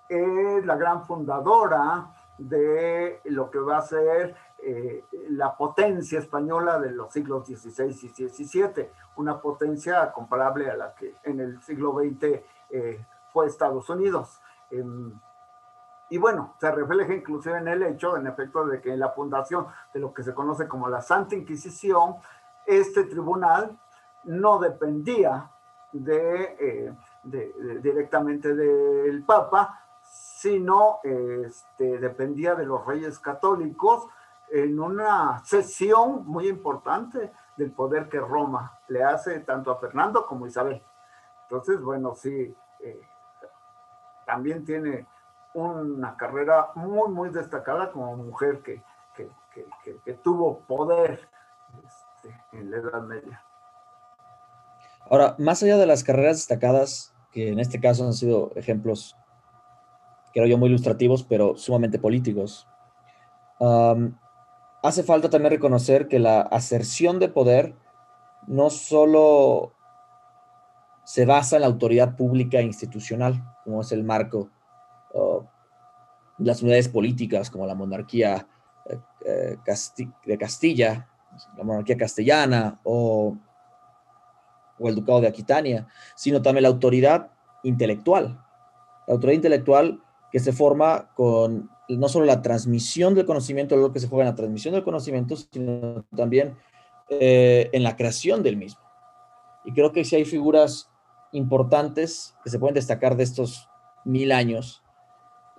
es 0.08 0.66
la 0.66 0.76
gran 0.76 1.06
fundadora 1.06 2.14
de 2.38 3.20
lo 3.26 3.52
que 3.52 3.60
va 3.60 3.78
a 3.78 3.82
ser 3.82 4.36
eh, 4.62 5.06
la 5.30 5.56
potencia 5.56 6.20
española 6.20 6.80
de 6.80 6.92
los 6.92 7.14
siglos 7.14 7.46
XVI 7.46 7.86
y 7.88 8.30
XVII, 8.30 8.90
una 9.16 9.40
potencia 9.40 10.12
comparable 10.12 10.70
a 10.70 10.76
la 10.76 10.94
que 10.94 11.16
en 11.24 11.40
el 11.40 11.62
siglo 11.62 11.94
XX 11.94 12.42
eh, 12.70 13.06
fue 13.32 13.48
Estados 13.48 13.90
Unidos. 13.90 14.42
Em, 14.70 15.14
y 16.10 16.18
bueno, 16.18 16.56
se 16.60 16.72
refleja 16.72 17.14
inclusive 17.14 17.58
en 17.58 17.68
el 17.68 17.84
hecho, 17.84 18.18
en 18.18 18.28
efecto, 18.28 18.66
de 18.66 18.82
que 18.82 18.92
en 18.92 19.00
la 19.00 19.10
fundación 19.10 19.68
de 19.94 20.00
lo 20.00 20.14
que 20.14 20.24
se 20.24 20.34
conoce 20.34 20.68
como 20.68 20.90
la 20.90 21.02
Santa 21.02 21.36
Inquisición, 21.36 22.16
este 22.66 23.04
tribunal 23.04 23.78
no 24.24 24.60
dependía 24.60 25.50
de, 25.92 26.58
eh, 26.60 26.94
directamente 27.82 28.56
del 28.56 29.24
Papa, 29.24 29.86
sino 30.04 31.00
este, 31.04 32.00
dependía 32.00 32.56
de 32.56 32.66
los 32.66 32.86
reyes 32.86 33.20
católicos 33.20 34.08
en 34.52 34.80
una 34.80 35.44
sesión 35.46 36.26
muy 36.26 36.48
importante 36.48 37.32
del 37.58 37.72
poder 37.72 38.10
que 38.10 38.20
Roma 38.20 38.80
le 38.88 39.04
hace 39.04 39.40
tanto 39.42 39.72
a 39.72 39.80
Fernando 39.80 40.26
como 40.26 40.46
a 40.46 40.48
Isabel. 40.48 40.82
Entonces, 41.44 41.82
bueno, 41.82 42.16
sí, 42.16 42.56
eh, 42.80 43.02
también 44.26 44.64
tiene 44.66 45.08
una 45.54 46.16
carrera 46.16 46.70
muy, 46.76 47.10
muy 47.10 47.30
destacada 47.30 47.92
como 47.92 48.16
mujer 48.16 48.62
que, 48.62 48.82
que, 49.16 49.30
que, 50.06 50.14
tuvo 50.14 50.60
poder 50.60 51.28
este, 51.84 52.42
en 52.54 52.72
la 52.72 52.78
Edad 52.78 53.02
Media. 53.02 53.44
Ahora, 55.10 55.36
más 55.40 55.64
allá 55.64 55.78
de 55.78 55.88
las 55.88 56.04
carreras 56.04 56.38
destacadas, 56.38 57.14
que 57.32 57.50
en 57.50 57.60
este 57.60 57.80
caso 57.80 58.06
han 58.06 58.14
sido 58.14 58.52
ejemplos, 58.56 59.16
creo 60.34 60.46
yo, 60.46 60.58
muy 60.58 60.70
ilustrativos, 60.70 61.24
pero 61.24 61.58
sumamente 61.58 61.98
políticos, 61.98 62.68
hace 64.84 65.04
falta 65.04 65.30
también 65.30 65.52
reconocer 65.52 66.08
que 66.08 66.20
la 66.20 66.42
aserción 66.42 67.20
de 67.20 67.30
poder 67.30 67.76
no 68.48 68.70
solo 68.70 69.74
se 71.04 71.26
basa 71.26 71.56
en 71.56 71.62
la 71.62 71.68
autoridad 71.68 72.16
pública 72.16 72.60
e 72.60 72.64
institucional, 72.64 73.44
como 73.64 73.82
es 73.82 73.92
el 73.92 74.04
marco 74.04 74.50
las 76.40 76.62
unidades 76.62 76.88
políticas 76.88 77.50
como 77.50 77.66
la 77.66 77.76
monarquía 77.76 78.48
eh, 78.86 79.00
eh, 79.26 79.58
de 80.26 80.38
Castilla, 80.38 81.08
la 81.58 81.64
monarquía 81.64 81.98
castellana 81.98 82.80
o 82.84 83.38
el 84.80 84.96
ducado 84.96 85.22
de 85.22 85.28
Aquitania, 85.28 85.88
sino 86.16 86.42
también 86.42 86.64
la 86.64 86.70
autoridad 86.70 87.32
intelectual. 87.64 88.42
La 89.08 89.14
autoridad 89.14 89.36
intelectual 89.36 90.02
que 90.32 90.40
se 90.40 90.54
forma 90.54 91.10
con 91.16 91.70
no 91.98 92.08
solo 92.08 92.26
la 92.26 92.42
transmisión 92.42 93.16
del 93.16 93.26
conocimiento, 93.26 93.76
lo 93.76 93.92
que 93.92 94.00
se 94.00 94.08
juega 94.08 94.26
en 94.26 94.30
la 94.30 94.36
transmisión 94.36 94.74
del 94.74 94.84
conocimiento, 94.84 95.36
sino 95.36 96.06
también 96.16 96.56
eh, 97.10 97.70
en 97.74 97.84
la 97.84 97.96
creación 97.96 98.44
del 98.44 98.58
mismo. 98.58 98.82
Y 99.66 99.74
creo 99.74 99.92
que 99.92 100.04
si 100.04 100.16
hay 100.16 100.26
figuras 100.26 100.90
importantes 101.32 102.36
que 102.44 102.50
se 102.50 102.60
pueden 102.60 102.76
destacar 102.76 103.16
de 103.16 103.24
estos 103.24 103.68
mil 104.06 104.32
años, 104.32 104.84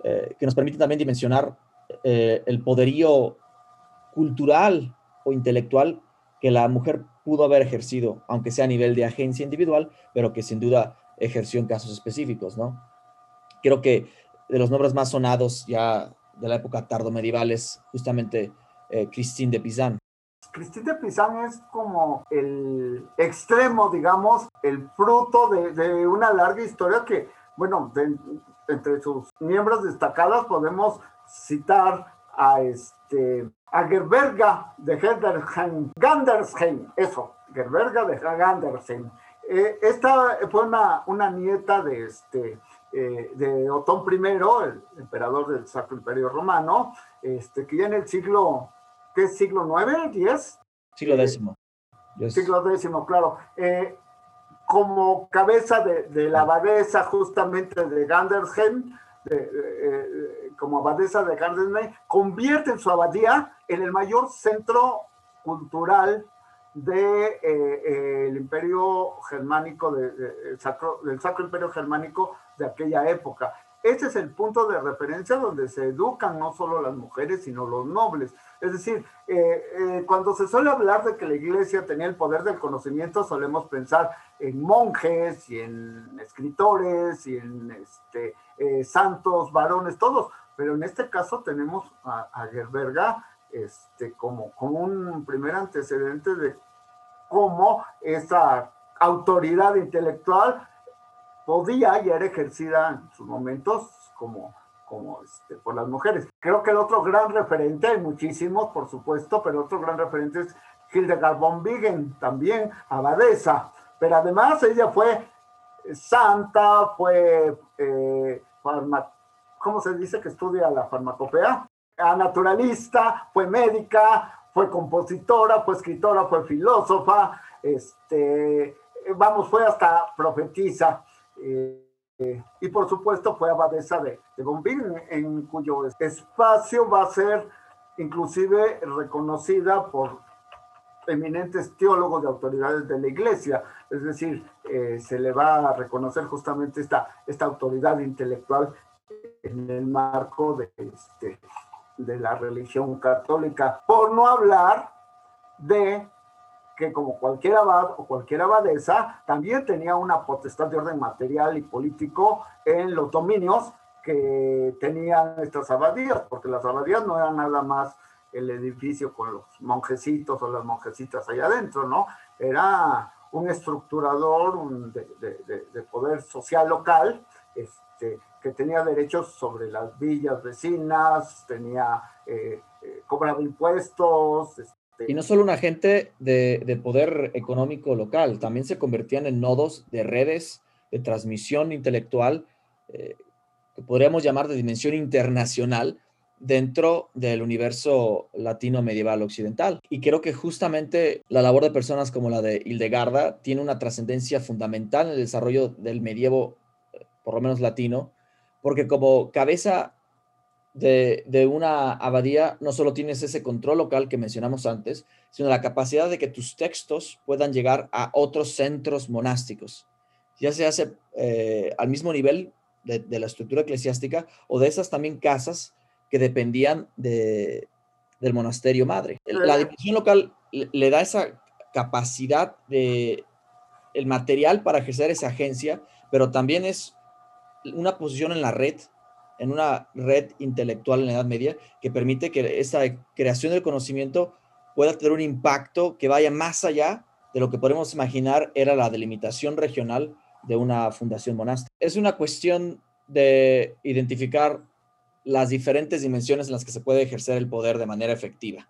eh, 0.03 0.35
que 0.39 0.45
nos 0.45 0.55
permite 0.55 0.77
también 0.77 0.99
dimensionar 0.99 1.57
eh, 2.03 2.41
el 2.45 2.63
poderío 2.63 3.37
cultural 4.13 4.95
o 5.25 5.33
intelectual 5.33 6.01
que 6.39 6.51
la 6.51 6.67
mujer 6.67 7.03
pudo 7.23 7.43
haber 7.43 7.61
ejercido, 7.61 8.23
aunque 8.27 8.51
sea 8.51 8.65
a 8.65 8.69
nivel 8.69 8.95
de 8.95 9.05
agencia 9.05 9.43
individual, 9.43 9.91
pero 10.13 10.33
que 10.33 10.41
sin 10.41 10.59
duda 10.59 10.97
ejerció 11.17 11.59
en 11.59 11.67
casos 11.67 11.91
específicos, 11.91 12.57
¿no? 12.57 12.81
Creo 13.61 13.81
que 13.81 14.07
de 14.49 14.59
los 14.59 14.71
nombres 14.71 14.93
más 14.93 15.11
sonados 15.11 15.65
ya 15.67 16.13
de 16.41 16.47
la 16.49 16.55
época 16.55 16.87
tardo 16.87 17.11
medieval 17.11 17.51
es 17.51 17.81
justamente 17.91 18.51
eh, 18.89 19.07
Christine 19.09 19.51
de 19.51 19.59
Pizan. 19.59 19.97
Christine 20.51 20.93
de 20.93 20.95
Pizan 20.95 21.45
es 21.45 21.61
como 21.71 22.25
el 22.29 23.07
extremo, 23.17 23.89
digamos, 23.89 24.49
el 24.63 24.89
fruto 24.97 25.49
de, 25.49 25.71
de 25.71 26.07
una 26.07 26.33
larga 26.33 26.63
historia 26.63 27.05
que, 27.05 27.29
bueno, 27.55 27.91
de, 27.93 28.17
entre 28.67 28.99
sus 29.01 29.29
miembros 29.39 29.83
destacados 29.83 30.45
podemos 30.47 30.99
citar 31.27 32.13
a 32.35 32.61
este 32.61 33.49
a 33.71 33.87
Gerberga 33.87 34.73
de 34.77 34.97
Gandersheim, 35.95 36.91
eso, 36.97 37.35
Gerberga 37.53 38.03
de 38.05 38.17
Gandersheim, 38.17 39.09
Eh, 39.49 39.79
esta 39.81 40.37
fue 40.49 40.65
una, 40.65 41.03
una 41.07 41.29
nieta 41.29 41.81
de, 41.81 42.05
este, 42.05 42.59
eh, 42.93 43.31
de 43.35 43.69
Otón 43.69 44.03
I, 44.11 44.15
el 44.15 44.83
emperador 44.97 45.47
del 45.47 45.67
Sacro 45.67 45.97
Imperio 45.97 46.29
Romano, 46.29 46.93
este, 47.21 47.65
que 47.65 47.77
ya 47.77 47.85
en 47.85 47.93
el 47.93 48.07
siglo, 48.07 48.69
¿qué 49.15 49.23
es 49.23 49.37
siglo 49.37 49.65
IX, 49.79 50.11
10? 50.11 50.59
Siglo 50.95 51.15
X. 51.15 51.39
Siglo 52.29 52.71
X, 52.71 52.89
claro. 53.07 53.37
Eh, 53.55 53.97
como 54.67 55.29
cabeza 55.29 55.81
de, 55.81 56.03
de, 56.03 56.29
la 56.29 56.41
abadesa 56.41 57.03
justamente 57.03 57.83
de 57.83 58.05
Gandersheim, 58.05 58.97
como 60.57 60.79
abadesa 60.79 61.23
de 61.23 61.35
Gandersheim, 61.35 61.93
convierte 62.07 62.71
en 62.71 62.79
su 62.79 62.89
abadía 62.89 63.53
en 63.67 63.81
el 63.81 63.91
mayor 63.91 64.29
centro 64.29 65.01
cultural 65.43 66.25
del 66.73 66.95
de, 66.95 67.39
eh, 67.43 68.27
el 68.29 68.37
imperio 68.37 69.19
germánico, 69.29 69.91
de, 69.91 70.57
sacro, 70.57 71.01
del 71.03 71.19
Sacro 71.19 71.45
Imperio 71.45 71.69
Germánico 71.69 72.37
de 72.61 72.67
aquella 72.67 73.09
época. 73.09 73.53
Ese 73.83 74.07
es 74.07 74.15
el 74.15 74.29
punto 74.29 74.67
de 74.67 74.79
referencia 74.79 75.37
donde 75.37 75.67
se 75.67 75.85
educan 75.85 76.37
no 76.37 76.53
solo 76.53 76.83
las 76.83 76.95
mujeres, 76.95 77.43
sino 77.43 77.65
los 77.65 77.87
nobles. 77.87 78.31
Es 78.61 78.73
decir, 78.73 79.03
eh, 79.25 79.63
eh, 79.73 80.03
cuando 80.05 80.35
se 80.35 80.47
suele 80.47 80.69
hablar 80.69 81.03
de 81.03 81.17
que 81.17 81.25
la 81.25 81.33
iglesia 81.33 81.83
tenía 81.83 82.05
el 82.05 82.15
poder 82.15 82.43
del 82.43 82.59
conocimiento, 82.59 83.23
solemos 83.23 83.65
pensar 83.65 84.11
en 84.37 84.61
monjes 84.61 85.49
y 85.49 85.59
en 85.59 86.19
escritores 86.19 87.25
y 87.25 87.37
en 87.37 87.71
este, 87.71 88.35
santos, 88.83 89.51
varones, 89.51 89.97
todos. 89.97 90.31
Pero 90.55 90.75
en 90.75 90.83
este 90.83 91.09
caso 91.09 91.41
tenemos 91.41 91.91
a, 92.03 92.29
a 92.31 92.47
Gerberga 92.47 93.25
este, 93.51 94.13
como, 94.13 94.51
como 94.51 94.79
un 94.79 95.25
primer 95.25 95.55
antecedente 95.55 96.35
de 96.35 96.55
cómo 97.29 97.83
esa 98.01 98.71
autoridad 98.99 99.75
intelectual 99.75 100.67
podía 101.51 102.01
y 102.01 102.09
era 102.09 102.23
ejercida 102.23 102.91
en 102.91 103.11
sus 103.11 103.27
momentos 103.27 103.91
como, 104.17 104.55
como 104.87 105.21
este, 105.21 105.57
por 105.57 105.75
las 105.75 105.85
mujeres. 105.85 106.29
Creo 106.39 106.63
que 106.63 106.71
el 106.71 106.77
otro 106.77 107.03
gran 107.03 107.29
referente, 107.29 107.87
hay 107.87 107.97
muchísimos 107.97 108.69
por 108.69 108.87
supuesto, 108.87 109.43
pero 109.43 109.65
otro 109.65 109.81
gran 109.81 109.97
referente 109.97 110.39
es 110.39 110.55
Hildegard 110.93 111.37
von 111.37 111.61
Bingen, 111.61 112.17
también 112.21 112.71
abadesa, 112.87 113.69
pero 113.99 114.15
además 114.15 114.63
ella 114.63 114.87
fue 114.91 115.27
santa, 115.93 116.87
fue, 116.95 117.59
eh, 117.77 118.43
¿cómo 119.57 119.81
se 119.81 119.93
dice 119.95 120.21
que 120.21 120.29
estudia 120.29 120.69
la 120.69 120.85
farmacopea? 120.85 121.67
naturalista, 122.17 123.27
fue 123.33 123.45
médica, 123.45 124.47
fue 124.53 124.69
compositora, 124.69 125.63
fue 125.63 125.73
escritora, 125.73 126.27
fue 126.27 126.45
filósofa, 126.45 127.41
este, 127.61 128.77
vamos, 129.17 129.49
fue 129.49 129.65
hasta 129.65 130.13
profetisa. 130.15 131.03
Eh, 131.37 131.87
y 132.59 132.69
por 132.69 132.87
supuesto 132.87 133.35
fue 133.35 133.49
abadesa 133.49 133.99
de, 133.99 134.19
de 134.37 134.43
Bombín, 134.43 134.93
en 135.09 135.47
cuyo 135.47 135.85
espacio 135.85 136.87
va 136.87 137.03
a 137.03 137.09
ser 137.09 137.47
inclusive 137.97 138.79
reconocida 138.81 139.87
por 139.87 140.19
eminentes 141.07 141.75
teólogos 141.77 142.21
de 142.21 142.27
autoridades 142.27 142.87
de 142.87 142.99
la 142.99 143.07
iglesia, 143.07 143.63
es 143.89 144.03
decir, 144.03 144.45
eh, 144.69 144.99
se 144.99 145.19
le 145.19 145.31
va 145.31 145.69
a 145.69 145.73
reconocer 145.73 146.25
justamente 146.25 146.81
esta, 146.81 147.23
esta 147.25 147.45
autoridad 147.45 147.99
intelectual 147.99 148.73
en 149.43 149.69
el 149.69 149.87
marco 149.87 150.53
de, 150.53 150.71
este, 150.77 151.39
de 151.97 152.17
la 152.17 152.35
religión 152.35 152.99
católica, 152.99 153.81
por 153.85 154.13
no 154.13 154.27
hablar 154.27 154.93
de 155.57 156.07
que 156.81 156.91
como 156.91 157.19
cualquier 157.19 157.57
abad 157.57 157.91
o 157.97 158.07
cualquier 158.07 158.41
abadesa, 158.41 159.21
también 159.27 159.65
tenía 159.65 159.95
una 159.95 160.25
potestad 160.25 160.65
de 160.67 160.77
orden 160.77 160.99
material 160.99 161.55
y 161.55 161.61
político 161.61 162.43
en 162.65 162.95
los 162.95 163.11
dominios 163.11 163.71
que 164.03 164.75
tenían 164.79 165.35
estas 165.43 165.69
abadías, 165.69 166.23
porque 166.27 166.49
las 166.49 166.65
abadías 166.65 167.05
no 167.05 167.19
eran 167.19 167.35
nada 167.37 167.61
más 167.61 167.95
el 168.31 168.49
edificio 168.49 169.13
con 169.13 169.31
los 169.31 169.43
monjecitos 169.59 170.41
o 170.41 170.51
las 170.51 170.65
monjecitas 170.65 171.29
allá 171.29 171.45
adentro, 171.45 171.87
¿no? 171.87 172.07
Era 172.39 173.13
un 173.31 173.47
estructurador 173.47 174.91
de, 174.91 175.07
de, 175.71 175.81
poder 175.83 176.23
social 176.23 176.67
local, 176.67 177.23
este, 177.53 178.19
que 178.41 178.51
tenía 178.51 178.83
derechos 178.83 179.33
sobre 179.33 179.69
las 179.69 179.97
villas 179.99 180.41
vecinas, 180.41 181.45
tenía, 181.45 182.01
eh, 182.25 182.63
eh 182.81 183.03
cobrado 183.05 183.41
impuestos. 183.41 184.55
Este. 185.01 185.11
Y 185.11 185.15
no 185.15 185.23
solo 185.23 185.43
un 185.43 185.49
agente 185.49 186.11
de, 186.19 186.79
poder 186.83 187.31
económico 187.33 187.95
local, 187.95 188.39
también 188.39 188.65
se 188.65 188.77
convertían 188.77 189.25
en 189.25 189.39
nodos 189.39 189.85
de 189.91 190.03
redes 190.03 190.61
de 190.91 190.99
transmisión 190.99 191.71
intelectual, 191.71 192.45
eh, 192.89 193.15
que 193.75 193.81
podríamos 193.81 194.23
llamar 194.23 194.47
de 194.47 194.55
dimensión 194.55 194.93
internacional, 194.93 195.99
dentro 196.41 197.11
del 197.13 197.41
universo 197.41 198.29
latino 198.33 198.81
medieval 198.81 199.21
occidental. 199.21 199.79
Y 199.89 200.01
creo 200.01 200.21
que 200.21 200.33
justamente 200.33 201.21
la 201.29 201.41
labor 201.41 201.63
de 201.63 201.71
personas 201.71 202.11
como 202.11 202.29
la 202.29 202.41
de 202.41 202.61
Hildegarda 202.65 203.41
tiene 203.41 203.61
una 203.61 203.79
trascendencia 203.79 204.39
fundamental 204.39 205.07
en 205.07 205.13
el 205.13 205.19
desarrollo 205.19 205.69
del 205.69 206.01
medievo, 206.01 206.57
eh, 206.93 207.05
por 207.23 207.35
lo 207.35 207.41
menos 207.41 207.59
latino, 207.59 208.11
porque 208.61 208.87
como 208.87 209.31
cabeza 209.31 209.93
de, 210.73 211.49
una 211.51 211.91
abadía 211.93 212.57
no 212.61 212.71
solo 212.71 212.93
tienes 212.93 213.21
ese 213.23 213.43
control 213.43 213.77
local 213.77 214.07
que 214.07 214.17
mencionamos 214.17 214.65
antes, 214.65 215.05
sino 215.29 215.49
la 215.49 215.61
capacidad 215.61 216.09
de 216.09 216.17
que 216.17 216.27
tus 216.27 216.55
textos 216.55 217.19
puedan 217.25 217.53
llegar 217.53 217.89
a 217.91 218.09
otros 218.13 218.53
centros 218.55 219.09
monásticos, 219.09 219.87
ya 220.39 220.51
se 220.51 220.65
hace 220.65 220.93
eh, 221.15 221.73
al 221.77 221.89
mismo 221.89 222.11
nivel 222.11 222.51
de, 222.83 223.19
la 223.19 223.27
estructura 223.27 223.61
eclesiástica 223.61 224.25
o 224.47 224.59
de 224.59 224.67
esas 224.67 224.89
también 224.89 225.19
casas 225.19 225.75
que 226.09 226.17
dependían 226.17 226.89
de, 226.95 227.67
del 228.19 228.33
monasterio 228.33 228.85
madre. 228.85 229.19
La 229.25 229.57
dimensión 229.57 229.95
local 229.95 230.33
le, 230.51 230.89
da 230.89 231.01
esa 231.01 231.41
capacidad 231.73 232.55
de 232.67 233.23
el 233.93 234.05
material 234.05 234.63
para 234.63 234.79
ejercer 234.79 235.11
esa 235.11 235.27
agencia, 235.27 235.81
pero 236.11 236.31
también 236.31 236.65
es 236.65 236.95
una 237.73 237.97
posición 237.97 238.31
en 238.31 238.41
la 238.41 238.51
red, 238.51 238.79
en 239.41 239.51
una 239.51 239.89
red 239.95 240.33
intelectual 240.37 240.99
en 240.99 241.07
la 241.07 241.13
Edad 241.13 241.25
Media, 241.25 241.57
que 241.81 241.89
permite 241.89 242.29
que 242.31 242.59
esa 242.59 242.81
creación 243.15 243.51
del 243.51 243.63
conocimiento 243.63 244.35
pueda 244.75 244.93
tener 244.93 245.11
un 245.11 245.19
impacto 245.19 245.97
que 245.97 246.07
vaya 246.07 246.29
más 246.29 246.63
allá 246.63 247.05
de 247.33 247.39
lo 247.39 247.49
que 247.49 247.57
podemos 247.57 247.91
imaginar 247.95 248.51
era 248.53 248.75
la 248.75 248.91
delimitación 248.91 249.57
regional 249.57 250.15
de 250.43 250.55
una 250.57 250.91
fundación 250.91 251.35
monástica. 251.35 251.73
Es 251.79 251.95
una 251.95 252.17
cuestión 252.17 252.83
de 253.07 253.77
identificar 253.81 254.61
las 255.23 255.49
diferentes 255.49 256.03
dimensiones 256.03 256.45
en 256.45 256.53
las 256.53 256.63
que 256.63 256.71
se 256.71 256.81
puede 256.81 257.01
ejercer 257.01 257.37
el 257.37 257.49
poder 257.49 257.79
de 257.79 257.87
manera 257.87 258.13
efectiva. 258.13 258.69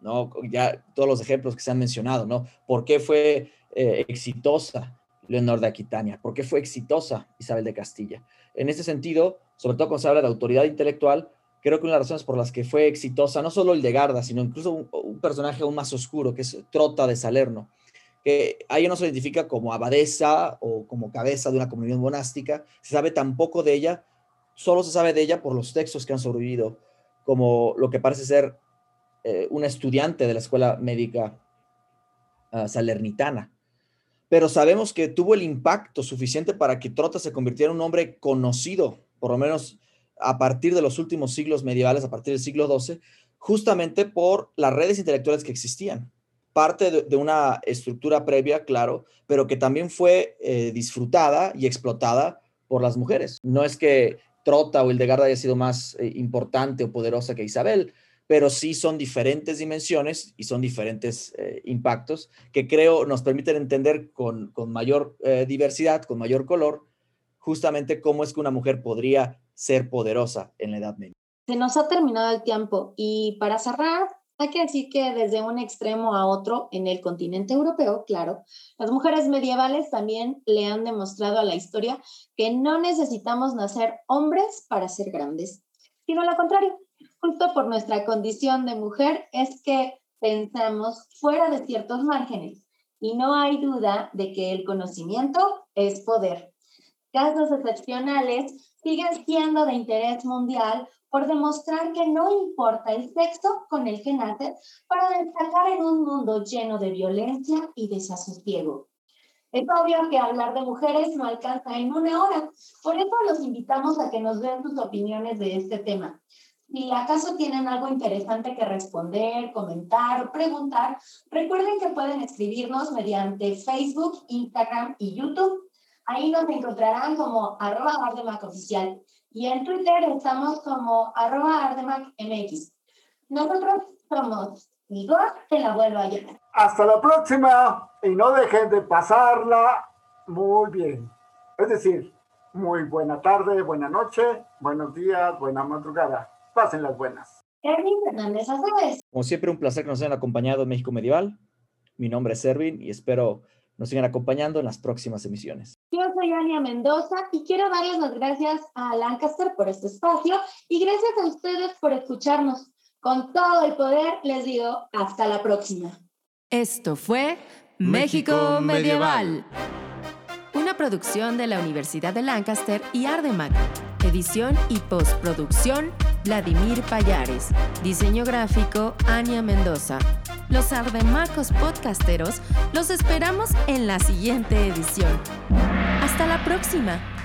¿no? 0.00 0.32
Ya 0.50 0.84
todos 0.94 1.08
los 1.08 1.20
ejemplos 1.20 1.54
que 1.54 1.62
se 1.62 1.70
han 1.70 1.78
mencionado, 1.78 2.26
¿no? 2.26 2.44
¿Por 2.66 2.84
qué 2.84 2.98
fue 2.98 3.52
eh, 3.72 4.04
exitosa 4.08 4.98
Leonor 5.28 5.60
de 5.60 5.66
Aquitania, 5.66 6.18
porque 6.22 6.42
fue 6.42 6.58
exitosa 6.58 7.28
Isabel 7.38 7.64
de 7.64 7.74
Castilla. 7.74 8.22
En 8.54 8.68
ese 8.68 8.82
sentido, 8.82 9.38
sobre 9.56 9.76
todo 9.76 9.88
cuando 9.88 10.02
se 10.02 10.08
habla 10.08 10.22
de 10.22 10.28
autoridad 10.28 10.64
intelectual, 10.64 11.30
creo 11.62 11.78
que 11.78 11.84
una 11.84 11.94
de 11.94 11.98
las 11.98 12.06
razones 12.06 12.24
por 12.24 12.36
las 12.36 12.52
que 12.52 12.64
fue 12.64 12.86
exitosa, 12.86 13.42
no 13.42 13.50
solo 13.50 13.72
el 13.72 13.82
de 13.82 13.92
Garda, 13.92 14.22
sino 14.22 14.42
incluso 14.42 14.70
un, 14.70 15.20
personaje 15.20 15.62
aún 15.62 15.74
más 15.74 15.92
oscuro, 15.92 16.34
que 16.34 16.42
es 16.42 16.58
Trota 16.70 17.06
de 17.06 17.16
Salerno, 17.16 17.68
que 18.24 18.58
ahí 18.68 18.86
no 18.86 18.96
se 18.96 19.04
identifica 19.04 19.48
como 19.48 19.72
abadesa 19.72 20.58
o 20.60 20.86
como 20.86 21.10
cabeza 21.10 21.50
de 21.50 21.56
una 21.56 21.68
comunidad 21.68 21.96
monástica, 21.96 22.64
se 22.82 22.94
sabe 22.94 23.10
tan 23.10 23.36
poco 23.36 23.62
de 23.62 23.72
ella, 23.72 24.04
solo 24.54 24.82
se 24.82 24.92
sabe 24.92 25.12
de 25.12 25.22
ella 25.22 25.42
por 25.42 25.54
los 25.54 25.72
textos 25.72 26.06
que 26.06 26.12
han 26.12 26.18
sobrevivido, 26.18 26.78
como 27.24 27.74
lo 27.78 27.90
que 27.90 28.00
parece 28.00 28.24
ser 28.24 28.58
eh, 29.24 29.48
una 29.50 29.66
estudiante 29.66 30.26
de 30.26 30.34
la 30.34 30.40
escuela 30.40 30.76
médica 30.80 31.38
ah, 32.52 32.68
salernitana 32.68 33.50
pero 34.28 34.48
sabemos 34.48 34.92
que 34.92 35.08
tuvo 35.08 35.34
el 35.34 35.42
impacto 35.42 36.02
suficiente 36.02 36.54
para 36.54 36.78
que 36.78 36.90
Trota 36.90 37.18
se 37.18 37.32
convirtiera 37.32 37.70
en 37.70 37.76
un 37.76 37.82
hombre 37.82 38.18
conocido, 38.18 38.98
por 39.18 39.30
lo 39.30 39.38
menos 39.38 39.78
a 40.18 40.38
partir 40.38 40.74
de 40.74 40.82
los 40.82 40.98
últimos 40.98 41.34
siglos 41.34 41.62
medievales, 41.62 42.04
a 42.04 42.10
partir 42.10 42.32
del 42.32 42.42
siglo 42.42 42.66
XII, 42.66 43.00
justamente 43.38 44.06
por 44.06 44.52
las 44.56 44.72
redes 44.72 44.98
intelectuales 44.98 45.44
que 45.44 45.52
existían. 45.52 46.10
Parte 46.52 46.90
de, 47.02 47.16
una 47.16 47.60
estructura 47.64 48.24
previa, 48.24 48.64
claro, 48.64 49.04
pero 49.26 49.46
que 49.46 49.56
también 49.56 49.90
fue 49.90 50.36
eh, 50.40 50.72
disfrutada 50.72 51.52
y 51.54 51.66
explotada 51.66 52.40
por 52.66 52.82
las 52.82 52.96
mujeres. 52.96 53.40
No 53.42 53.62
es 53.62 53.76
que 53.76 54.18
Trota 54.44 54.82
o 54.82 54.90
Hildegarda 54.90 55.26
haya 55.26 55.36
sido 55.36 55.54
más 55.54 55.96
eh, 56.00 56.10
importante 56.14 56.84
o 56.84 56.92
poderosa 56.92 57.34
que 57.34 57.44
Isabel, 57.44 57.92
pero 58.26 58.50
sí 58.50 58.74
son 58.74 58.98
diferentes 58.98 59.58
dimensiones 59.58 60.34
y 60.36 60.44
son 60.44 60.60
diferentes 60.60 61.34
eh, 61.38 61.62
impactos 61.64 62.30
que 62.52 62.66
creo 62.66 63.06
nos 63.06 63.22
permiten 63.22 63.56
entender 63.56 64.12
con, 64.12 64.52
mayor 64.68 65.16
eh, 65.20 65.46
diversidad, 65.46 66.02
con 66.02 66.18
mayor 66.18 66.46
color, 66.46 66.86
justamente 67.38 68.00
cómo 68.00 68.24
es 68.24 68.32
que 68.32 68.40
una 68.40 68.50
mujer 68.50 68.82
podría 68.82 69.40
ser 69.54 69.88
poderosa 69.88 70.52
en 70.58 70.72
la 70.72 70.78
Edad 70.78 70.96
Media. 70.96 71.14
Se 71.46 71.56
nos 71.56 71.76
ha 71.76 71.88
terminado 71.88 72.34
el 72.34 72.42
tiempo 72.42 72.94
y 72.96 73.36
para 73.38 73.58
cerrar, 73.58 74.08
Hay 74.38 74.50
que 74.50 74.60
decir 74.60 74.90
que 74.90 75.14
desde 75.14 75.40
un 75.40 75.58
extremo 75.58 76.14
a 76.14 76.26
otro, 76.26 76.68
en 76.70 76.86
el 76.86 77.00
continente 77.00 77.54
europeo, 77.54 78.04
claro, 78.06 78.42
las 78.78 78.90
mujeres 78.90 79.28
medievales 79.28 79.88
también 79.88 80.42
le 80.44 80.66
han 80.66 80.84
demostrado 80.84 81.38
a 81.38 81.44
la 81.44 81.54
historia 81.54 82.02
que 82.36 82.52
no 82.52 82.78
necesitamos 82.78 83.54
nacer 83.54 83.94
hombres 84.08 84.66
para 84.68 84.88
ser 84.88 85.10
grandes, 85.10 85.62
sino 86.04 86.22
lo 86.22 86.36
contrario. 86.36 86.78
Justo 87.20 87.52
por 87.54 87.66
nuestra 87.66 88.04
condición 88.04 88.66
de 88.66 88.74
mujer 88.74 89.26
es 89.32 89.62
que 89.62 89.98
pensamos 90.20 91.08
fuera 91.18 91.50
de 91.50 91.64
ciertos 91.66 92.02
márgenes 92.04 92.64
y 93.00 93.16
no 93.16 93.34
hay 93.34 93.60
duda 93.60 94.10
de 94.12 94.32
que 94.32 94.52
el 94.52 94.64
conocimiento 94.64 95.66
es 95.74 96.00
poder. 96.00 96.52
Casos 97.12 97.50
excepcionales 97.50 98.74
siguen 98.82 99.24
siendo 99.24 99.64
de 99.64 99.74
interés 99.74 100.24
mundial 100.24 100.88
por 101.08 101.26
demostrar 101.26 101.92
que 101.92 102.06
no 102.06 102.30
importa 102.30 102.92
el 102.92 103.12
sexo 103.12 103.66
con 103.70 103.86
el 103.86 104.02
que 104.02 104.16
para 104.86 105.18
destacar 105.18 105.70
en 105.70 105.82
un 105.82 106.04
mundo 106.04 106.44
lleno 106.44 106.78
de 106.78 106.90
violencia 106.90 107.70
y 107.74 107.88
desasosiego. 107.88 108.88
Es 109.52 109.64
obvio 109.80 110.10
que 110.10 110.18
hablar 110.18 110.52
de 110.52 110.60
mujeres 110.60 111.16
no 111.16 111.24
alcanza 111.24 111.78
en 111.78 111.92
una 111.92 112.22
hora, 112.22 112.50
por 112.82 112.96
eso 112.96 113.16
los 113.26 113.42
invitamos 113.42 113.98
a 113.98 114.10
que 114.10 114.20
nos 114.20 114.40
den 114.40 114.62
sus 114.62 114.78
opiniones 114.78 115.38
de 115.38 115.56
este 115.56 115.78
tema. 115.78 116.20
Si 116.68 116.90
acaso 116.92 117.36
tienen 117.36 117.68
algo 117.68 117.88
interesante 117.88 118.56
que 118.56 118.64
responder, 118.64 119.52
comentar 119.52 120.32
preguntar, 120.32 120.98
recuerden 121.30 121.78
que 121.78 121.88
pueden 121.90 122.20
escribirnos 122.22 122.92
mediante 122.92 123.56
Facebook, 123.56 124.24
Instagram 124.28 124.96
y 124.98 125.14
YouTube. 125.14 125.70
Ahí 126.06 126.30
nos 126.30 126.48
encontrarán 126.48 127.16
como 127.16 127.56
arroba 127.60 128.38
oficial 128.42 129.00
y 129.30 129.46
en 129.46 129.64
Twitter 129.64 130.04
estamos 130.16 130.60
como 130.60 131.12
arroba 131.14 131.66
ardemacmx. 131.66 132.72
Nosotros 133.28 133.82
somos 134.08 134.70
Igor 134.88 135.34
de 135.50 135.58
la 135.58 135.74
vuelvo 135.74 135.98
a 135.98 136.08
llevar. 136.08 136.40
Hasta 136.52 136.86
la 136.86 137.00
próxima 137.00 137.90
y 138.02 138.10
no 138.10 138.30
dejen 138.32 138.70
de 138.70 138.82
pasarla 138.82 139.88
muy 140.28 140.70
bien. 140.70 141.10
Es 141.58 141.68
decir, 141.68 142.14
muy 142.52 142.84
buena 142.84 143.20
tarde, 143.20 143.62
buena 143.62 143.88
noche, 143.88 144.44
buenos 144.60 144.94
días, 144.94 145.38
buena 145.38 145.64
madrugada. 145.64 146.35
Pasen 146.56 146.82
las 146.82 146.96
buenas. 146.96 147.44
Erwin 147.62 147.98
Fernández 148.02 148.46
Como 149.10 149.22
siempre, 149.22 149.50
un 149.50 149.58
placer 149.58 149.84
que 149.84 149.90
nos 149.90 150.00
hayan 150.00 150.14
acompañado 150.14 150.62
en 150.62 150.70
México 150.70 150.90
Medieval. 150.90 151.38
Mi 151.98 152.08
nombre 152.08 152.32
es 152.32 152.42
Erwin 152.46 152.80
y 152.80 152.88
espero 152.88 153.42
nos 153.76 153.90
sigan 153.90 154.06
acompañando 154.06 154.58
en 154.58 154.64
las 154.64 154.78
próximas 154.78 155.26
emisiones. 155.26 155.78
Yo 155.90 156.00
soy 156.14 156.32
Ania 156.32 156.60
Mendoza 156.60 157.16
y 157.30 157.44
quiero 157.44 157.68
darles 157.68 157.98
las 157.98 158.14
gracias 158.14 158.62
a 158.74 158.96
Lancaster 158.96 159.52
por 159.54 159.68
este 159.68 159.88
espacio 159.88 160.36
y 160.66 160.82
gracias 160.82 161.12
a 161.22 161.26
ustedes 161.26 161.72
por 161.78 161.92
escucharnos. 161.92 162.72
Con 163.00 163.34
todo 163.34 163.66
el 163.66 163.76
poder 163.76 164.14
les 164.22 164.46
digo 164.46 164.88
hasta 164.94 165.28
la 165.28 165.42
próxima. 165.42 166.00
Esto 166.48 166.96
fue 166.96 167.36
México, 167.76 168.62
Medieval. 168.62 169.44
Una 170.54 170.74
producción 170.74 171.36
de 171.36 171.48
la 171.48 171.60
Universidad 171.60 172.14
de 172.14 172.22
Lancaster 172.22 172.80
y 172.94 173.04
Ardemac. 173.04 173.52
Edición 174.06 174.56
y 174.68 174.78
postproducción 174.78 175.90
Vladimir 176.24 176.80
Payares. 176.82 177.48
Diseño 177.82 178.24
gráfico 178.24 178.94
Ania 179.06 179.42
Mendoza 179.42 179.98
los 180.48 180.72
Ardemacos 180.72 181.52
podcasteros, 181.52 182.40
los 182.72 182.90
esperamos 182.90 183.50
en 183.66 183.86
la 183.86 183.98
siguiente 183.98 184.68
edición. 184.68 185.20
Hasta 186.02 186.26
la 186.26 186.44
próxima. 186.44 187.15